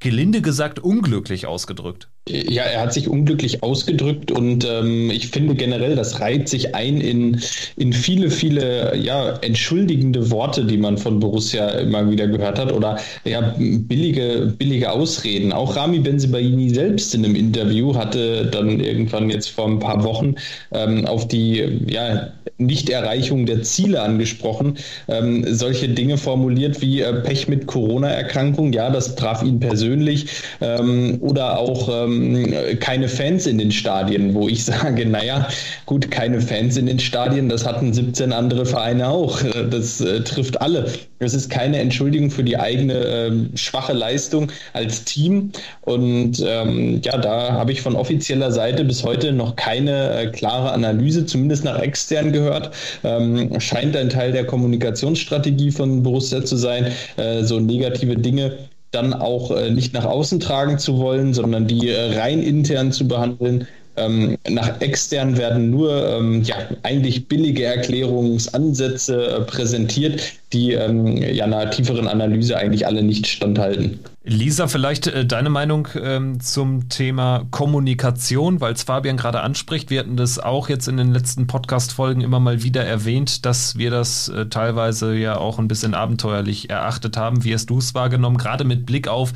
[0.00, 2.08] gelinde gesagt unglücklich ausgedrückt.
[2.26, 7.02] Ja, er hat sich unglücklich ausgedrückt und ähm, ich finde generell, das reiht sich ein
[7.02, 7.38] in,
[7.76, 12.98] in viele, viele ja, entschuldigende Worte, die man von Borussia immer wieder gehört hat oder
[13.24, 15.52] ja, billige, billige Ausreden.
[15.52, 20.36] Auch Rami Benzibaini selbst in einem Interview hatte dann irgendwann jetzt vor ein paar Wochen
[20.72, 24.78] ähm, auf die ja, Nichterreichung der Ziele angesprochen,
[25.08, 30.26] ähm, solche Dinge formuliert wie äh, Pech mit Corona-Erkrankung, ja, das traf ihn persönlich
[30.62, 35.48] ähm, oder auch ähm, keine Fans in den Stadien, wo ich sage, naja,
[35.86, 39.40] gut, keine Fans in den Stadien, das hatten 17 andere Vereine auch.
[39.70, 40.86] Das äh, trifft alle.
[41.20, 45.52] Das ist keine Entschuldigung für die eigene äh, schwache Leistung als Team.
[45.82, 50.72] Und ähm, ja, da habe ich von offizieller Seite bis heute noch keine äh, klare
[50.72, 52.72] Analyse, zumindest nach extern gehört.
[53.04, 58.58] Ähm, scheint ein Teil der Kommunikationsstrategie von Borussia zu sein, äh, so negative Dinge
[58.94, 63.08] dann auch äh, nicht nach außen tragen zu wollen, sondern die äh, rein intern zu
[63.08, 63.66] behandeln.
[63.96, 70.20] Ähm, nach extern werden nur ähm, ja, eigentlich billige Erklärungsansätze äh, präsentiert,
[70.52, 74.00] die ähm, ja einer tieferen Analyse eigentlich alle nicht standhalten.
[74.26, 79.90] Lisa, vielleicht äh, deine Meinung ähm, zum Thema Kommunikation, weil es Fabian gerade anspricht.
[79.90, 83.90] Wir hatten das auch jetzt in den letzten Podcast-Folgen immer mal wieder erwähnt, dass wir
[83.90, 87.44] das äh, teilweise ja auch ein bisschen abenteuerlich erachtet haben.
[87.44, 88.38] Wie hast du es wahrgenommen?
[88.38, 89.34] Gerade mit Blick auf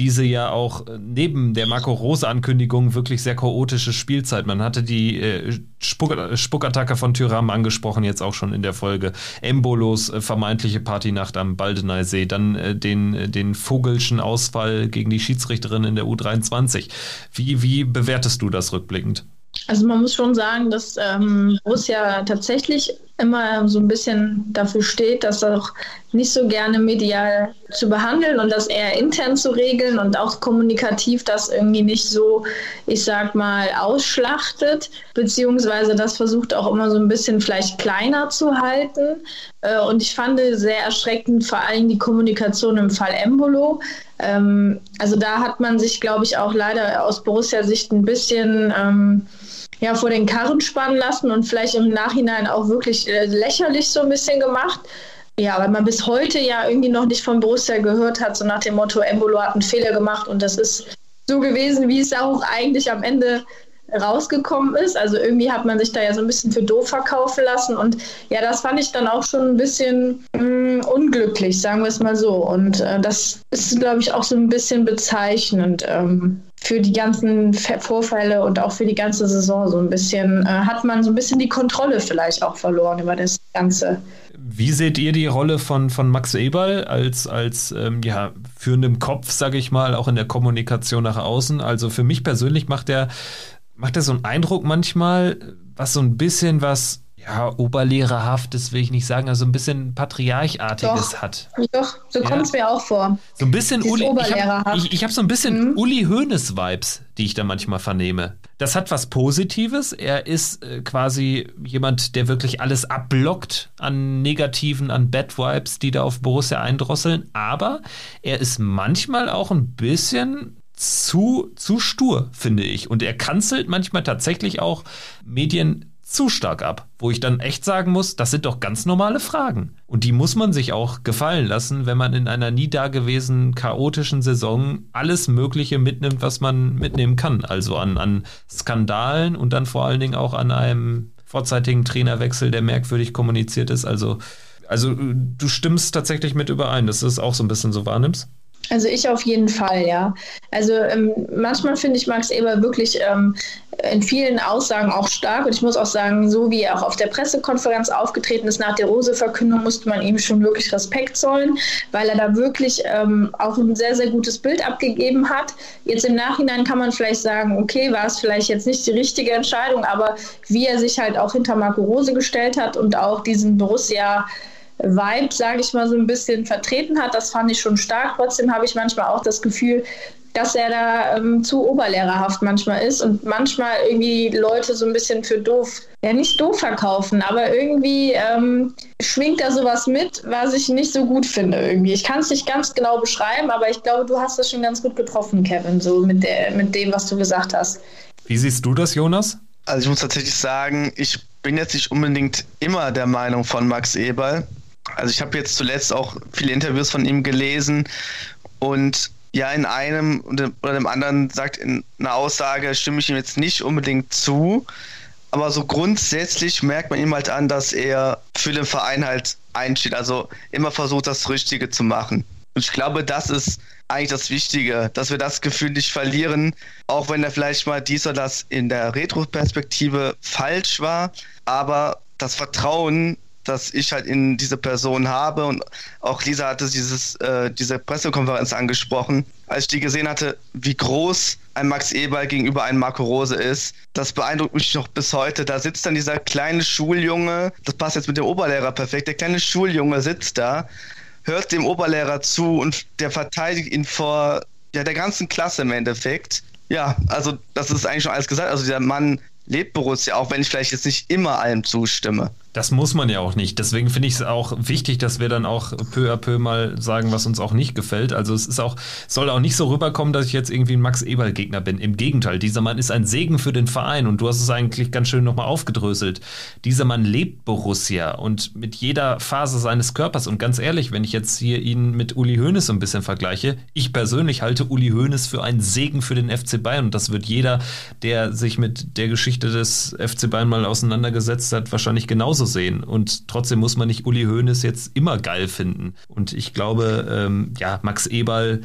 [0.00, 4.46] diese ja auch äh, neben der Marco Rose-Ankündigung wirklich sehr chaotische Spielzeit.
[4.46, 9.12] Man hatte die äh, Spuck Spuckattacke von Tyram angesprochen, jetzt auch schon in der Folge.
[9.42, 15.20] Embolos äh, vermeintliche Partynacht am Baldeneysee, dann äh, den, äh, den Vogelschen Ausfall gegen die
[15.20, 16.88] Schiedsrichterin in der U23.
[17.34, 19.26] Wie, wie bewertest du das rückblickend?
[19.66, 25.22] Also man muss schon sagen, dass ähm, Borussia tatsächlich immer so ein bisschen dafür steht,
[25.24, 25.70] das auch
[26.12, 31.22] nicht so gerne medial zu behandeln und das eher intern zu regeln und auch kommunikativ
[31.22, 32.44] das irgendwie nicht so,
[32.86, 38.56] ich sag mal, ausschlachtet, beziehungsweise das versucht auch immer so ein bisschen vielleicht kleiner zu
[38.56, 39.22] halten.
[39.60, 43.80] Äh, und ich fand sehr erschreckend vor allem die Kommunikation im Fall Embolo.
[44.18, 49.26] Ähm, also da hat man sich, glaube ich, auch leider aus Borussia-Sicht ein bisschen ähm,
[49.80, 54.00] ja, vor den Karren spannen lassen und vielleicht im Nachhinein auch wirklich äh, lächerlich so
[54.00, 54.80] ein bisschen gemacht.
[55.38, 58.60] Ja, weil man bis heute ja irgendwie noch nicht von Borussia gehört hat, so nach
[58.60, 62.42] dem Motto, Embolo hat einen Fehler gemacht und das ist so gewesen, wie es auch
[62.42, 63.42] eigentlich am Ende
[63.98, 64.96] rausgekommen ist.
[64.96, 67.76] Also irgendwie hat man sich da ja so ein bisschen für doof verkaufen lassen.
[67.76, 67.96] Und
[68.28, 72.00] ja, das fand ich dann auch schon ein bisschen mh, mm, unglücklich, sagen wir es
[72.00, 72.34] mal so.
[72.34, 75.84] Und äh, das ist, glaube ich, auch so ein bisschen bezeichnend.
[75.86, 80.48] Ähm, für die ganzen Vorfälle und auch für die ganze Saison so ein bisschen, äh,
[80.48, 84.00] hat man so ein bisschen die Kontrolle vielleicht auch verloren über das Ganze.
[84.36, 89.30] Wie seht ihr die Rolle von, von Max Eberl als, als ähm, ja, führendem Kopf,
[89.30, 91.60] sage ich mal, auch in der Kommunikation nach außen?
[91.60, 93.08] Also für mich persönlich macht er
[93.80, 95.38] macht er so einen Eindruck manchmal,
[95.74, 101.10] was so ein bisschen was, ja, oberlehrerhaftes will ich nicht sagen, also ein bisschen Patriarchartiges
[101.10, 101.48] doch, hat.
[101.72, 102.28] Doch, so ja.
[102.28, 103.18] kommt es mir auch vor.
[103.34, 104.04] So ein bisschen Uli.
[104.04, 105.78] Ich habe ich, hab so ein bisschen mhm.
[105.78, 108.36] Uli Hoeneß-Vibes, die ich da manchmal vernehme.
[108.58, 109.92] Das hat was Positives.
[109.92, 115.90] Er ist äh, quasi jemand, der wirklich alles abblockt an Negativen, an Bad Vibes, die
[115.90, 117.28] da auf Borussia eindrosseln.
[117.32, 117.82] Aber
[118.22, 122.90] er ist manchmal auch ein bisschen zu, zu stur, finde ich.
[122.90, 124.84] Und er kanzelt manchmal tatsächlich auch
[125.24, 129.20] Medien zu stark ab, wo ich dann echt sagen muss, das sind doch ganz normale
[129.20, 129.76] Fragen.
[129.86, 134.20] Und die muss man sich auch gefallen lassen, wenn man in einer nie dagewesenen chaotischen
[134.20, 137.44] Saison alles Mögliche mitnimmt, was man mitnehmen kann.
[137.44, 142.62] Also an, an Skandalen und dann vor allen Dingen auch an einem vorzeitigen Trainerwechsel, der
[142.62, 143.84] merkwürdig kommuniziert ist.
[143.84, 144.18] Also,
[144.66, 148.28] also du stimmst tatsächlich mit überein, dass du es auch so ein bisschen so wahrnimmst?
[148.70, 150.14] Also ich auf jeden Fall, ja.
[150.52, 153.34] Also ähm, manchmal finde ich Max Eber wirklich ähm,
[153.90, 155.46] in vielen Aussagen auch stark.
[155.46, 158.76] Und ich muss auch sagen, so wie er auch auf der Pressekonferenz aufgetreten ist nach
[158.76, 161.58] der Rose-Verkündung, musste man ihm schon wirklich Respekt zollen,
[161.90, 165.52] weil er da wirklich ähm, auch ein sehr, sehr gutes Bild abgegeben hat.
[165.84, 169.32] Jetzt im Nachhinein kann man vielleicht sagen, okay, war es vielleicht jetzt nicht die richtige
[169.32, 170.14] Entscheidung, aber
[170.46, 174.26] wie er sich halt auch hinter Marco Rose gestellt hat und auch diesen Borussia
[174.82, 177.14] Vibe, sage ich mal, so ein bisschen vertreten hat.
[177.14, 178.14] Das fand ich schon stark.
[178.16, 179.84] Trotzdem habe ich manchmal auch das Gefühl,
[180.32, 185.24] dass er da ähm, zu oberlehrerhaft manchmal ist und manchmal irgendwie Leute so ein bisschen
[185.24, 190.68] für doof, ja nicht doof verkaufen, aber irgendwie ähm, schwingt da sowas mit, was ich
[190.68, 191.92] nicht so gut finde irgendwie.
[191.92, 194.82] Ich kann es nicht ganz genau beschreiben, aber ich glaube, du hast das schon ganz
[194.82, 197.80] gut getroffen, Kevin, so mit, der, mit dem, was du gesagt hast.
[198.26, 199.36] Wie siehst du das, Jonas?
[199.66, 203.96] Also ich muss tatsächlich sagen, ich bin jetzt nicht unbedingt immer der Meinung von Max
[203.96, 204.46] Eberl.
[204.96, 207.88] Also ich habe jetzt zuletzt auch viele Interviews von ihm gelesen
[208.58, 213.36] und ja, in einem oder dem anderen sagt in einer Aussage, stimme ich ihm jetzt
[213.36, 214.66] nicht unbedingt zu.
[215.30, 219.94] Aber so grundsätzlich merkt man ihm halt an, dass er für den Verein halt einsteht.
[219.94, 222.24] Also immer versucht, das Richtige zu machen.
[222.54, 226.54] Und ich glaube, das ist eigentlich das Wichtige, dass wir das Gefühl nicht verlieren,
[226.88, 231.12] auch wenn er vielleicht mal dies oder das in der Retro-Perspektive falsch war.
[231.44, 235.44] Aber das Vertrauen das ich halt in diese Person habe.
[235.44, 235.62] Und
[236.00, 239.24] auch Lisa hatte dieses, äh, diese Pressekonferenz angesprochen.
[239.46, 243.74] Als ich die gesehen hatte, wie groß ein Max Eberl gegenüber einem Marco Rose ist,
[243.92, 245.44] das beeindruckt mich noch bis heute.
[245.44, 249.40] Da sitzt dann dieser kleine Schuljunge, das passt jetzt mit dem Oberlehrer perfekt, der kleine
[249.40, 250.68] Schuljunge sitzt da,
[251.24, 254.42] hört dem Oberlehrer zu und der verteidigt ihn vor
[254.74, 256.42] ja, der ganzen Klasse im Endeffekt.
[256.68, 258.48] Ja, also das ist eigentlich schon alles gesagt.
[258.48, 262.30] Also der Mann lebt Borussia, auch wenn ich vielleicht jetzt nicht immer allem zustimme.
[262.52, 263.60] Das muss man ja auch nicht.
[263.60, 267.12] Deswegen finde ich es auch wichtig, dass wir dann auch peu à peu mal sagen,
[267.12, 268.12] was uns auch nicht gefällt.
[268.12, 268.74] Also es ist auch,
[269.06, 271.78] soll auch nicht so rüberkommen, dass ich jetzt irgendwie ein Max Eberl-Gegner bin.
[271.78, 274.90] Im Gegenteil, dieser Mann ist ein Segen für den Verein und du hast es eigentlich
[274.90, 276.20] ganz schön nochmal aufgedröselt.
[276.64, 280.26] Dieser Mann lebt Borussia und mit jeder Phase seines Körpers.
[280.26, 283.58] Und ganz ehrlich, wenn ich jetzt hier ihn mit Uli Hoeneß so ein bisschen vergleiche,
[283.74, 287.26] ich persönlich halte Uli Hoeneß für einen Segen für den FC Bayern und das wird
[287.26, 287.60] jeder,
[288.02, 292.82] der sich mit der Geschichte des FC Bayern mal auseinandergesetzt hat, wahrscheinlich genauso genauso sehen.
[292.82, 295.94] Und trotzdem muss man nicht Uli Hoeneß jetzt immer geil finden.
[296.08, 298.62] Und ich glaube, ähm, ja, Max Eberl.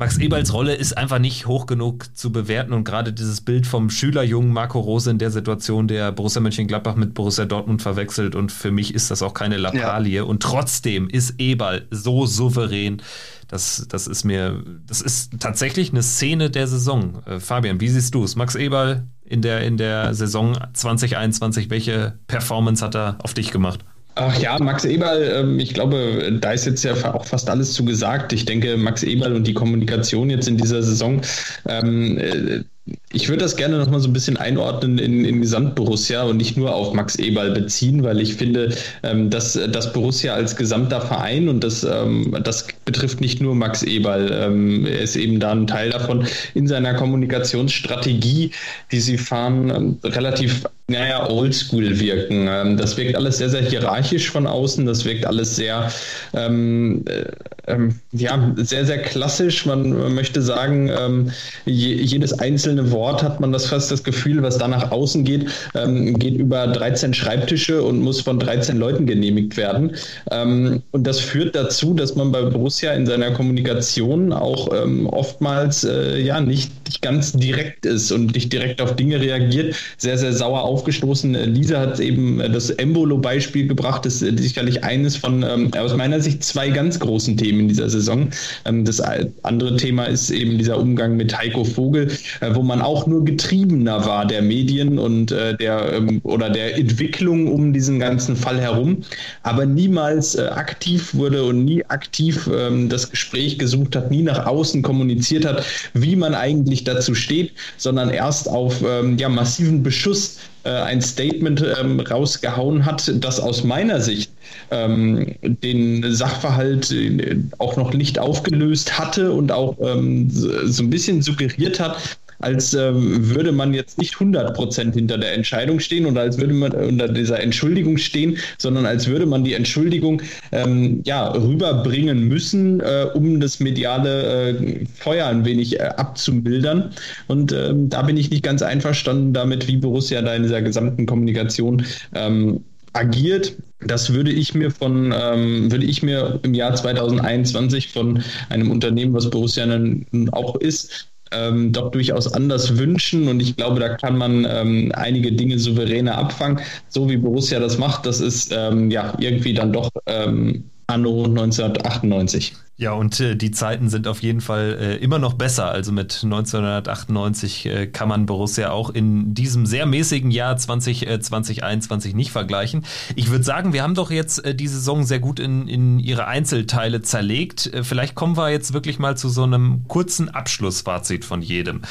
[0.00, 3.90] Max Eberls Rolle ist einfach nicht hoch genug zu bewerten und gerade dieses Bild vom
[3.90, 8.70] Schülerjungen Marco Rose in der Situation, der Borussia Mönchengladbach mit Borussia Dortmund verwechselt und für
[8.70, 10.22] mich ist das auch keine Lappalie ja.
[10.22, 13.02] und trotzdem ist Eberl so souverän,
[13.48, 17.20] das, das ist mir, das ist tatsächlich eine Szene der Saison.
[17.26, 18.36] Äh, Fabian, wie siehst du es?
[18.36, 23.80] Max Eberl in der, in der Saison 2021, welche Performance hat er auf dich gemacht?
[24.14, 27.84] Ach ja, Max Eberl, ähm, ich glaube, da ist jetzt ja auch fast alles zu
[27.84, 28.32] gesagt.
[28.32, 31.20] Ich denke, Max Eberl und die Kommunikation jetzt in dieser Saison,
[31.66, 32.64] ähm, äh,
[33.12, 36.56] ich würde das gerne noch mal so ein bisschen einordnen in, in Gesamtborussia und nicht
[36.56, 41.48] nur auf Max Eberl beziehen, weil ich finde, ähm, dass das Borussia als gesamter Verein
[41.48, 45.66] und das, ähm, das betrifft nicht nur Max Eberl, ähm, er ist eben da ein
[45.66, 48.50] Teil davon in seiner Kommunikationsstrategie,
[48.92, 52.48] die sie fahren, ähm, relativ naja, oldschool wirken.
[52.48, 54.86] Ähm, das wirkt alles sehr, sehr hierarchisch von außen.
[54.86, 55.92] Das wirkt alles sehr,
[56.32, 57.24] ähm, äh,
[57.66, 59.66] ähm, ja, sehr, sehr klassisch.
[59.66, 61.30] Man, man möchte sagen, ähm,
[61.66, 65.46] je, jedes einzelne Wort hat man das fast das Gefühl, was da nach außen geht,
[65.74, 69.96] ähm, geht über 13 Schreibtische und muss von 13 Leuten genehmigt werden.
[70.30, 76.20] Ähm, und das führt dazu, dass man bei Borussia in seiner Kommunikation auch oftmals äh,
[76.20, 80.78] ja nicht ganz direkt ist und nicht direkt auf Dinge reagiert, sehr, sehr sauer auf
[80.78, 81.34] aufgestoßen.
[81.52, 84.06] Lisa hat eben das Embolo-Beispiel gebracht.
[84.06, 87.90] Das ist sicherlich eines von, ähm, aus meiner Sicht, zwei ganz großen Themen in dieser
[87.90, 88.28] Saison.
[88.64, 89.00] Ähm, das
[89.42, 94.04] andere Thema ist eben dieser Umgang mit Heiko Vogel, äh, wo man auch nur getriebener
[94.04, 99.02] war der Medien und äh, der ähm, oder der Entwicklung um diesen ganzen Fall herum,
[99.44, 104.44] aber niemals äh, aktiv wurde und nie aktiv ähm, das Gespräch gesucht hat, nie nach
[104.44, 105.64] außen kommuniziert hat,
[105.94, 111.64] wie man eigentlich dazu steht, sondern erst auf ähm, ja, massiven Beschuss äh, ein Statement
[111.80, 114.32] ähm, rausgehauen hat, das aus meiner Sicht
[114.72, 121.22] ähm, den Sachverhalt äh, auch noch nicht aufgelöst hatte und auch ähm, so ein bisschen
[121.22, 126.38] suggeriert hat, als ähm, würde man jetzt nicht 100% hinter der Entscheidung stehen oder als
[126.38, 132.28] würde man unter dieser Entschuldigung stehen, sondern als würde man die Entschuldigung ähm, ja, rüberbringen
[132.28, 136.90] müssen, äh, um das mediale äh, Feuer ein wenig äh, abzumildern.
[137.26, 141.06] Und ähm, da bin ich nicht ganz einverstanden damit, wie Borussia da in dieser gesamten
[141.06, 141.84] Kommunikation
[142.14, 142.60] ähm,
[142.92, 143.56] agiert.
[143.80, 149.14] Das würde ich mir von, ähm, würde ich mir im Jahr 2021 von einem Unternehmen,
[149.14, 153.28] was Borussia dann auch ist, ähm, doch durchaus anders wünschen.
[153.28, 156.60] Und ich glaube, da kann man ähm, einige Dinge souveräner abfangen.
[156.88, 162.56] So wie Borussia das macht, das ist ähm, ja irgendwie dann doch ähm, anno 1998.
[162.78, 165.70] Ja, und äh, die Zeiten sind auf jeden Fall äh, immer noch besser.
[165.70, 172.16] Also mit 1998 äh, kann man Borussia auch in diesem sehr mäßigen Jahr 2021 äh,
[172.16, 172.86] nicht vergleichen.
[173.16, 176.26] Ich würde sagen, wir haben doch jetzt äh, die Saison sehr gut in, in ihre
[176.26, 177.66] Einzelteile zerlegt.
[177.66, 181.82] Äh, vielleicht kommen wir jetzt wirklich mal zu so einem kurzen Abschlussfazit von jedem.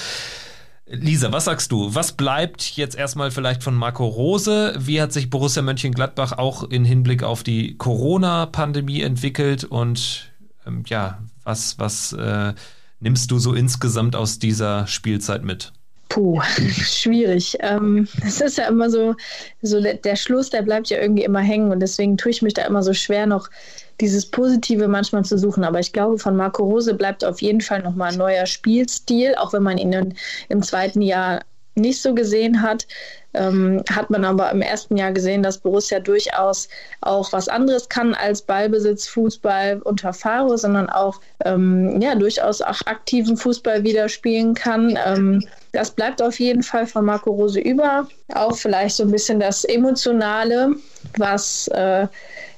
[0.90, 1.94] Lisa, was sagst du?
[1.96, 4.74] Was bleibt jetzt erstmal vielleicht von Marco Rose?
[4.80, 9.66] Wie hat sich Borussia Mönchengladbach auch in Hinblick auf die Corona-Pandemie entwickelt?
[9.66, 10.32] Und
[10.66, 12.54] ähm, ja, was, was äh,
[13.02, 15.74] nimmst du so insgesamt aus dieser Spielzeit mit?
[16.10, 17.58] Puh, schwierig.
[17.60, 19.16] Ähm, es ist ja immer so,
[19.62, 22.54] so der, der Schluss, der bleibt ja irgendwie immer hängen und deswegen tue ich mich
[22.54, 23.50] da immer so schwer, noch
[24.00, 25.64] dieses Positive manchmal zu suchen.
[25.64, 29.54] Aber ich glaube, von Marco Rose bleibt auf jeden Fall nochmal ein neuer Spielstil, auch
[29.54, 30.14] wenn man ihn in,
[30.50, 31.42] im zweiten Jahr
[31.76, 32.88] nicht so gesehen hat
[33.38, 36.68] ähm, hat man aber im ersten Jahr gesehen, dass Borussia durchaus
[37.02, 42.82] auch was anderes kann als Ballbesitz, Fußball unter Faro, sondern auch ähm, ja, durchaus auch
[42.86, 44.98] aktiven Fußball wieder spielen kann.
[45.06, 48.08] Ähm, das bleibt auf jeden Fall von Marco Rose über.
[48.34, 50.72] Auch vielleicht so ein bisschen das Emotionale,
[51.18, 52.08] was äh,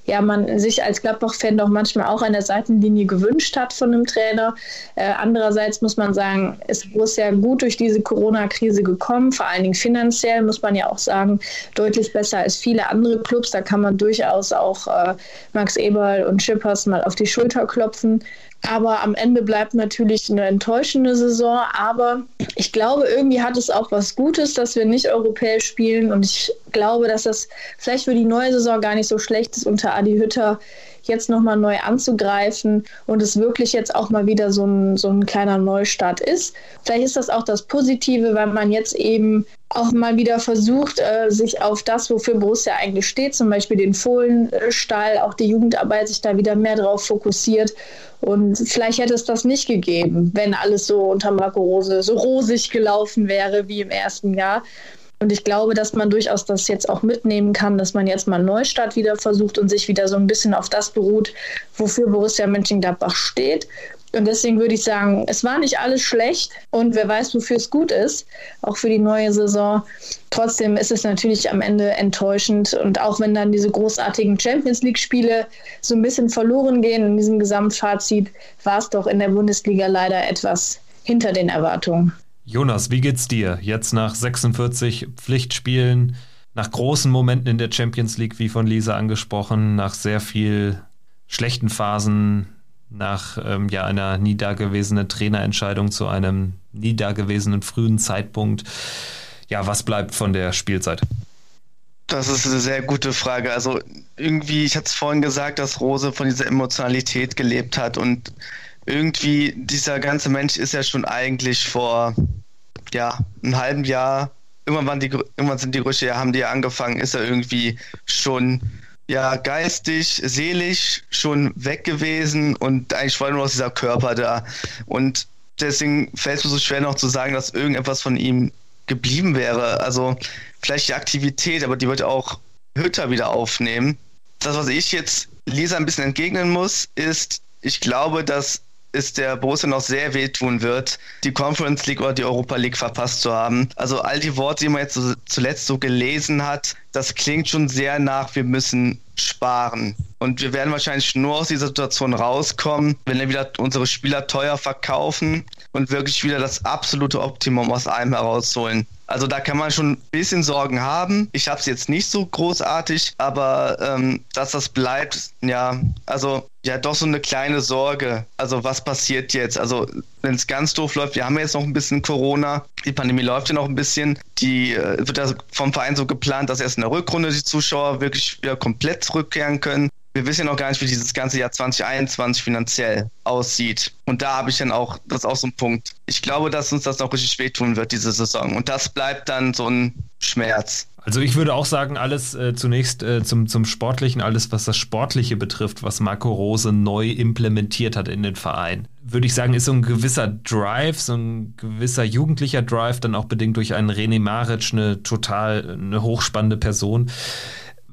[0.10, 4.06] ja, man sich als Gladbach-Fan doch manchmal auch an der Seitenlinie gewünscht hat von einem
[4.06, 4.56] Trainer.
[4.96, 9.76] Äh, andererseits muss man sagen, ist Borussia gut durch diese Corona-Krise gekommen, vor allen Dingen
[9.76, 11.40] finanziell, muss man ja auch sagen,
[11.76, 13.52] deutlich besser als viele andere Clubs.
[13.52, 15.16] Da kann man durchaus auch äh,
[15.54, 18.24] Max Eberl und Schippers mal auf die Schulter klopfen.
[18.68, 21.60] Aber am Ende bleibt natürlich eine enttäuschende Saison.
[21.74, 22.24] Aber
[22.56, 26.12] ich glaube, irgendwie hat es auch was Gutes, dass wir nicht europäisch spielen.
[26.12, 29.66] Und ich glaube, dass das vielleicht für die neue Saison gar nicht so schlecht ist,
[29.66, 30.60] unter Adi Hütter
[31.04, 35.26] jetzt nochmal neu anzugreifen und es wirklich jetzt auch mal wieder so ein, so ein
[35.26, 36.56] kleiner Neustart ist.
[36.84, 41.30] Vielleicht ist das auch das Positive, weil man jetzt eben auch mal wieder versucht, äh,
[41.30, 46.22] sich auf das, wofür Borussia eigentlich steht, zum Beispiel den Fohlenstall, auch die Jugendarbeit, sich
[46.22, 47.74] da wieder mehr drauf fokussiert.
[48.22, 52.72] Und vielleicht hätte es das nicht gegeben, wenn alles so unter Marco Rose so rosig
[52.72, 54.64] gelaufen wäre wie im ersten Jahr.
[55.22, 58.38] Und ich glaube, dass man durchaus das jetzt auch mitnehmen kann, dass man jetzt mal
[58.38, 61.34] einen Neustart wieder versucht und sich wieder so ein bisschen auf das beruht,
[61.76, 63.68] wofür Borussia Mönchengladbach steht.
[64.16, 67.70] Und deswegen würde ich sagen, es war nicht alles schlecht und wer weiß, wofür es
[67.70, 68.26] gut ist,
[68.62, 69.84] auch für die neue Saison.
[70.32, 75.46] Trotzdem ist es natürlich am Ende enttäuschend und auch wenn dann diese großartigen Champions League-Spiele
[75.82, 78.32] so ein bisschen verloren gehen in diesem Gesamtfazit,
[78.64, 82.14] war es doch in der Bundesliga leider etwas hinter den Erwartungen.
[82.50, 86.16] Jonas, wie geht's dir jetzt nach 46 Pflichtspielen,
[86.56, 90.82] nach großen Momenten in der Champions League, wie von Lisa angesprochen, nach sehr viel
[91.28, 92.48] schlechten Phasen,
[92.90, 98.64] nach ähm, ja, einer nie dagewesenen Trainerentscheidung zu einem nie dagewesenen frühen Zeitpunkt.
[99.48, 101.02] Ja, was bleibt von der Spielzeit?
[102.08, 103.54] Das ist eine sehr gute Frage.
[103.54, 103.80] Also
[104.18, 108.34] irgendwie, ich hatte es vorhin gesagt, dass Rose von dieser Emotionalität gelebt hat und
[108.88, 112.16] irgendwie dieser ganze Mensch ist ja schon eigentlich vor
[112.94, 114.32] ja einem halben Jahr
[114.66, 118.62] irgendwann, die, irgendwann sind die Gerüche ja haben die ja angefangen, ist er irgendwie schon
[119.10, 124.46] ja, geistig, seelisch schon weg gewesen und eigentlich war nur noch dieser Körper da.
[124.86, 125.28] Und
[125.60, 128.52] deswegen fällt es mir so schwer noch zu sagen, dass irgendetwas von ihm
[128.86, 129.82] geblieben wäre.
[129.82, 130.16] Also
[130.62, 132.40] vielleicht die Aktivität, aber die wird auch
[132.78, 133.98] Hütter wieder aufnehmen.
[134.38, 138.62] Das, was ich jetzt Lisa ein bisschen entgegnen muss, ist, ich glaube, dass
[138.92, 143.22] es der Borussia noch sehr wehtun wird, die Conference League oder die Europa League verpasst
[143.22, 143.70] zu haben.
[143.76, 147.70] Also all die Worte, die man jetzt so, zuletzt so gelesen hat, das klingt schon
[147.70, 149.96] sehr nach, wir müssen sparen.
[150.18, 154.58] Und wir werden wahrscheinlich nur aus dieser Situation rauskommen, wenn wir wieder unsere Spieler teuer
[154.58, 158.88] verkaufen und wirklich wieder das absolute Optimum aus einem herausholen.
[159.10, 161.30] Also da kann man schon ein bisschen Sorgen haben.
[161.32, 166.78] Ich habe es jetzt nicht so großartig, aber ähm, dass das bleibt, ja, also ja,
[166.78, 168.26] doch so eine kleine Sorge.
[168.38, 169.58] Also was passiert jetzt?
[169.58, 169.88] Also
[170.22, 173.50] wenn es ganz doof läuft, wir haben jetzt noch ein bisschen Corona, die Pandemie läuft
[173.50, 174.20] ja noch ein bisschen.
[174.38, 178.02] Die äh, wird ja vom Verein so geplant, dass erst in der Rückrunde die Zuschauer
[178.02, 179.90] wirklich wieder komplett zurückkehren können.
[180.14, 183.94] Wir wissen ja noch gar nicht, wie dieses ganze Jahr 2021 finanziell aussieht.
[184.06, 185.94] Und da habe ich dann auch, das ist auch so ein Punkt.
[186.08, 188.56] Ich glaube, dass uns das noch richtig wehtun wird, diese Saison.
[188.56, 190.88] Und das bleibt dann so ein Schmerz.
[190.98, 194.78] Also ich würde auch sagen, alles äh, zunächst äh, zum, zum Sportlichen, alles was das
[194.78, 199.66] Sportliche betrifft, was Marco Rose neu implementiert hat in den Verein, würde ich sagen, ist
[199.66, 204.20] so ein gewisser Drive, so ein gewisser jugendlicher Drive, dann auch bedingt durch einen René
[204.20, 207.10] Maric, eine total, eine hochspannende Person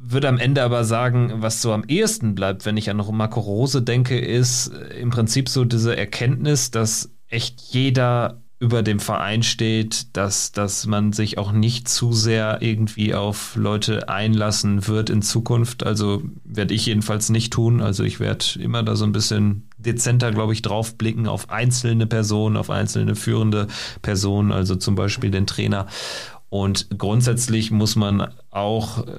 [0.09, 3.83] würde am Ende aber sagen, was so am ehesten bleibt, wenn ich an Marco Rose
[3.83, 10.17] denke, ist äh, im Prinzip so diese Erkenntnis, dass echt jeder über dem Verein steht,
[10.17, 15.85] dass, dass man sich auch nicht zu sehr irgendwie auf Leute einlassen wird in Zukunft.
[15.85, 17.83] Also werde ich jedenfalls nicht tun.
[17.83, 22.07] Also ich werde immer da so ein bisschen dezenter, glaube ich, drauf blicken auf einzelne
[22.07, 23.67] Personen, auf einzelne führende
[24.01, 25.87] Personen, also zum Beispiel den Trainer.
[26.49, 29.13] Und grundsätzlich muss man auch äh,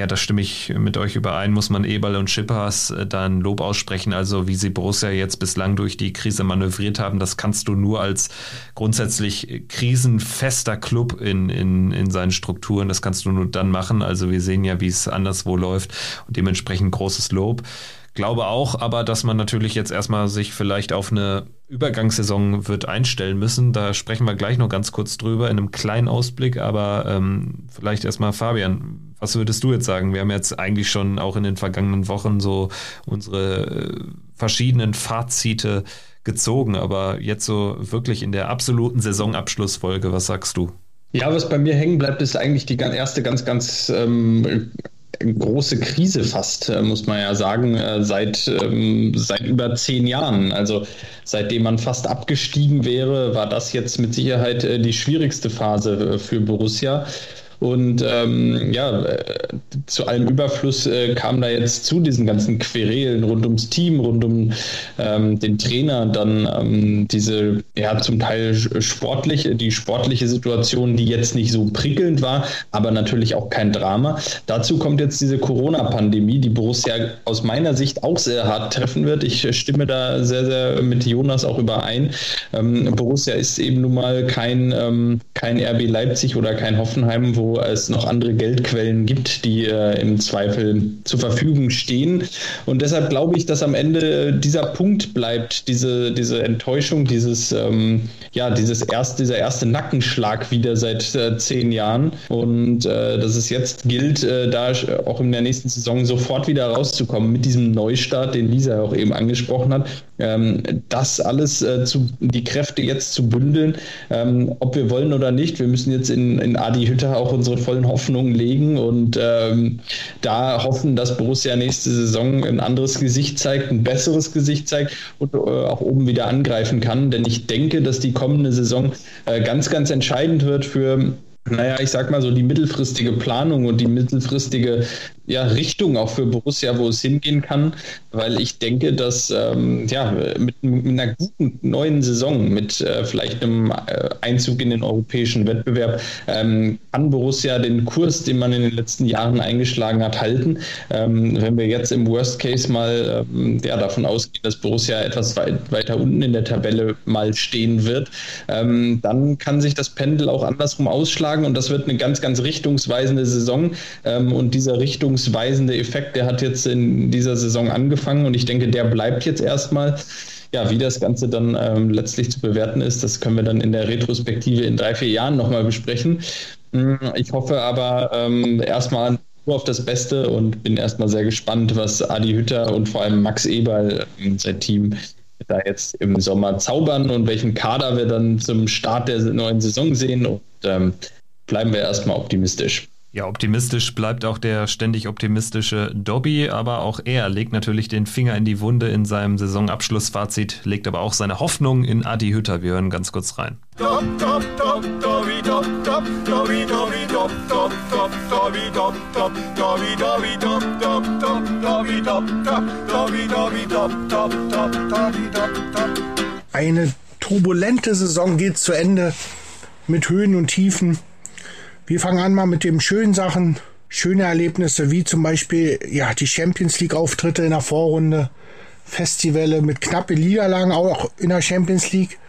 [0.00, 3.60] ja, da stimme ich mit euch überein, muss man Eberl und Schippers äh, dann Lob
[3.60, 4.14] aussprechen.
[4.14, 8.00] Also wie sie Borussia jetzt bislang durch die Krise manövriert haben, das kannst du nur
[8.00, 8.30] als
[8.74, 14.00] grundsätzlich krisenfester Club in, in, in seinen Strukturen, das kannst du nur dann machen.
[14.00, 15.92] Also wir sehen ja, wie es anderswo läuft
[16.26, 17.62] und dementsprechend großes Lob.
[18.14, 23.38] Glaube auch aber, dass man natürlich jetzt erstmal sich vielleicht auf eine Übergangssaison wird einstellen
[23.38, 23.74] müssen.
[23.74, 28.06] Da sprechen wir gleich noch ganz kurz drüber in einem kleinen Ausblick, aber ähm, vielleicht
[28.06, 30.12] erstmal Fabian, was würdest du jetzt sagen?
[30.12, 32.70] Wir haben jetzt eigentlich schon auch in den vergangenen Wochen so
[33.06, 35.84] unsere äh, verschiedenen Fazite
[36.24, 40.72] gezogen, aber jetzt so wirklich in der absoluten Saisonabschlussfolge, was sagst du?
[41.12, 44.70] Ja, was bei mir hängen bleibt, ist eigentlich die erste ganz, ganz ähm,
[45.20, 50.52] große Krise fast, äh, muss man ja sagen, äh, seit, ähm, seit über zehn Jahren.
[50.52, 50.86] Also
[51.24, 57.06] seitdem man fast abgestiegen wäre, war das jetzt mit Sicherheit die schwierigste Phase für Borussia.
[57.60, 59.18] Und ähm, ja, äh,
[59.86, 64.24] zu allem Überfluss äh, kam da jetzt zu diesen ganzen Querelen rund ums Team, rund
[64.24, 64.52] um
[64.98, 71.34] ähm, den Trainer, dann ähm, diese ja zum Teil sportliche, die sportliche Situation, die jetzt
[71.34, 74.18] nicht so prickelnd war, aber natürlich auch kein Drama.
[74.46, 76.94] Dazu kommt jetzt diese Corona-Pandemie, die Borussia
[77.26, 79.22] aus meiner Sicht auch sehr hart treffen wird.
[79.22, 82.10] Ich stimme da sehr, sehr mit Jonas auch überein.
[82.54, 87.49] Ähm, Borussia ist eben nun mal kein, ähm, kein RB Leipzig oder kein Hoffenheim, wo
[87.58, 92.24] es noch andere Geldquellen gibt, die äh, im Zweifel zur Verfügung stehen.
[92.66, 98.02] Und deshalb glaube ich, dass am Ende dieser Punkt bleibt, diese, diese Enttäuschung, dieses, ähm,
[98.32, 102.12] ja, dieses erst, dieser erste Nackenschlag wieder seit äh, zehn Jahren.
[102.28, 104.72] Und äh, dass es jetzt gilt, äh, da
[105.06, 109.12] auch in der nächsten Saison sofort wieder rauszukommen mit diesem Neustart, den Lisa auch eben
[109.12, 109.88] angesprochen hat.
[110.20, 113.76] Ähm, das alles äh, zu, die Kräfte jetzt zu bündeln,
[114.10, 115.58] ähm, ob wir wollen oder nicht.
[115.58, 119.80] Wir müssen jetzt in, in Adi Hütter auch unsere vollen Hoffnungen legen und ähm,
[120.20, 125.34] da hoffen, dass Borussia nächste Saison ein anderes Gesicht zeigt, ein besseres Gesicht zeigt und
[125.34, 127.10] äh, auch oben wieder angreifen kann.
[127.10, 128.92] Denn ich denke, dass die kommende Saison
[129.26, 131.12] äh, ganz, ganz entscheidend wird für
[131.48, 134.84] naja, ich sag mal so, die mittelfristige Planung und die mittelfristige
[135.26, 137.72] ja, Richtung auch für Borussia, wo es hingehen kann,
[138.10, 143.42] weil ich denke, dass ähm, ja, mit, mit, einer guten neuen Saison, mit äh, vielleicht
[143.42, 148.62] einem äh, Einzug in den europäischen Wettbewerb, ähm, kann Borussia den Kurs, den man in
[148.62, 150.58] den letzten Jahren eingeschlagen hat, halten.
[150.90, 155.36] Ähm, wenn wir jetzt im Worst Case mal ähm, ja, davon ausgehen, dass Borussia etwas
[155.36, 158.10] weit, weiter unten in der Tabelle mal stehen wird,
[158.48, 162.42] ähm, dann kann sich das Pendel auch andersrum ausschlagen und das wird eine ganz, ganz
[162.42, 163.70] richtungsweisende Saison
[164.04, 168.44] ähm, und dieser Richtungs richtungsweisende Effekt, der hat jetzt in dieser Saison angefangen und ich
[168.44, 169.96] denke, der bleibt jetzt erstmal.
[170.52, 173.70] Ja, wie das Ganze dann ähm, letztlich zu bewerten ist, das können wir dann in
[173.70, 176.18] der Retrospektive in drei, vier Jahren nochmal besprechen.
[176.72, 179.16] Mm, ich hoffe aber ähm, erstmal
[179.46, 183.22] nur auf das Beste und bin erstmal sehr gespannt, was Adi Hütter und vor allem
[183.22, 184.92] Max Eberl, ähm, sein Team,
[185.46, 189.94] da jetzt im Sommer zaubern und welchen Kader wir dann zum Start der neuen Saison
[189.94, 190.26] sehen.
[190.26, 190.94] Und ähm,
[191.46, 192.88] bleiben wir erstmal optimistisch.
[193.12, 198.36] Ja, optimistisch bleibt auch der ständig optimistische Dobby, aber auch er legt natürlich den Finger
[198.36, 202.62] in die Wunde in seinem Saisonabschlussfazit, legt aber auch seine Hoffnung in Adi Hütter.
[202.62, 203.58] Wir hören ganz kurz rein.
[216.52, 219.12] Eine turbulente Saison geht zu Ende
[219.88, 220.98] mit Höhen und Tiefen.
[221.90, 223.56] Wir fangen an mal mit den schönen Sachen,
[223.88, 228.30] schöne Erlebnisse, wie zum Beispiel ja die Champions League Auftritte in der Vorrunde,
[228.84, 232.20] Festivale mit knappe Niederlagen auch in der Champions League,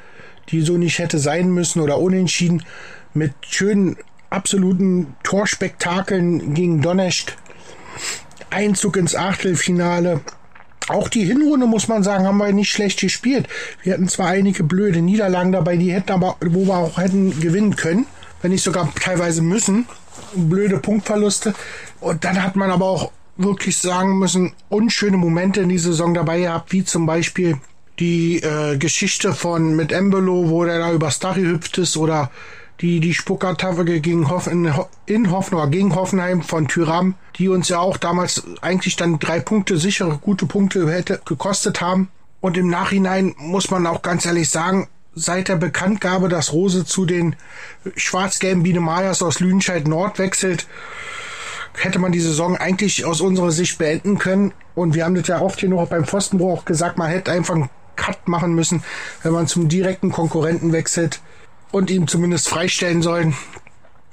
[0.49, 2.63] die so nicht hätte sein müssen oder unentschieden,
[3.13, 3.97] mit schönen
[4.31, 7.33] absoluten Torspektakeln gegen Donetsk.
[8.49, 10.21] Einzug ins Achtelfinale.
[10.87, 13.47] Auch die Hinrunde, muss man sagen, haben wir nicht schlecht gespielt.
[13.83, 17.75] Wir hatten zwar einige blöde Niederlagen dabei, die hätten aber, wo wir auch hätten gewinnen
[17.75, 18.07] können,
[18.41, 19.87] wenn nicht sogar teilweise müssen.
[20.35, 21.53] Blöde Punktverluste.
[21.99, 26.41] Und dann hat man aber auch wirklich sagen müssen, unschöne Momente in dieser Saison dabei
[26.41, 27.57] gehabt, wie zum Beispiel
[27.99, 32.31] die äh, Geschichte von mit Embolo, wo der da übers Dach gehüpft ist, oder
[32.81, 34.71] die, die Spuckertafel gegen Hoff, in,
[35.05, 39.77] in Hoffenheim, gegen Hoffenheim von Tyram, die uns ja auch damals eigentlich dann drei Punkte,
[39.77, 42.09] sichere, gute Punkte hätte gekostet haben.
[42.39, 47.05] Und im Nachhinein muss man auch ganz ehrlich sagen, seit der Bekanntgabe, dass Rose zu
[47.05, 47.35] den
[47.95, 50.67] schwarz-gelben Biene Mayas aus Lüdenscheid Nord wechselt,
[51.73, 54.53] hätte man die Saison eigentlich aus unserer Sicht beenden können.
[54.75, 57.69] Und wir haben das ja oft hier noch beim Pfostenbruch gesagt, man hätte einfach einen
[57.95, 58.83] Cut machen müssen,
[59.23, 61.21] wenn man zum direkten Konkurrenten wechselt
[61.71, 63.35] und ihm zumindest freistellen sollen.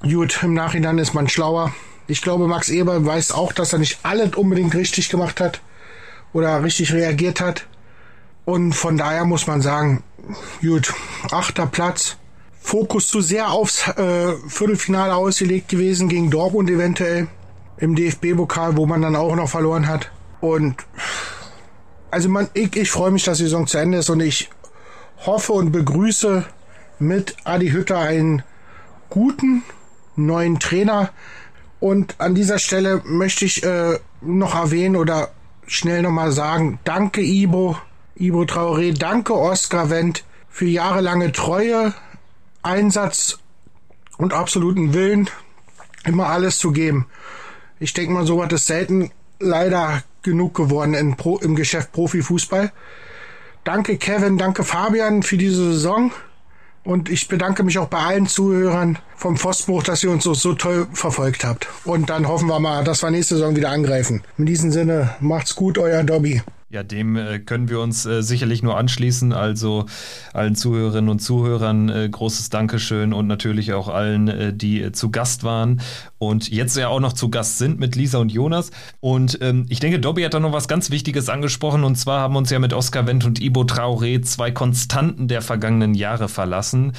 [0.03, 1.73] Gut, im Nachhinein ist man schlauer.
[2.07, 5.61] Ich glaube, Max Eber weiß auch, dass er nicht alles unbedingt richtig gemacht hat
[6.33, 7.67] oder richtig reagiert hat.
[8.45, 10.03] Und von daher muss man sagen,
[10.61, 10.93] gut,
[11.31, 12.17] achter Platz.
[12.61, 17.29] Fokus zu sehr aufs äh, Viertelfinale ausgelegt gewesen gegen Dortmund eventuell
[17.79, 20.11] im DFB-Pokal, wo man dann auch noch verloren hat.
[20.41, 20.75] Und
[22.11, 24.51] also man, ich, ich freue mich, dass die Saison zu Ende ist und ich
[25.25, 26.45] hoffe und begrüße
[26.99, 28.43] mit Adi Hütter einen
[29.11, 29.63] guten
[30.17, 31.11] neuen Trainer.
[31.81, 35.31] Und an dieser Stelle möchte ich äh, noch erwähnen oder
[35.67, 37.77] schnell nochmal sagen, danke Ibo,
[38.21, 41.95] Ibo Traoré, danke Oskar Wendt für jahrelange Treue,
[42.63, 43.39] Einsatz
[44.17, 45.31] und absoluten Willen,
[46.05, 47.07] immer alles zu geben.
[47.79, 52.73] Ich denke mal, so hat es selten leider genug geworden in Pro, im Geschäft Profifußball.
[53.63, 56.11] Danke Kevin, danke Fabian für diese Saison.
[56.83, 60.55] Und ich bedanke mich auch bei allen Zuhörern vom Pfostenbruch, dass ihr uns so, so
[60.55, 61.69] toll verfolgt habt.
[61.85, 64.25] Und dann hoffen wir mal, dass wir nächste Saison wieder angreifen.
[64.39, 66.43] In diesem Sinne, macht's gut, euer Dobby.
[66.71, 69.33] Ja, dem äh, können wir uns äh, sicherlich nur anschließen.
[69.33, 69.87] Also
[70.35, 75.81] allen Zuhörerinnen und Zuhörern äh, großes Dankeschön und natürlich auch allen, die zu Gast waren
[76.19, 78.71] und jetzt ja auch noch zu Gast sind mit Lisa und Jonas.
[79.01, 81.85] Und ähm, ich denke, Dobby hat da noch was ganz Wichtiges angesprochen.
[81.85, 85.95] Und zwar haben uns ja mit Oskar Wendt und Ibo Traoré zwei Konstanten der vergangenen
[85.95, 86.93] Jahre verlassen.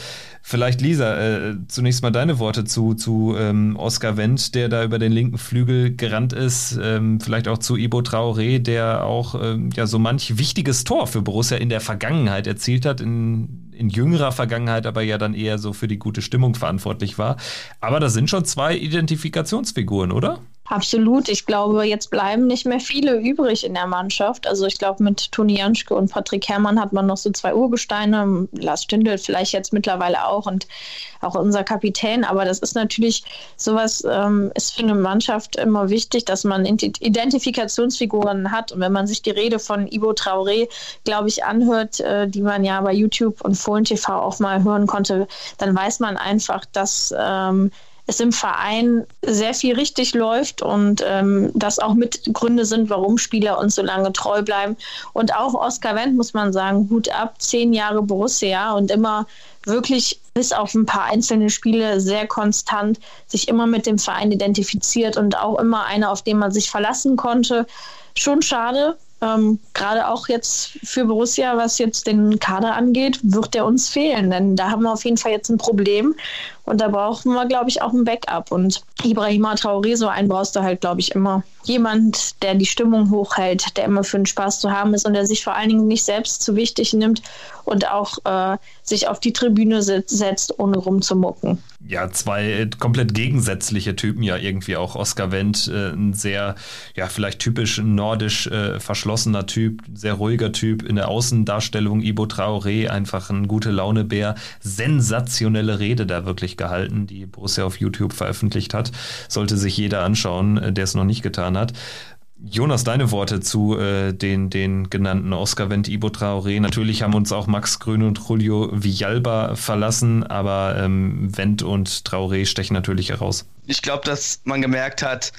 [0.49, 4.97] Vielleicht, Lisa, äh, zunächst mal deine Worte zu, zu ähm, Oskar Wendt, der da über
[4.97, 6.75] den linken Flügel gerannt ist.
[6.81, 11.21] Ähm, vielleicht auch zu Ibo Traoré, der auch ähm, ja so manch wichtiges Tor für
[11.21, 15.71] Borussia in der Vergangenheit erzielt hat, in, in jüngerer Vergangenheit aber ja dann eher so
[15.71, 17.37] für die gute Stimmung verantwortlich war.
[17.79, 20.39] Aber das sind schon zwei Identifikationsfiguren, oder?
[20.69, 21.29] Absolut.
[21.29, 24.45] Ich glaube, jetzt bleiben nicht mehr viele übrig in der Mannschaft.
[24.45, 28.47] Also ich glaube, mit Toni Janschke und Patrick Herrmann hat man noch so zwei Urgesteine.
[28.51, 30.67] Lars Stindl vielleicht jetzt mittlerweile auch und
[31.21, 32.23] auch unser Kapitän.
[32.23, 33.23] Aber das ist natürlich
[33.57, 38.71] sowas, ähm, ist für eine Mannschaft immer wichtig, dass man Identifikationsfiguren hat.
[38.71, 40.69] Und wenn man sich die Rede von Ivo Traoré,
[41.03, 44.85] glaube ich, anhört, äh, die man ja bei YouTube und Fohlen TV auch mal hören
[44.85, 45.27] konnte,
[45.57, 47.71] dann weiß man einfach, dass ähm,
[48.09, 53.19] es im Verein sehr viel richtig läuft und ähm, das auch mit Gründe sind, warum
[53.19, 54.75] Spieler uns so lange treu bleiben.
[55.13, 59.27] Und auch Oskar Wendt, muss man sagen, Hut ab, zehn Jahre Borussia und immer
[59.65, 65.15] wirklich bis auf ein paar einzelne Spiele sehr konstant sich immer mit dem Verein identifiziert
[65.15, 67.67] und auch immer einer, auf den man sich verlassen konnte.
[68.15, 73.65] Schon schade, ähm, Gerade auch jetzt für Borussia, was jetzt den Kader angeht, wird der
[73.65, 74.31] uns fehlen.
[74.31, 76.15] Denn da haben wir auf jeden Fall jetzt ein Problem.
[76.69, 78.51] Und da brauchen wir, glaube ich, auch ein Backup.
[78.51, 81.41] Und Ibrahima Traoré, so einen brauchst du halt, glaube ich, immer.
[81.63, 85.25] Jemand, der die Stimmung hochhält, der immer für den Spaß zu haben ist und der
[85.25, 87.23] sich vor allen Dingen nicht selbst zu wichtig nimmt
[87.65, 91.59] und auch äh, sich auf die Tribüne setzt, ohne rumzumucken.
[91.87, 94.95] Ja, zwei äh, komplett gegensätzliche Typen ja irgendwie auch.
[94.95, 96.55] Oskar Wendt, äh, ein sehr,
[96.95, 102.01] ja, vielleicht typisch nordisch äh, verschlossener Typ, sehr ruhiger Typ in der Außendarstellung.
[102.01, 104.35] Ibo Traoré, einfach ein gute Launebär.
[104.59, 108.91] Sensationelle Rede da wirklich gehalten, die Borussia auf YouTube veröffentlicht hat.
[109.27, 111.73] Sollte sich jeder anschauen, äh, der es noch nicht getan hat.
[112.41, 116.61] Jonas, deine Worte zu äh, den, den genannten Oscar Wendt, Ibo Traoré.
[116.61, 122.45] Natürlich haben uns auch Max Grün und Julio Villalba verlassen, aber ähm, Wendt und Traoré
[122.45, 123.45] stechen natürlich heraus.
[123.65, 125.33] Ich glaube, dass man gemerkt hat,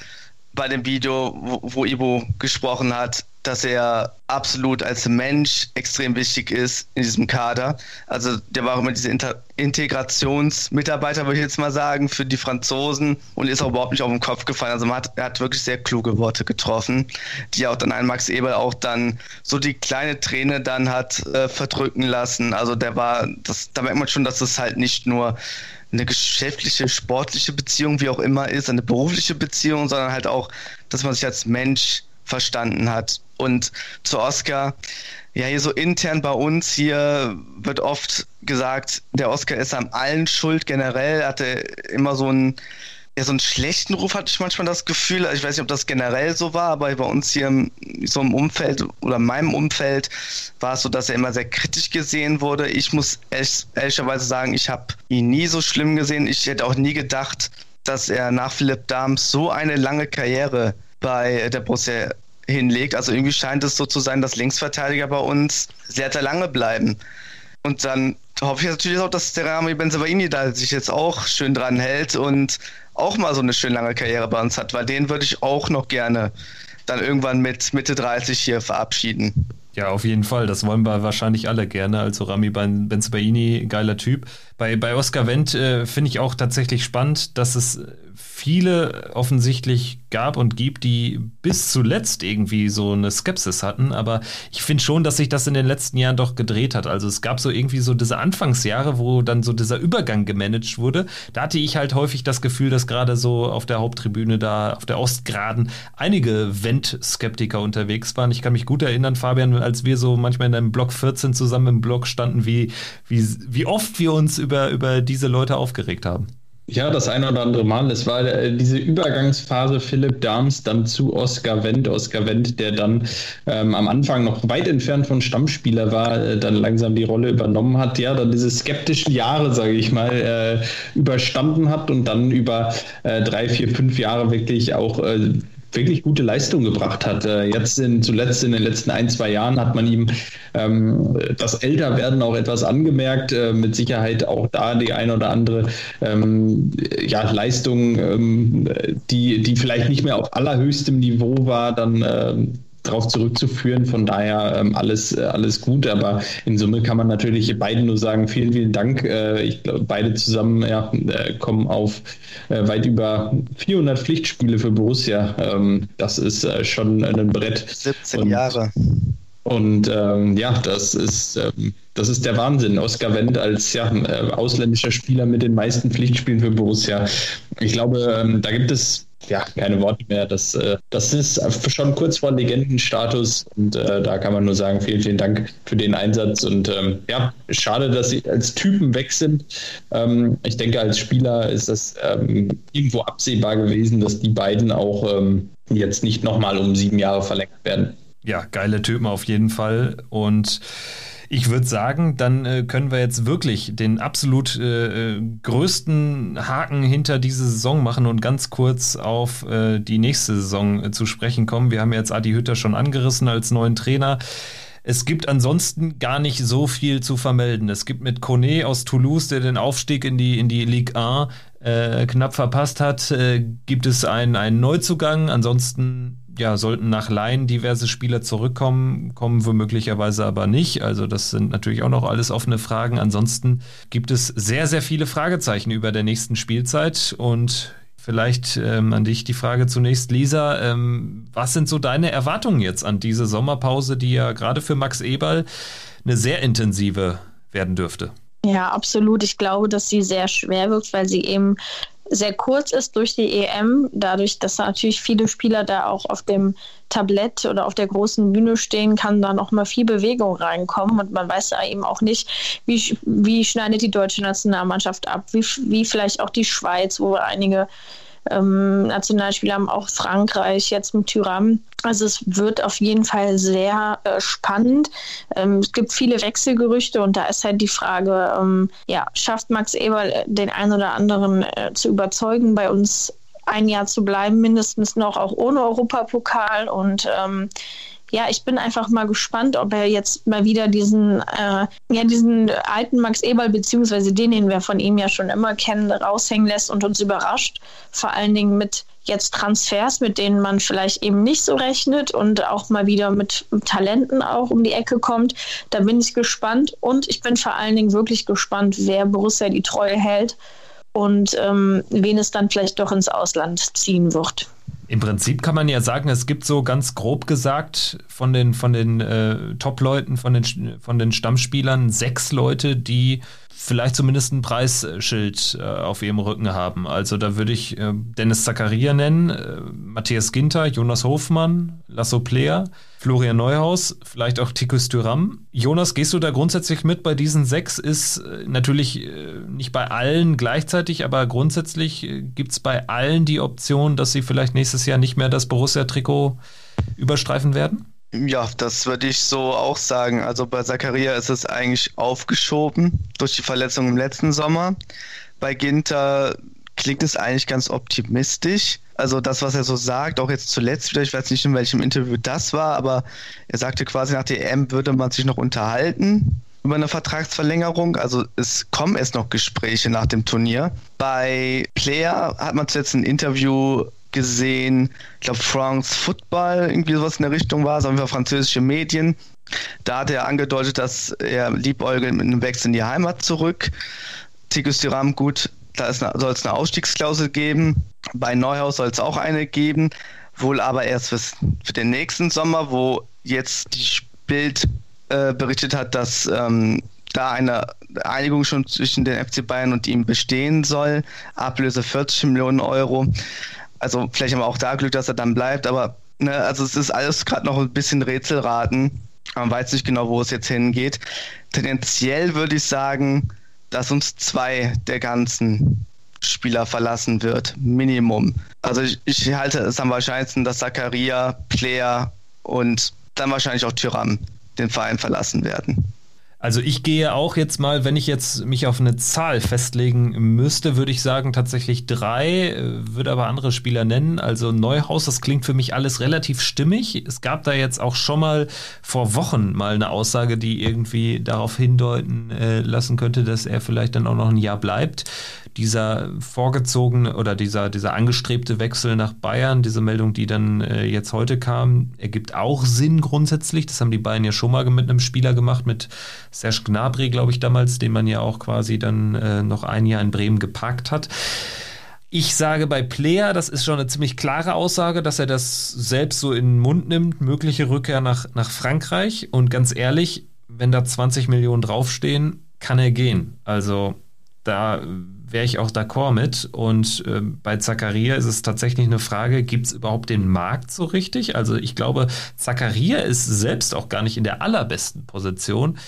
[0.52, 6.50] bei dem Video, wo, wo Ibo gesprochen hat, dass er absolut als Mensch extrem wichtig
[6.50, 7.78] ist in diesem Kader.
[8.06, 12.36] Also der war auch immer diese Inter Integrationsmitarbeiter, würde ich jetzt mal sagen, für die
[12.36, 14.72] Franzosen und ist auch überhaupt nicht auf den Kopf gefallen.
[14.72, 17.06] Also hat, er hat wirklich sehr kluge Worte getroffen,
[17.54, 21.48] die auch dann ein Max Eberl auch dann so die kleine Träne dann hat äh,
[21.48, 22.54] verdrücken lassen.
[22.54, 25.36] Also der war, das, da merkt man schon, dass es halt nicht nur
[25.92, 30.48] eine geschäftliche, sportliche Beziehung, wie auch immer ist, eine berufliche Beziehung, sondern halt auch,
[30.88, 33.20] dass man sich als Mensch verstanden hat.
[33.40, 33.72] Und
[34.04, 34.74] zu Oscar,
[35.32, 40.26] ja, hier so intern bei uns hier wird oft gesagt, der Oscar ist an allen
[40.26, 41.44] schuld generell, hatte
[41.90, 42.56] immer so einen,
[43.16, 45.24] ja, so einen schlechten Ruf hatte ich manchmal das Gefühl.
[45.24, 47.68] Also ich weiß nicht, ob das generell so war, aber bei uns hier
[48.04, 50.10] so im Umfeld oder in meinem Umfeld
[50.58, 52.68] war es so, dass er immer sehr kritisch gesehen wurde.
[52.68, 56.26] Ich muss ehrlich, ehrlicherweise sagen, ich habe ihn nie so schlimm gesehen.
[56.26, 57.50] Ich hätte auch nie gedacht,
[57.84, 62.10] dass er nach Philipp Dahms so eine lange Karriere bei der Borussia
[62.50, 62.94] hinlegt.
[62.94, 66.96] Also irgendwie scheint es so zu sein, dass Linksverteidiger bei uns sehr, sehr lange bleiben.
[67.62, 71.54] Und dann hoffe ich natürlich auch, dass der Rami Benzebaini da sich jetzt auch schön
[71.54, 72.58] dran hält und
[72.94, 75.68] auch mal so eine schön lange Karriere bei uns hat, weil den würde ich auch
[75.68, 76.32] noch gerne
[76.86, 79.46] dann irgendwann mit Mitte 30 hier verabschieden.
[79.74, 80.46] Ja, auf jeden Fall.
[80.46, 82.00] Das wollen wir wahrscheinlich alle gerne.
[82.00, 84.26] Also Rami Benzebaini, geiler Typ.
[84.58, 87.80] Bei, bei Oscar Wendt äh, finde ich auch tatsächlich spannend, dass es
[88.40, 93.92] viele offensichtlich gab und gibt, die bis zuletzt irgendwie so eine Skepsis hatten.
[93.92, 96.86] Aber ich finde schon, dass sich das in den letzten Jahren doch gedreht hat.
[96.86, 101.04] Also es gab so irgendwie so diese Anfangsjahre, wo dann so dieser Übergang gemanagt wurde.
[101.34, 104.86] Da hatte ich halt häufig das Gefühl, dass gerade so auf der Haupttribüne da, auf
[104.86, 108.30] der Ostgraden, einige Wendt-Skeptiker unterwegs waren.
[108.30, 111.66] Ich kann mich gut erinnern, Fabian, als wir so manchmal in einem Block 14 zusammen
[111.66, 112.72] im Block standen, wie,
[113.06, 116.39] wie, wie oft wir uns über, über diese Leute aufgeregt haben.
[116.72, 117.90] Ja, das eine oder andere Mal.
[117.90, 121.88] Es war äh, diese Übergangsphase Philipp Dahms dann zu Oskar Wendt.
[121.88, 123.08] Oskar Wendt, der dann
[123.46, 127.76] ähm, am Anfang noch weit entfernt von Stammspieler war, äh, dann langsam die Rolle übernommen
[127.76, 127.98] hat.
[127.98, 130.64] Ja, dann diese skeptischen Jahre, sage ich mal, äh,
[130.96, 132.72] überstanden hat und dann über
[133.02, 135.32] äh, drei, vier, fünf Jahre wirklich auch äh,
[135.72, 137.24] wirklich gute Leistung gebracht hat.
[137.24, 140.06] Äh, jetzt in, zuletzt in den letzten ein, zwei Jahren hat man ihm
[140.54, 143.32] ähm, das Älterwerden auch etwas angemerkt.
[143.32, 145.68] Äh, mit Sicherheit auch da die ein oder andere
[146.00, 146.70] ähm,
[147.06, 148.68] ja, Leistung, ähm,
[149.10, 153.86] die, die vielleicht nicht mehr auf allerhöchstem Niveau war, dann darauf zurückzuführen.
[153.86, 155.86] Von daher ähm, alles, äh, alles gut.
[155.86, 159.04] Aber in Summe kann man natürlich beiden nur sagen, vielen, vielen Dank.
[159.04, 162.02] Äh, ich glaube, beide zusammen ja, äh, kommen auf
[162.48, 165.34] äh, weit über 400 Pflichtspiele für Borussia.
[165.38, 167.64] Ähm, das ist äh, schon ein Brett.
[167.68, 168.72] 17 und, Jahre.
[169.42, 172.78] Und ähm, ja, das ist, ähm, das ist der Wahnsinn.
[172.78, 173.90] Oskar Wendt als ja,
[174.32, 177.06] ausländischer Spieler mit den meisten Pflichtspielen für Borussia.
[177.58, 180.26] Ich glaube, ähm, da gibt es ja, keine Worte mehr.
[180.26, 181.40] Das, äh, das ist
[181.70, 185.76] schon kurz vor Legendenstatus und äh, da kann man nur sagen, vielen, vielen Dank für
[185.76, 189.44] den Einsatz und ähm, ja, schade, dass sie als Typen weg sind.
[189.90, 195.18] Ähm, ich denke, als Spieler ist das ähm, irgendwo absehbar gewesen, dass die beiden auch
[195.18, 197.94] ähm, jetzt nicht nochmal um sieben Jahre verlängert werden.
[198.24, 200.60] Ja, geile Typen auf jeden Fall und
[201.32, 206.82] ich würde sagen, dann äh, können wir jetzt wirklich den absolut äh, äh, größten Haken
[206.82, 211.46] hinter diese Saison machen und ganz kurz auf äh, die nächste Saison äh, zu sprechen
[211.46, 211.70] kommen.
[211.70, 214.18] Wir haben jetzt Adi Hütter schon angerissen als neuen Trainer.
[214.82, 217.68] Es gibt ansonsten gar nicht so viel zu vermelden.
[217.68, 221.32] Es gibt mit Kone aus Toulouse, der den Aufstieg in die, in die Ligue 1
[221.60, 225.30] äh, knapp verpasst hat, äh, gibt es einen, einen Neuzugang.
[225.30, 230.82] Ansonsten ja, sollten nach Laien diverse Spieler zurückkommen, kommen womöglicherweise aber nicht.
[230.82, 232.98] Also das sind natürlich auch noch alles offene Fragen.
[232.98, 233.60] Ansonsten
[233.90, 239.24] gibt es sehr, sehr viele Fragezeichen über der nächsten Spielzeit und Vielleicht ähm, an dich
[239.24, 240.58] die Frage zunächst, Lisa.
[240.62, 245.02] Ähm, was sind so deine Erwartungen jetzt an diese Sommerpause, die ja gerade für Max
[245.02, 245.44] Eberl
[246.06, 247.18] eine sehr intensive
[247.52, 248.12] werden dürfte?
[248.44, 249.22] Ja, absolut.
[249.22, 251.56] Ich glaube, dass sie sehr schwer wirkt, weil sie eben
[252.10, 256.56] sehr kurz ist durch die EM, dadurch, dass natürlich viele Spieler da auch auf dem
[256.88, 261.12] Tablett oder auf der großen Bühne stehen, kann da noch mal viel Bewegung reinkommen und
[261.12, 262.28] man weiß ja eben auch nicht,
[262.66, 267.68] wie, wie schneidet die deutsche Nationalmannschaft ab, wie, wie vielleicht auch die Schweiz, wo einige
[268.30, 271.60] ähm, Nationalspieler haben, auch Frankreich jetzt mit Tyram.
[271.82, 274.90] Also es wird auf jeden Fall sehr äh, spannend.
[275.36, 279.74] Ähm, es gibt viele Wechselgerüchte und da ist halt die Frage, ähm, ja, schafft Max
[279.74, 283.12] Eberl äh, den einen oder anderen äh, zu überzeugen, bei uns
[283.46, 287.48] ein Jahr zu bleiben, mindestens noch auch ohne Europapokal und ähm,
[288.10, 292.50] ja, ich bin einfach mal gespannt, ob er jetzt mal wieder diesen, äh, ja, diesen
[292.50, 296.70] alten Max Eberl, beziehungsweise den, den wir von ihm ja schon immer kennen, raushängen lässt
[296.70, 297.60] und uns überrascht.
[297.90, 302.46] Vor allen Dingen mit jetzt Transfers, mit denen man vielleicht eben nicht so rechnet und
[302.46, 305.34] auch mal wieder mit Talenten auch um die Ecke kommt.
[305.70, 309.62] Da bin ich gespannt und ich bin vor allen Dingen wirklich gespannt, wer Borussia die
[309.62, 310.36] Treue hält
[310.92, 314.48] und ähm, wen es dann vielleicht doch ins Ausland ziehen wird.
[314.90, 318.72] Im Prinzip kann man ja sagen, es gibt so ganz grob gesagt von den, von
[318.72, 323.20] den äh, Top-Leuten, von den, von den Stammspielern sechs Leute, die
[323.62, 326.86] vielleicht zumindest ein Preisschild äh, auf ihrem Rücken haben.
[326.86, 332.64] Also da würde ich äh, Dennis Zakaria nennen, äh, Matthias Ginter, Jonas Hofmann, Lasso Player,
[332.98, 335.46] Florian Neuhaus, vielleicht auch Tikus Thuram.
[335.52, 337.78] Jonas, gehst du da grundsätzlich mit bei diesen sechs?
[337.78, 343.26] Ist äh, natürlich äh, nicht bei allen gleichzeitig, aber grundsätzlich äh, gibt es bei allen
[343.26, 346.38] die Option, dass sie vielleicht nächstes Jahr nicht mehr das Borussia-Trikot
[346.96, 347.89] überstreifen werden?
[348.12, 350.20] Ja, das würde ich so auch sagen.
[350.20, 354.74] Also bei Zakaria ist es eigentlich aufgeschoben durch die Verletzung im letzten Sommer.
[355.38, 356.36] Bei Ginter
[356.76, 358.80] klingt es eigentlich ganz optimistisch.
[358.96, 361.80] Also das, was er so sagt, auch jetzt zuletzt wieder, ich weiß nicht, in welchem
[361.80, 363.04] Interview das war, aber
[363.48, 367.96] er sagte quasi nach EM würde man sich noch unterhalten über eine Vertragsverlängerung.
[367.96, 370.72] Also es kommen erst noch Gespräche nach dem Turnier.
[370.98, 377.22] Bei Player hat man zuletzt ein Interview gesehen, ich glaube France Football, irgendwie sowas in
[377.22, 379.16] der Richtung war Fall französische Medien.
[379.84, 383.70] Da hat er angedeutet, dass er liebäugelt mit einem Wechsel in die Heimat zurück.
[384.48, 387.82] Tikus Tiram, gut, da soll es eine Ausstiegsklausel geben.
[388.14, 389.90] Bei Neuhaus soll es auch eine geben.
[390.36, 391.32] Wohl aber erst fürs,
[391.64, 394.68] für den nächsten Sommer, wo jetzt die Bild
[395.08, 396.82] äh, berichtet hat, dass ähm,
[397.12, 397.66] da eine
[398.04, 401.02] Einigung schon zwischen den FC Bayern und ihm bestehen soll.
[401.34, 403.06] Ablöse 40 Millionen Euro.
[403.80, 406.76] Also vielleicht haben wir auch da Glück, dass er dann bleibt, aber ne, also es
[406.76, 408.90] ist alles gerade noch ein bisschen Rätselraten.
[409.34, 411.00] Man weiß nicht genau, wo es jetzt hingeht.
[411.52, 413.28] Tendenziell würde ich sagen,
[413.70, 415.86] dass uns zwei der ganzen
[416.20, 417.54] Spieler verlassen wird.
[417.56, 418.34] Minimum.
[418.62, 422.12] Also ich, ich halte es am wahrscheinlichsten, dass Zakaria, Player
[422.42, 424.18] und dann wahrscheinlich auch Tyram
[424.58, 425.84] den Verein verlassen werden.
[426.42, 430.78] Also ich gehe auch jetzt mal, wenn ich jetzt mich auf eine Zahl festlegen müsste,
[430.78, 434.18] würde ich sagen tatsächlich drei, äh, würde aber andere Spieler nennen.
[434.18, 437.04] Also Neuhaus, das klingt für mich alles relativ stimmig.
[437.06, 438.48] Es gab da jetzt auch schon mal
[438.80, 443.94] vor Wochen mal eine Aussage, die irgendwie darauf hindeuten äh, lassen könnte, dass er vielleicht
[443.94, 445.04] dann auch noch ein Jahr bleibt
[445.56, 451.12] dieser vorgezogene oder dieser, dieser angestrebte Wechsel nach Bayern, diese Meldung, die dann äh, jetzt
[451.12, 453.66] heute kam, ergibt auch Sinn grundsätzlich.
[453.66, 455.88] Das haben die Bayern ja schon mal mit einem Spieler gemacht, mit
[456.30, 460.00] Serge Gnabry, glaube ich, damals, den man ja auch quasi dann äh, noch ein Jahr
[460.00, 461.08] in Bremen geparkt hat.
[462.12, 466.18] Ich sage bei Player, das ist schon eine ziemlich klare Aussage, dass er das selbst
[466.18, 469.28] so in den Mund nimmt, mögliche Rückkehr nach, nach Frankreich.
[469.30, 473.38] Und ganz ehrlich, wenn da 20 Millionen draufstehen, kann er gehen.
[473.44, 473.94] Also
[474.42, 474.82] da
[475.30, 476.48] wäre ich auch d'accord mit.
[476.52, 480.84] Und äh, bei Zacharia ist es tatsächlich eine Frage, gibt es überhaupt den Markt so
[480.84, 481.36] richtig?
[481.36, 485.78] Also ich glaube, Zacharia ist selbst auch gar nicht in der allerbesten Position.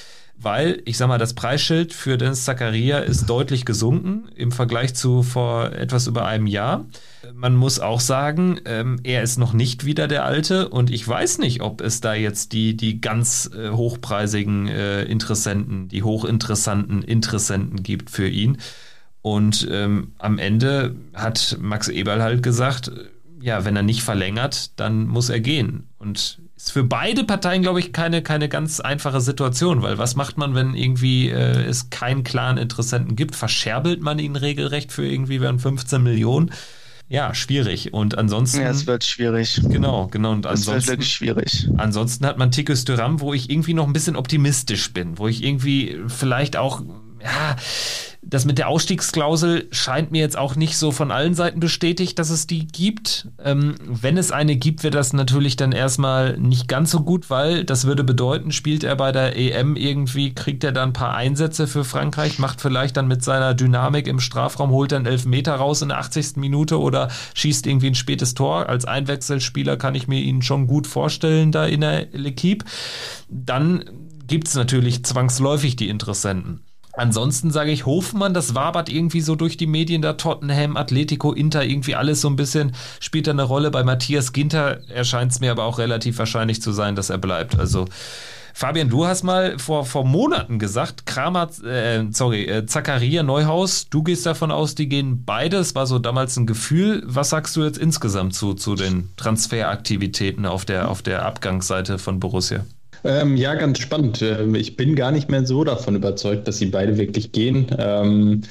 [0.42, 5.22] Weil, ich sag mal, das Preisschild für Dennis Zacharia ist deutlich gesunken im Vergleich zu
[5.22, 6.84] vor etwas über einem Jahr.
[7.32, 11.38] Man muss auch sagen, ähm, er ist noch nicht wieder der Alte und ich weiß
[11.38, 17.84] nicht, ob es da jetzt die, die ganz äh, hochpreisigen äh, Interessenten, die hochinteressanten Interessenten
[17.84, 18.58] gibt für ihn.
[19.22, 22.90] Und ähm, am Ende hat Max Eberl halt gesagt,
[23.40, 25.88] ja, wenn er nicht verlängert, dann muss er gehen.
[25.98, 30.38] Und ist für beide Parteien, glaube ich, keine, keine ganz einfache Situation, weil was macht
[30.38, 33.34] man, wenn irgendwie äh, es keinen klaren Interessenten gibt?
[33.34, 36.52] Verscherbelt man ihn regelrecht für irgendwie 15 Millionen?
[37.08, 37.92] Ja, schwierig.
[37.92, 38.62] Und ansonsten.
[38.62, 39.60] Ja, es wird schwierig.
[39.68, 40.32] Genau, genau.
[40.32, 41.68] Und ansonsten, es wird wirklich schwierig.
[41.76, 45.44] Ansonsten hat man Tikus Thuram, wo ich irgendwie noch ein bisschen optimistisch bin, wo ich
[45.44, 46.82] irgendwie vielleicht auch,
[47.22, 47.56] ja,
[48.24, 52.30] das mit der Ausstiegsklausel scheint mir jetzt auch nicht so von allen Seiten bestätigt, dass
[52.30, 53.26] es die gibt.
[53.42, 57.64] Ähm, wenn es eine gibt, wird das natürlich dann erstmal nicht ganz so gut, weil
[57.64, 61.66] das würde bedeuten, spielt er bei der EM irgendwie, kriegt er dann ein paar Einsätze
[61.66, 65.82] für Frankreich, macht vielleicht dann mit seiner Dynamik im Strafraum, holt dann elf Meter raus
[65.82, 66.36] in der 80.
[66.36, 68.68] Minute oder schießt irgendwie ein spätes Tor.
[68.68, 72.64] Als Einwechselspieler kann ich mir ihn schon gut vorstellen da in der L'Equipe.
[73.28, 73.84] Dann
[74.28, 76.62] gibt es natürlich zwangsläufig die Interessenten.
[76.94, 81.64] Ansonsten sage ich Hofmann, das wabert irgendwie so durch die Medien da, Tottenham, Atletico, Inter,
[81.64, 83.70] irgendwie alles so ein bisschen spielt da eine Rolle.
[83.70, 87.58] Bei Matthias Ginter erscheint es mir aber auch relativ wahrscheinlich zu sein, dass er bleibt.
[87.58, 87.86] Also
[88.54, 94.02] Fabian, du hast mal vor, vor Monaten gesagt, Kramer, äh, sorry, äh, Zakaria, Neuhaus, du
[94.02, 95.56] gehst davon aus, die gehen beide.
[95.56, 97.02] Es war so damals ein Gefühl.
[97.06, 102.20] Was sagst du jetzt insgesamt zu, zu den Transferaktivitäten auf der, auf der Abgangsseite von
[102.20, 102.64] Borussia?
[103.04, 104.22] Ähm, ja, ganz spannend.
[104.22, 107.66] Ähm, ich bin gar nicht mehr so davon überzeugt, dass sie beide wirklich gehen.
[107.76, 108.42] Ähm,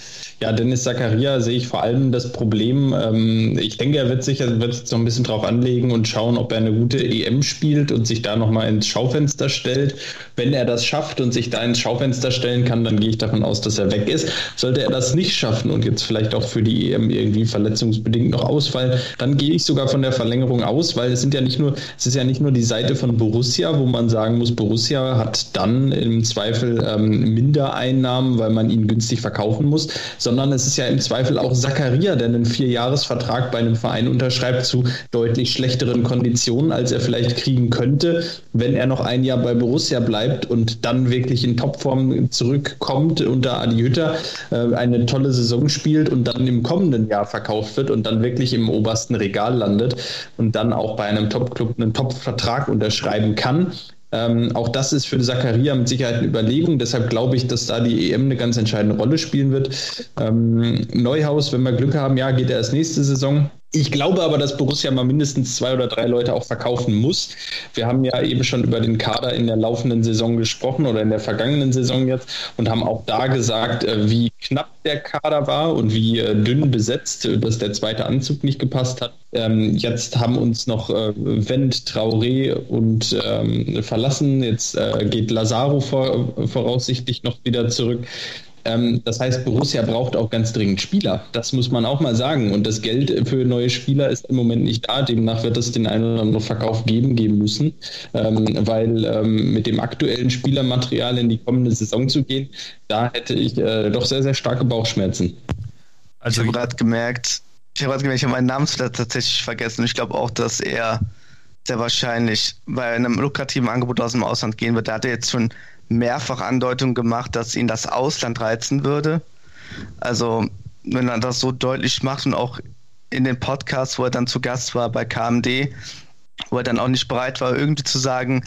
[0.42, 2.94] ja, Dennis Zakaria sehe ich vor allem das Problem.
[2.94, 6.38] Ähm, ich denke, er wird sich, er wird noch ein bisschen drauf anlegen und schauen,
[6.38, 9.96] ob er eine gute EM spielt und sich da nochmal ins Schaufenster stellt.
[10.36, 13.44] Wenn er das schafft und sich da ins Schaufenster stellen kann, dann gehe ich davon
[13.44, 14.34] aus, dass er weg ist.
[14.58, 18.44] Sollte er das nicht schaffen und jetzt vielleicht auch für die EM irgendwie verletzungsbedingt noch
[18.44, 21.76] ausfallen, dann gehe ich sogar von der Verlängerung aus, weil es sind ja nicht nur,
[21.98, 25.56] es ist ja nicht nur die Seite von Borussia, wo man sagen muss, Borussia hat
[25.56, 29.88] dann im Zweifel ähm, Mindereinnahmen, weil man ihn günstig verkaufen muss,
[30.18, 34.66] sondern es ist ja im Zweifel auch Zakaria, der einen Vierjahresvertrag bei einem Verein unterschreibt
[34.66, 38.24] zu deutlich schlechteren Konditionen, als er vielleicht kriegen könnte,
[38.54, 43.62] wenn er noch ein Jahr bei Borussia bleibt und dann wirklich in Topform zurückkommt unter
[43.62, 44.16] Adi Hütter,
[44.50, 48.56] äh, eine tolle Saison spielt und dann im kommenden Jahr verkauft wird und dann wirklich
[48.56, 49.96] im obersten Regal landet
[50.38, 53.72] und dann auch bei einem Top-Club einen Top-Vertrag unterschreiben kann.
[54.12, 56.80] Ähm, auch das ist für Zakaria mit Sicherheit eine Überlegung.
[56.80, 59.70] Deshalb glaube ich, dass da die EM eine ganz entscheidende Rolle spielen wird.
[60.20, 63.50] Ähm, Neuhaus, wenn wir Glück haben, ja, geht er erst nächste Saison.
[63.74, 67.30] Ich glaube aber, dass Borussia mal mindestens zwei oder drei Leute auch verkaufen muss.
[67.74, 71.10] Wir haben ja eben schon über den Kader in der laufenden Saison gesprochen oder in
[71.10, 72.28] der vergangenen Saison jetzt
[72.58, 76.70] und haben auch da gesagt, äh, wie knapp der Kader war und wie äh, dünn
[76.70, 79.14] besetzt, äh, dass der zweite Anzug nicht gepasst hat.
[79.32, 84.44] Ähm, jetzt haben uns noch Wendt, Traoré und ähm, verlassen.
[84.44, 84.78] Jetzt
[85.10, 88.06] geht Lazaro voraussichtlich noch wieder zurück.
[88.66, 91.24] Ähm, das heißt, Borussia braucht auch ganz dringend Spieler.
[91.32, 92.52] Das muss man auch mal sagen.
[92.52, 95.02] Und das Geld für neue Spieler ist im Moment nicht da.
[95.02, 97.74] Demnach wird es den einen oder anderen Verkauf geben, geben müssen.
[98.14, 102.50] Ähm, weil ähm, mit dem aktuellen Spielermaterial in die kommende Saison zu gehen,
[102.88, 105.36] da hätte ich äh, doch sehr, sehr starke Bauchschmerzen.
[106.20, 107.42] Also ich habe gerade gemerkt,
[107.76, 109.86] ich habe gerade gemerkt, ich habe meinen Namen tatsächlich vergessen.
[109.86, 111.00] Ich glaube auch, dass er
[111.68, 114.88] sehr wahrscheinlich bei einem lukrativen Angebot aus dem Ausland gehen wird.
[114.88, 115.50] Da hat er jetzt schon
[115.98, 119.22] mehrfach Andeutungen gemacht, dass ihn das Ausland reizen würde.
[120.00, 120.48] Also,
[120.84, 122.60] wenn er das so deutlich macht und auch
[123.10, 125.70] in den Podcasts, wo er dann zu Gast war bei KMD,
[126.50, 128.44] wo er dann auch nicht bereit war, irgendwie zu sagen,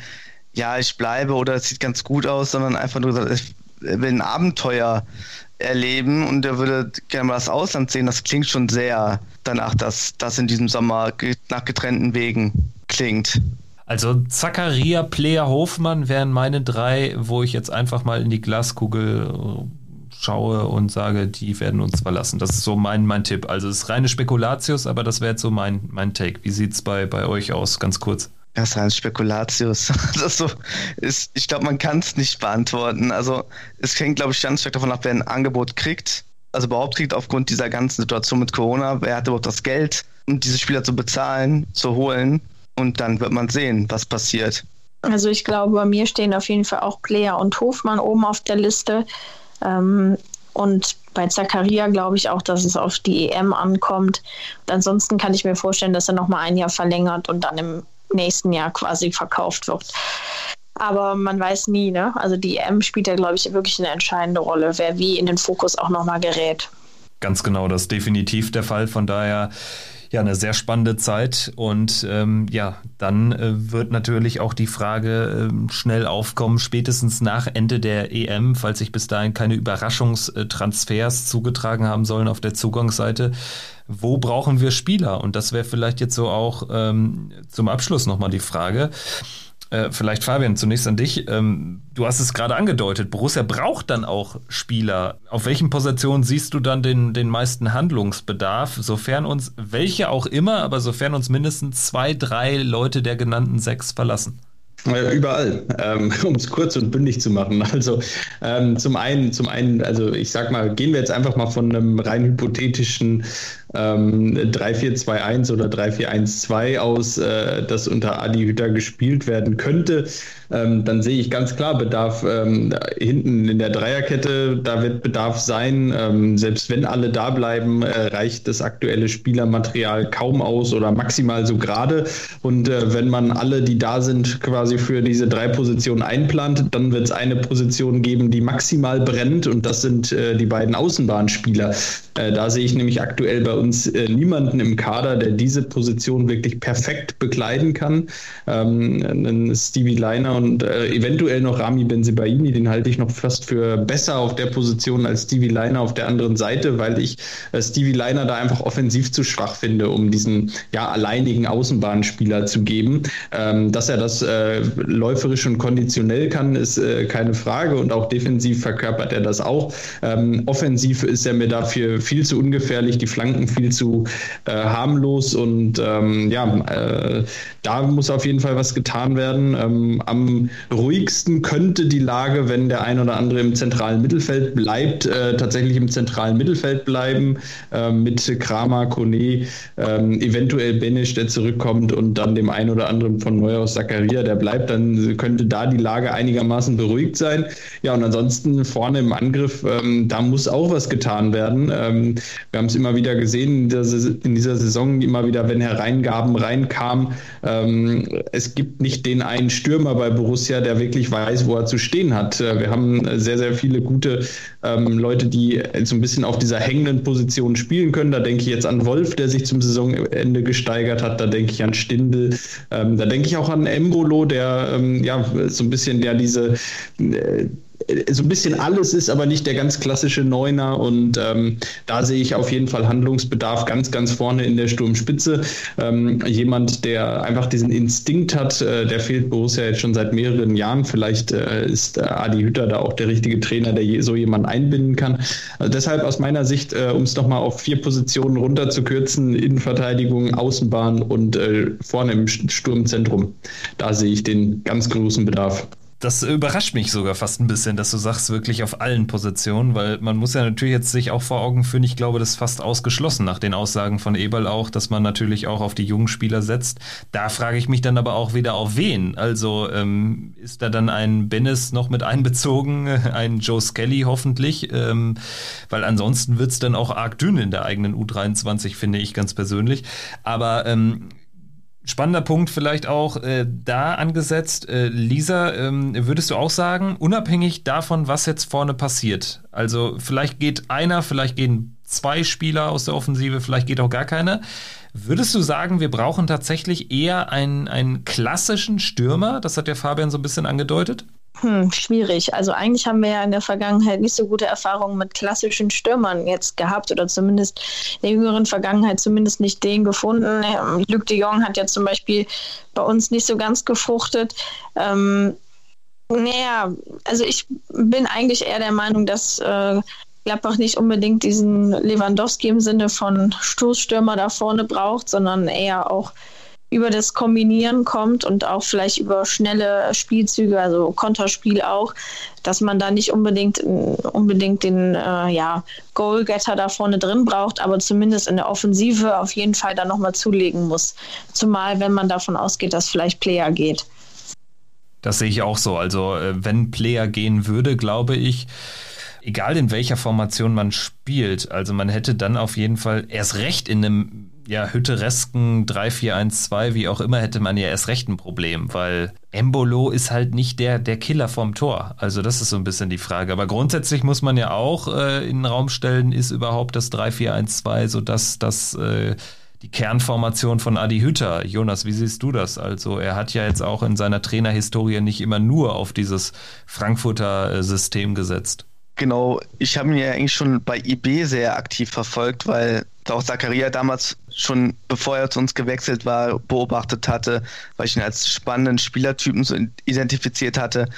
[0.54, 4.10] ja, ich bleibe oder es sieht ganz gut aus, sondern einfach nur gesagt, er will
[4.10, 5.04] ein Abenteuer
[5.58, 8.06] erleben und er würde gerne mal das Ausland sehen.
[8.06, 11.12] Das klingt schon sehr danach, dass das in diesem Sommer
[11.48, 13.40] nach getrennten Wegen klingt.
[13.86, 19.30] Also Zacharia, Player, Hofmann wären meine drei, wo ich jetzt einfach mal in die Glaskugel
[19.30, 22.38] äh, schaue und sage, die werden uns verlassen.
[22.38, 23.48] Das ist so mein, mein Tipp.
[23.50, 26.40] Also es ist reine Spekulatius, aber das wäre jetzt so mein, mein Take.
[26.42, 28.30] Wie sieht es bei, bei euch aus, ganz kurz?
[28.54, 29.92] Das ist rein Spekulatius.
[30.14, 30.50] Das so
[30.96, 33.10] ist, ich glaube, man kann es nicht beantworten.
[33.10, 33.44] Also
[33.78, 36.24] es hängt, glaube ich, ganz stark davon ab, wer ein Angebot kriegt.
[36.52, 40.38] Also überhaupt kriegt aufgrund dieser ganzen Situation mit Corona, wer hat überhaupt das Geld, um
[40.38, 42.40] diese Spieler zu bezahlen, zu holen.
[42.76, 44.64] Und dann wird man sehen, was passiert.
[45.02, 48.40] Also ich glaube, bei mir stehen auf jeden Fall auch Player und Hofmann oben auf
[48.40, 49.06] der Liste.
[49.62, 50.16] Ähm,
[50.54, 54.22] und bei Zakaria glaube ich auch, dass es auf die EM ankommt.
[54.66, 57.58] Und ansonsten kann ich mir vorstellen, dass er noch mal ein Jahr verlängert und dann
[57.58, 57.82] im
[58.12, 59.92] nächsten Jahr quasi verkauft wird.
[60.74, 62.12] Aber man weiß nie, ne?
[62.16, 65.38] Also die EM spielt ja, glaube ich, wirklich eine entscheidende Rolle, wer wie in den
[65.38, 66.68] Fokus auch nochmal gerät.
[67.20, 68.88] Ganz genau, das ist definitiv der Fall.
[68.88, 69.50] Von daher
[70.14, 75.50] ja, eine sehr spannende Zeit und ähm, ja, dann äh, wird natürlich auch die Frage
[75.50, 81.86] äh, schnell aufkommen, spätestens nach Ende der EM, falls sich bis dahin keine Überraschungstransfers zugetragen
[81.86, 83.32] haben sollen auf der Zugangsseite.
[83.88, 85.20] Wo brauchen wir Spieler?
[85.20, 88.90] Und das wäre vielleicht jetzt so auch ähm, zum Abschluss nochmal die Frage.
[89.74, 91.28] Äh, vielleicht Fabian, zunächst an dich.
[91.28, 95.18] Ähm, du hast es gerade angedeutet, Borussia braucht dann auch Spieler.
[95.28, 100.58] Auf welchen Positionen siehst du dann den, den meisten Handlungsbedarf, sofern uns, welche auch immer,
[100.58, 104.38] aber sofern uns mindestens zwei, drei Leute der genannten sechs verlassen?
[104.86, 107.62] Überall, ähm, um es kurz und bündig zu machen.
[107.72, 108.00] Also
[108.42, 111.74] ähm, zum einen, zum einen, also ich sag mal, gehen wir jetzt einfach mal von
[111.74, 113.24] einem rein hypothetischen
[113.74, 120.06] ähm, 3-4-2-1 oder 3-4-1-2 aus, äh, das unter Adi Hütter gespielt werden könnte,
[120.50, 125.38] ähm, dann sehe ich ganz klar Bedarf ähm, hinten in der Dreierkette, da wird Bedarf
[125.38, 125.92] sein.
[126.36, 131.56] Selbst wenn alle da bleiben, äh, reicht das aktuelle Spielermaterial kaum aus oder maximal so
[131.56, 132.04] gerade.
[132.42, 136.92] Und äh, wenn man alle, die da sind, quasi für diese drei Positionen einplant, dann
[136.92, 141.74] wird es eine Position geben, die maximal brennt und das sind äh, die beiden Außenbahnspieler.
[142.16, 146.28] Äh, da sehe ich nämlich aktuell bei uns äh, niemanden im Kader, der diese Position
[146.28, 148.06] wirklich perfekt bekleiden kann.
[148.46, 153.76] Ähm, Stevie Leiner und äh, eventuell noch Rami Benzibaini, den halte ich noch fast für
[153.76, 157.16] besser auf der Position als Stevie Leiner auf der anderen Seite, weil ich
[157.52, 162.62] äh, Stevie Leiner da einfach offensiv zu schwach finde, um diesen ja alleinigen Außenbahnspieler zu
[162.62, 163.02] geben.
[163.32, 168.08] Ähm, dass er das äh, läuferisch und konditionell kann, ist äh, keine Frage und auch
[168.08, 169.72] defensiv verkörpert er das auch.
[170.02, 174.04] Ähm, offensiv ist er mir dafür viel zu ungefährlich, die Flanken viel zu
[174.46, 177.24] äh, harmlos und ähm, ja, äh,
[177.62, 179.56] da muss auf jeden Fall was getan werden.
[179.58, 185.06] Ähm, am ruhigsten könnte die Lage, wenn der ein oder andere im zentralen Mittelfeld bleibt,
[185.06, 187.38] äh, tatsächlich im zentralen Mittelfeld bleiben,
[187.72, 189.46] äh, mit Kramer, Kone,
[189.76, 194.36] ähm, eventuell Benisch, der zurückkommt und dann dem einen oder anderen von Neuhaus Zakaria, der
[194.36, 197.44] bleibt, dann könnte da die Lage einigermaßen beruhigt sein.
[197.82, 201.70] Ja, und ansonsten vorne im Angriff, ähm, da muss auch was getan werden.
[201.72, 202.14] Ähm,
[202.50, 206.36] wir haben es immer wieder gesehen in dieser, in dieser Saison, immer wieder, wenn Hereingaben
[206.36, 207.08] reinkamen,
[207.42, 211.78] ähm, es gibt nicht den einen Stürmer bei Borussia, der wirklich weiß, wo er zu
[211.78, 212.40] stehen hat.
[212.40, 214.24] Äh, wir haben sehr, sehr viele gute
[214.64, 218.10] ähm, Leute, die so ein bisschen auf dieser hängenden Position spielen können.
[218.10, 221.20] Da denke ich jetzt an Wolf, der sich zum Saisonende gesteigert hat.
[221.20, 222.36] Da denke ich an Stindel.
[222.70, 226.54] Ähm, da denke ich auch an Embolo, der ähm, ja so ein bisschen der diese
[226.98, 227.46] äh,
[228.10, 230.78] so ein bisschen alles ist, aber nicht der ganz klassische Neuner.
[230.78, 235.42] Und ähm, da sehe ich auf jeden Fall Handlungsbedarf ganz, ganz vorne in der Sturmspitze.
[235.78, 240.56] Ähm, jemand, der einfach diesen Instinkt hat, äh, der fehlt Borussia jetzt schon seit mehreren
[240.56, 240.84] Jahren.
[240.84, 244.46] Vielleicht äh, ist äh, Adi Hütter da auch der richtige Trainer, der je, so jemanden
[244.46, 245.18] einbinden kann.
[245.58, 251.02] Also deshalb aus meiner Sicht, äh, um es nochmal auf vier Positionen runterzukürzen, Innenverteidigung, Außenbahn
[251.02, 253.34] und äh, vorne im Sturmzentrum.
[253.78, 255.66] Da sehe ich den ganz großen Bedarf.
[256.04, 259.96] Das überrascht mich sogar fast ein bisschen, dass du sagst, wirklich auf allen Positionen, weil
[260.02, 262.60] man muss ja natürlich jetzt sich auch vor Augen führen, ich glaube, das ist fast
[262.60, 266.42] ausgeschlossen nach den Aussagen von Eberl auch, dass man natürlich auch auf die jungen Spieler
[266.42, 266.78] setzt.
[267.10, 269.16] Da frage ich mich dann aber auch wieder auf wen.
[269.16, 275.14] Also ähm, ist da dann ein Bennis noch mit einbezogen, ein Joe Skelly hoffentlich, ähm,
[275.70, 279.32] weil ansonsten wird es dann auch arg dünn in der eigenen U23, finde ich ganz
[279.32, 279.84] persönlich.
[280.22, 281.08] Aber ähm,
[281.86, 284.68] Spannender Punkt vielleicht auch äh, da angesetzt.
[284.68, 290.40] Äh, Lisa, ähm, würdest du auch sagen, unabhängig davon, was jetzt vorne passiert, also vielleicht
[290.40, 294.40] geht einer, vielleicht gehen zwei Spieler aus der Offensive, vielleicht geht auch gar keiner.
[294.94, 299.40] Würdest du sagen, wir brauchen tatsächlich eher einen, einen klassischen Stürmer?
[299.40, 301.04] Das hat ja Fabian so ein bisschen angedeutet.
[301.40, 302.32] Hm, schwierig.
[302.32, 306.26] Also eigentlich haben wir ja in der Vergangenheit nicht so gute Erfahrungen mit klassischen Stürmern
[306.26, 307.60] jetzt gehabt oder zumindest
[307.96, 310.44] in der jüngeren Vergangenheit zumindest nicht den gefunden.
[310.44, 312.26] Ähm, Luc de Jong hat ja zum Beispiel
[312.72, 314.34] bei uns nicht so ganz gefruchtet.
[314.76, 315.36] Ähm,
[316.08, 316.72] naja,
[317.04, 319.80] also ich bin eigentlich eher der Meinung, dass äh,
[320.24, 326.12] Gladbach nicht unbedingt diesen Lewandowski im Sinne von Stoßstürmer da vorne braucht, sondern eher auch
[326.70, 331.94] über das Kombinieren kommt und auch vielleicht über schnelle Spielzüge, also Konterspiel auch,
[332.42, 335.62] dass man da nicht unbedingt, unbedingt den äh, ja,
[335.94, 340.14] Goalgetter da vorne drin braucht, aber zumindest in der Offensive auf jeden Fall da nochmal
[340.14, 340.96] zulegen muss.
[341.32, 343.86] Zumal, wenn man davon ausgeht, dass vielleicht Player geht.
[345.00, 345.76] Das sehe ich auch so.
[345.76, 348.46] Also, äh, wenn Player gehen würde, glaube ich,
[349.22, 353.68] egal in welcher Formation man spielt, also man hätte dann auf jeden Fall erst recht
[353.68, 358.72] in einem ja, Hütteresken 3-4-1-2, wie auch immer, hätte man ja erst recht ein Problem,
[358.72, 361.94] weil Embolo ist halt nicht der, der Killer vom Tor.
[361.98, 363.32] Also das ist so ein bisschen die Frage.
[363.32, 367.88] Aber grundsätzlich muss man ja auch äh, in den Raum stellen, ist überhaupt das 3-4-1-2
[367.88, 369.16] so dass das äh,
[369.62, 371.46] die Kernformation von Adi Hütter.
[371.46, 372.58] Jonas, wie siehst du das?
[372.58, 376.32] Also er hat ja jetzt auch in seiner Trainerhistorie nicht immer nur auf dieses
[376.66, 378.66] Frankfurter äh, System gesetzt.
[378.96, 383.68] Genau, ich habe ihn ja eigentlich schon bei IB sehr aktiv verfolgt, weil auch Zakaria
[383.68, 387.42] damals schon, bevor er zu uns gewechselt war, beobachtet hatte,
[387.76, 390.88] weil ich ihn als spannenden Spielertypen so identifiziert hatte.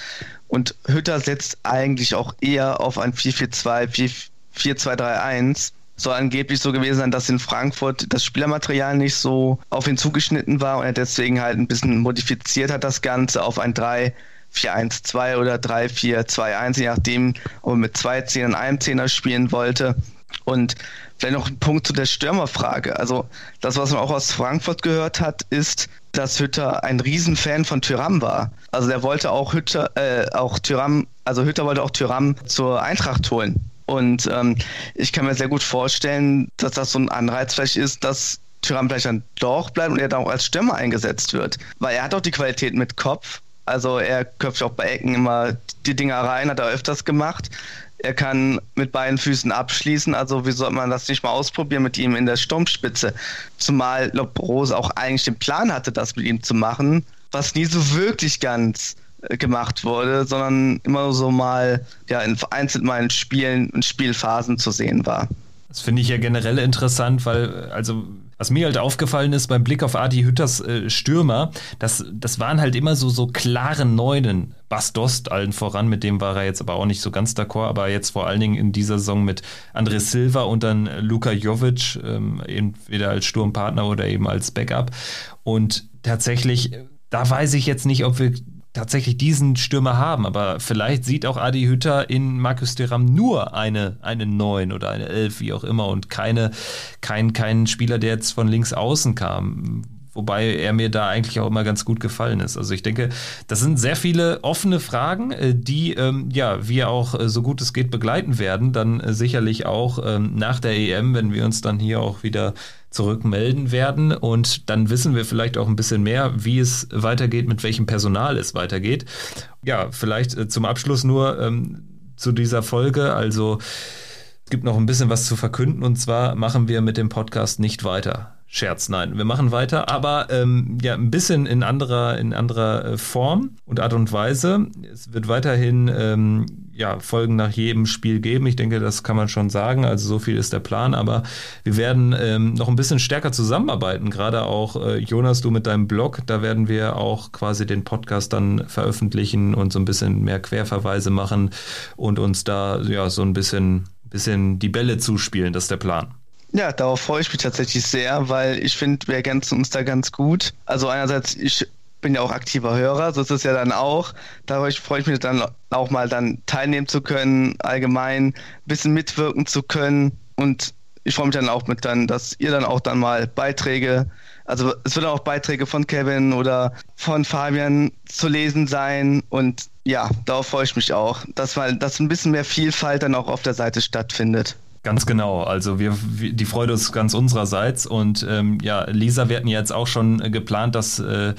[0.48, 5.72] Und Hütter setzt eigentlich auch eher auf ein 4-4-2, 4-2-3-1.
[5.96, 10.60] Soll angeblich so gewesen sein, dass in Frankfurt das Spielermaterial nicht so auf ihn zugeschnitten
[10.60, 14.12] war und er deswegen halt ein bisschen modifiziert hat das Ganze auf ein 3
[14.56, 19.94] 4-1-2 oder 3-4-2-1, je nachdem, ob er mit zwei Zehnern einem Zehner spielen wollte.
[20.44, 20.74] Und
[21.18, 22.98] vielleicht noch ein Punkt zu der Stürmerfrage.
[22.98, 23.26] Also
[23.60, 28.22] das, was man auch aus Frankfurt gehört hat, ist, dass Hütter ein Riesenfan von Tyram
[28.22, 28.50] war.
[28.70, 33.30] Also der wollte auch Hütter, äh, auch Tyram, also Hütter wollte auch Tyram zur Eintracht
[33.30, 33.70] holen.
[33.86, 34.56] Und ähm,
[34.94, 38.88] ich kann mir sehr gut vorstellen, dass das so ein Anreiz vielleicht ist, dass Tyram
[38.88, 41.58] vielleicht dann doch bleibt und er dann auch als Stürmer eingesetzt wird.
[41.78, 45.56] Weil er hat auch die Qualität mit Kopf also er köpft auch bei Ecken immer
[45.84, 47.50] die Dinger rein, hat er öfters gemacht.
[47.98, 51.98] Er kann mit beiden Füßen abschließen, also wie soll man das nicht mal ausprobieren mit
[51.98, 53.14] ihm in der Sturmspitze?
[53.58, 57.94] Zumal Lobrose auch eigentlich den Plan hatte, das mit ihm zu machen, was nie so
[57.94, 63.84] wirklich ganz äh, gemacht wurde, sondern immer so mal ja in vereinzelt mal Spielen und
[63.84, 65.28] Spielphasen zu sehen war.
[65.68, 68.04] Das finde ich ja generell interessant, weil also
[68.38, 72.60] Was mir halt aufgefallen ist beim Blick auf Adi Hütters äh, Stürmer, das, das waren
[72.60, 74.54] halt immer so, so klare Neunen.
[74.68, 77.68] Bas Dost allen voran, mit dem war er jetzt aber auch nicht so ganz d'accord,
[77.68, 79.42] aber jetzt vor allen Dingen in dieser Saison mit
[79.74, 84.90] André Silva und dann Luka Jovic, ähm, entweder als Sturmpartner oder eben als Backup.
[85.42, 86.72] Und tatsächlich,
[87.10, 88.32] da weiß ich jetzt nicht, ob wir
[88.76, 90.26] tatsächlich diesen Stürmer haben.
[90.26, 95.08] Aber vielleicht sieht auch Adi Hütter in Markus Thuram nur eine, eine 9 oder eine
[95.08, 96.50] 11, wie auch immer, und keine,
[97.00, 99.82] kein, kein Spieler, der jetzt von links außen kam.
[100.16, 102.56] Wobei er mir da eigentlich auch immer ganz gut gefallen ist.
[102.56, 103.10] Also ich denke,
[103.46, 107.60] das sind sehr viele offene Fragen, äh, die ähm, ja wir auch äh, so gut
[107.60, 108.72] es geht begleiten werden.
[108.72, 112.54] Dann äh, sicherlich auch ähm, nach der EM, wenn wir uns dann hier auch wieder
[112.90, 114.12] zurückmelden werden.
[114.12, 118.38] Und dann wissen wir vielleicht auch ein bisschen mehr, wie es weitergeht, mit welchem Personal
[118.38, 119.04] es weitergeht.
[119.64, 121.82] Ja, vielleicht zum Abschluss nur ähm,
[122.16, 123.12] zu dieser Folge.
[123.12, 123.58] Also
[124.46, 127.60] es gibt noch ein bisschen was zu verkünden und zwar machen wir mit dem Podcast
[127.60, 128.35] nicht weiter.
[128.56, 129.18] Scherz, nein.
[129.18, 133.80] Wir machen weiter, aber ähm, ja, ein bisschen in anderer, in anderer äh, Form und
[133.80, 134.68] Art und Weise.
[134.90, 138.46] Es wird weiterhin ähm, ja, Folgen nach jedem Spiel geben.
[138.46, 139.84] Ich denke, das kann man schon sagen.
[139.84, 141.22] Also so viel ist der Plan, aber
[141.64, 144.08] wir werden ähm, noch ein bisschen stärker zusammenarbeiten.
[144.08, 148.32] Gerade auch äh, Jonas, du mit deinem Blog, da werden wir auch quasi den Podcast
[148.32, 151.50] dann veröffentlichen und so ein bisschen mehr Querverweise machen
[151.96, 155.52] und uns da ja so ein bisschen, bisschen die Bälle zuspielen.
[155.52, 156.14] Das ist der Plan.
[156.56, 160.10] Ja, darauf freue ich mich tatsächlich sehr, weil ich finde, wir ergänzen uns da ganz
[160.10, 160.54] gut.
[160.64, 161.66] Also einerseits, ich
[162.00, 164.14] bin ja auch aktiver Hörer, so ist es ja dann auch.
[164.46, 168.34] Dadurch freue ich mich dann auch mal dann teilnehmen zu können, allgemein ein
[168.64, 170.72] bisschen mitwirken zu können und
[171.04, 174.10] ich freue mich dann auch mit dann, dass ihr dann auch dann mal Beiträge,
[174.46, 180.08] also es wird auch Beiträge von Kevin oder von Fabian zu lesen sein und ja,
[180.24, 183.42] darauf freue ich mich auch, dass mal, dass ein bisschen mehr Vielfalt dann auch auf
[183.42, 184.56] der Seite stattfindet.
[184.86, 185.42] Ganz genau.
[185.42, 187.86] Also wir, die Freude ist ganz unsererseits.
[187.86, 191.34] Und ähm, ja, Lisa, wir hatten jetzt auch schon äh, geplant, dass äh,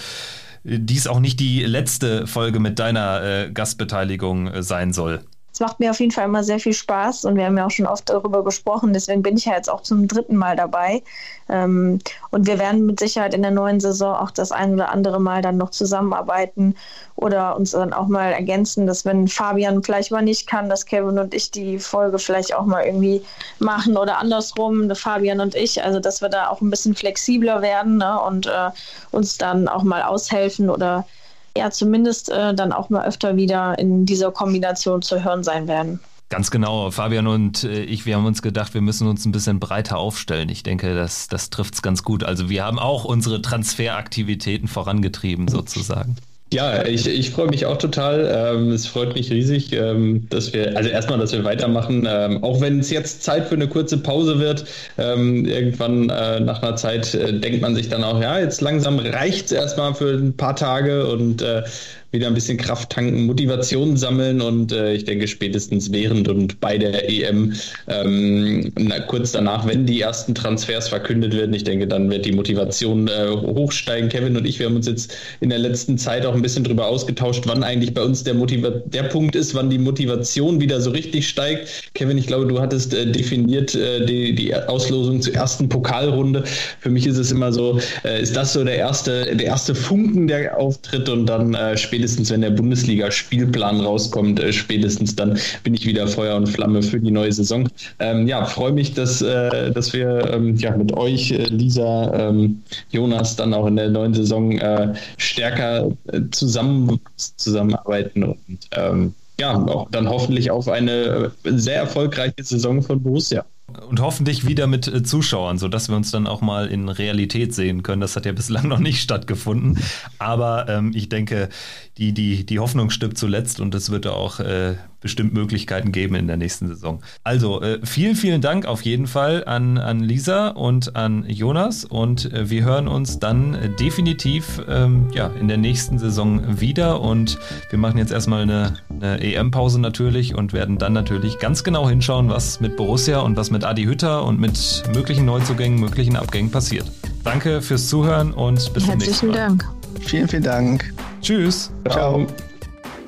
[0.66, 5.22] dies auch nicht die letzte Folge mit deiner äh, Gastbeteiligung äh, sein soll.
[5.58, 7.72] Es macht mir auf jeden Fall immer sehr viel Spaß und wir haben ja auch
[7.72, 8.94] schon oft darüber gesprochen.
[8.94, 11.02] Deswegen bin ich ja jetzt auch zum dritten Mal dabei.
[11.50, 11.98] Ähm,
[12.30, 15.42] und wir werden mit Sicherheit in der neuen Saison auch das ein oder andere Mal
[15.42, 16.76] dann noch zusammenarbeiten
[17.16, 21.18] oder uns dann auch mal ergänzen, dass wenn Fabian vielleicht mal nicht kann, dass Kevin
[21.18, 23.24] und ich die Folge vielleicht auch mal irgendwie
[23.58, 25.84] machen oder andersrum, Fabian und ich.
[25.84, 28.70] Also dass wir da auch ein bisschen flexibler werden ne, und äh,
[29.10, 31.08] uns dann auch mal aushelfen oder
[31.58, 36.00] ja zumindest äh, dann auch mal öfter wieder in dieser Kombination zu hören sein werden.
[36.30, 36.92] Ganz genau.
[36.92, 40.50] Fabian und äh, ich, wir haben uns gedacht, wir müssen uns ein bisschen breiter aufstellen.
[40.50, 42.24] Ich denke, das, das trifft es ganz gut.
[42.24, 46.18] Also wir haben auch unsere Transferaktivitäten vorangetrieben sozusagen.
[46.54, 48.54] Ja, ich, ich freue mich auch total.
[48.56, 52.62] Ähm, es freut mich riesig, ähm, dass wir, also erstmal, dass wir weitermachen, ähm, auch
[52.62, 54.64] wenn es jetzt Zeit für eine kurze Pause wird.
[54.98, 58.98] Ähm, irgendwann äh, nach einer Zeit äh, denkt man sich dann auch, ja, jetzt langsam
[58.98, 61.64] reicht es erstmal für ein paar Tage und äh,
[62.12, 66.78] wieder ein bisschen Kraft tanken, Motivation sammeln und äh, ich denke spätestens während und bei
[66.78, 67.54] der EM
[67.88, 72.32] ähm, na, kurz danach, wenn die ersten Transfers verkündet werden, ich denke, dann wird die
[72.32, 74.10] Motivation äh, hochsteigen.
[74.10, 76.88] Kevin und ich, wir haben uns jetzt in der letzten Zeit auch ein bisschen darüber
[76.88, 80.92] ausgetauscht, wann eigentlich bei uns der, Motiva der Punkt ist, wann die Motivation wieder so
[80.92, 81.92] richtig steigt.
[81.94, 86.44] Kevin, ich glaube, du hattest äh, definiert äh, die, die Auslosung zur ersten Pokalrunde.
[86.80, 90.28] Für mich ist es immer so, äh, ist das so der erste, der erste Funken,
[90.28, 95.74] der auftritt und dann äh, später spätestens wenn der Bundesliga-Spielplan rauskommt, äh, spätestens dann bin
[95.74, 97.68] ich wieder Feuer und Flamme für die neue Saison.
[97.98, 102.62] Ähm, ja, freue mich, dass, äh, dass wir ähm, ja, mit euch, äh, Lisa, ähm,
[102.92, 108.38] Jonas, dann auch in der neuen Saison äh, stärker äh, zusammen, zusammenarbeiten und
[108.74, 113.44] ähm, ja, auch dann hoffentlich auf eine äh, sehr erfolgreiche Saison von Borussia.
[113.90, 117.84] Und hoffentlich wieder mit äh, Zuschauern, sodass wir uns dann auch mal in Realität sehen
[117.84, 118.00] können.
[118.00, 119.80] Das hat ja bislang noch nicht stattgefunden.
[120.20, 121.50] Aber ähm, ich denke,
[121.98, 124.76] die, die, die Hoffnung stirbt zuletzt und es wird auch äh,
[125.08, 127.02] bestimmt Möglichkeiten geben in der nächsten Saison.
[127.24, 132.34] Also äh, vielen, vielen Dank auf jeden Fall an, an Lisa und an Jonas und
[132.34, 137.40] äh, wir hören uns dann äh, definitiv ähm, ja, in der nächsten Saison wieder und
[137.70, 142.28] wir machen jetzt erstmal eine, eine EM-Pause natürlich und werden dann natürlich ganz genau hinschauen,
[142.28, 146.92] was mit Borussia und was mit Adi Hütter und mit möglichen Neuzugängen, möglichen Abgängen passiert.
[147.24, 149.38] Danke fürs Zuhören und bis zum nächsten Mal.
[149.38, 149.66] Herzlichen Dank.
[150.02, 150.94] Vielen, vielen Dank.
[151.22, 151.72] Tschüss.
[151.88, 152.28] Ciao.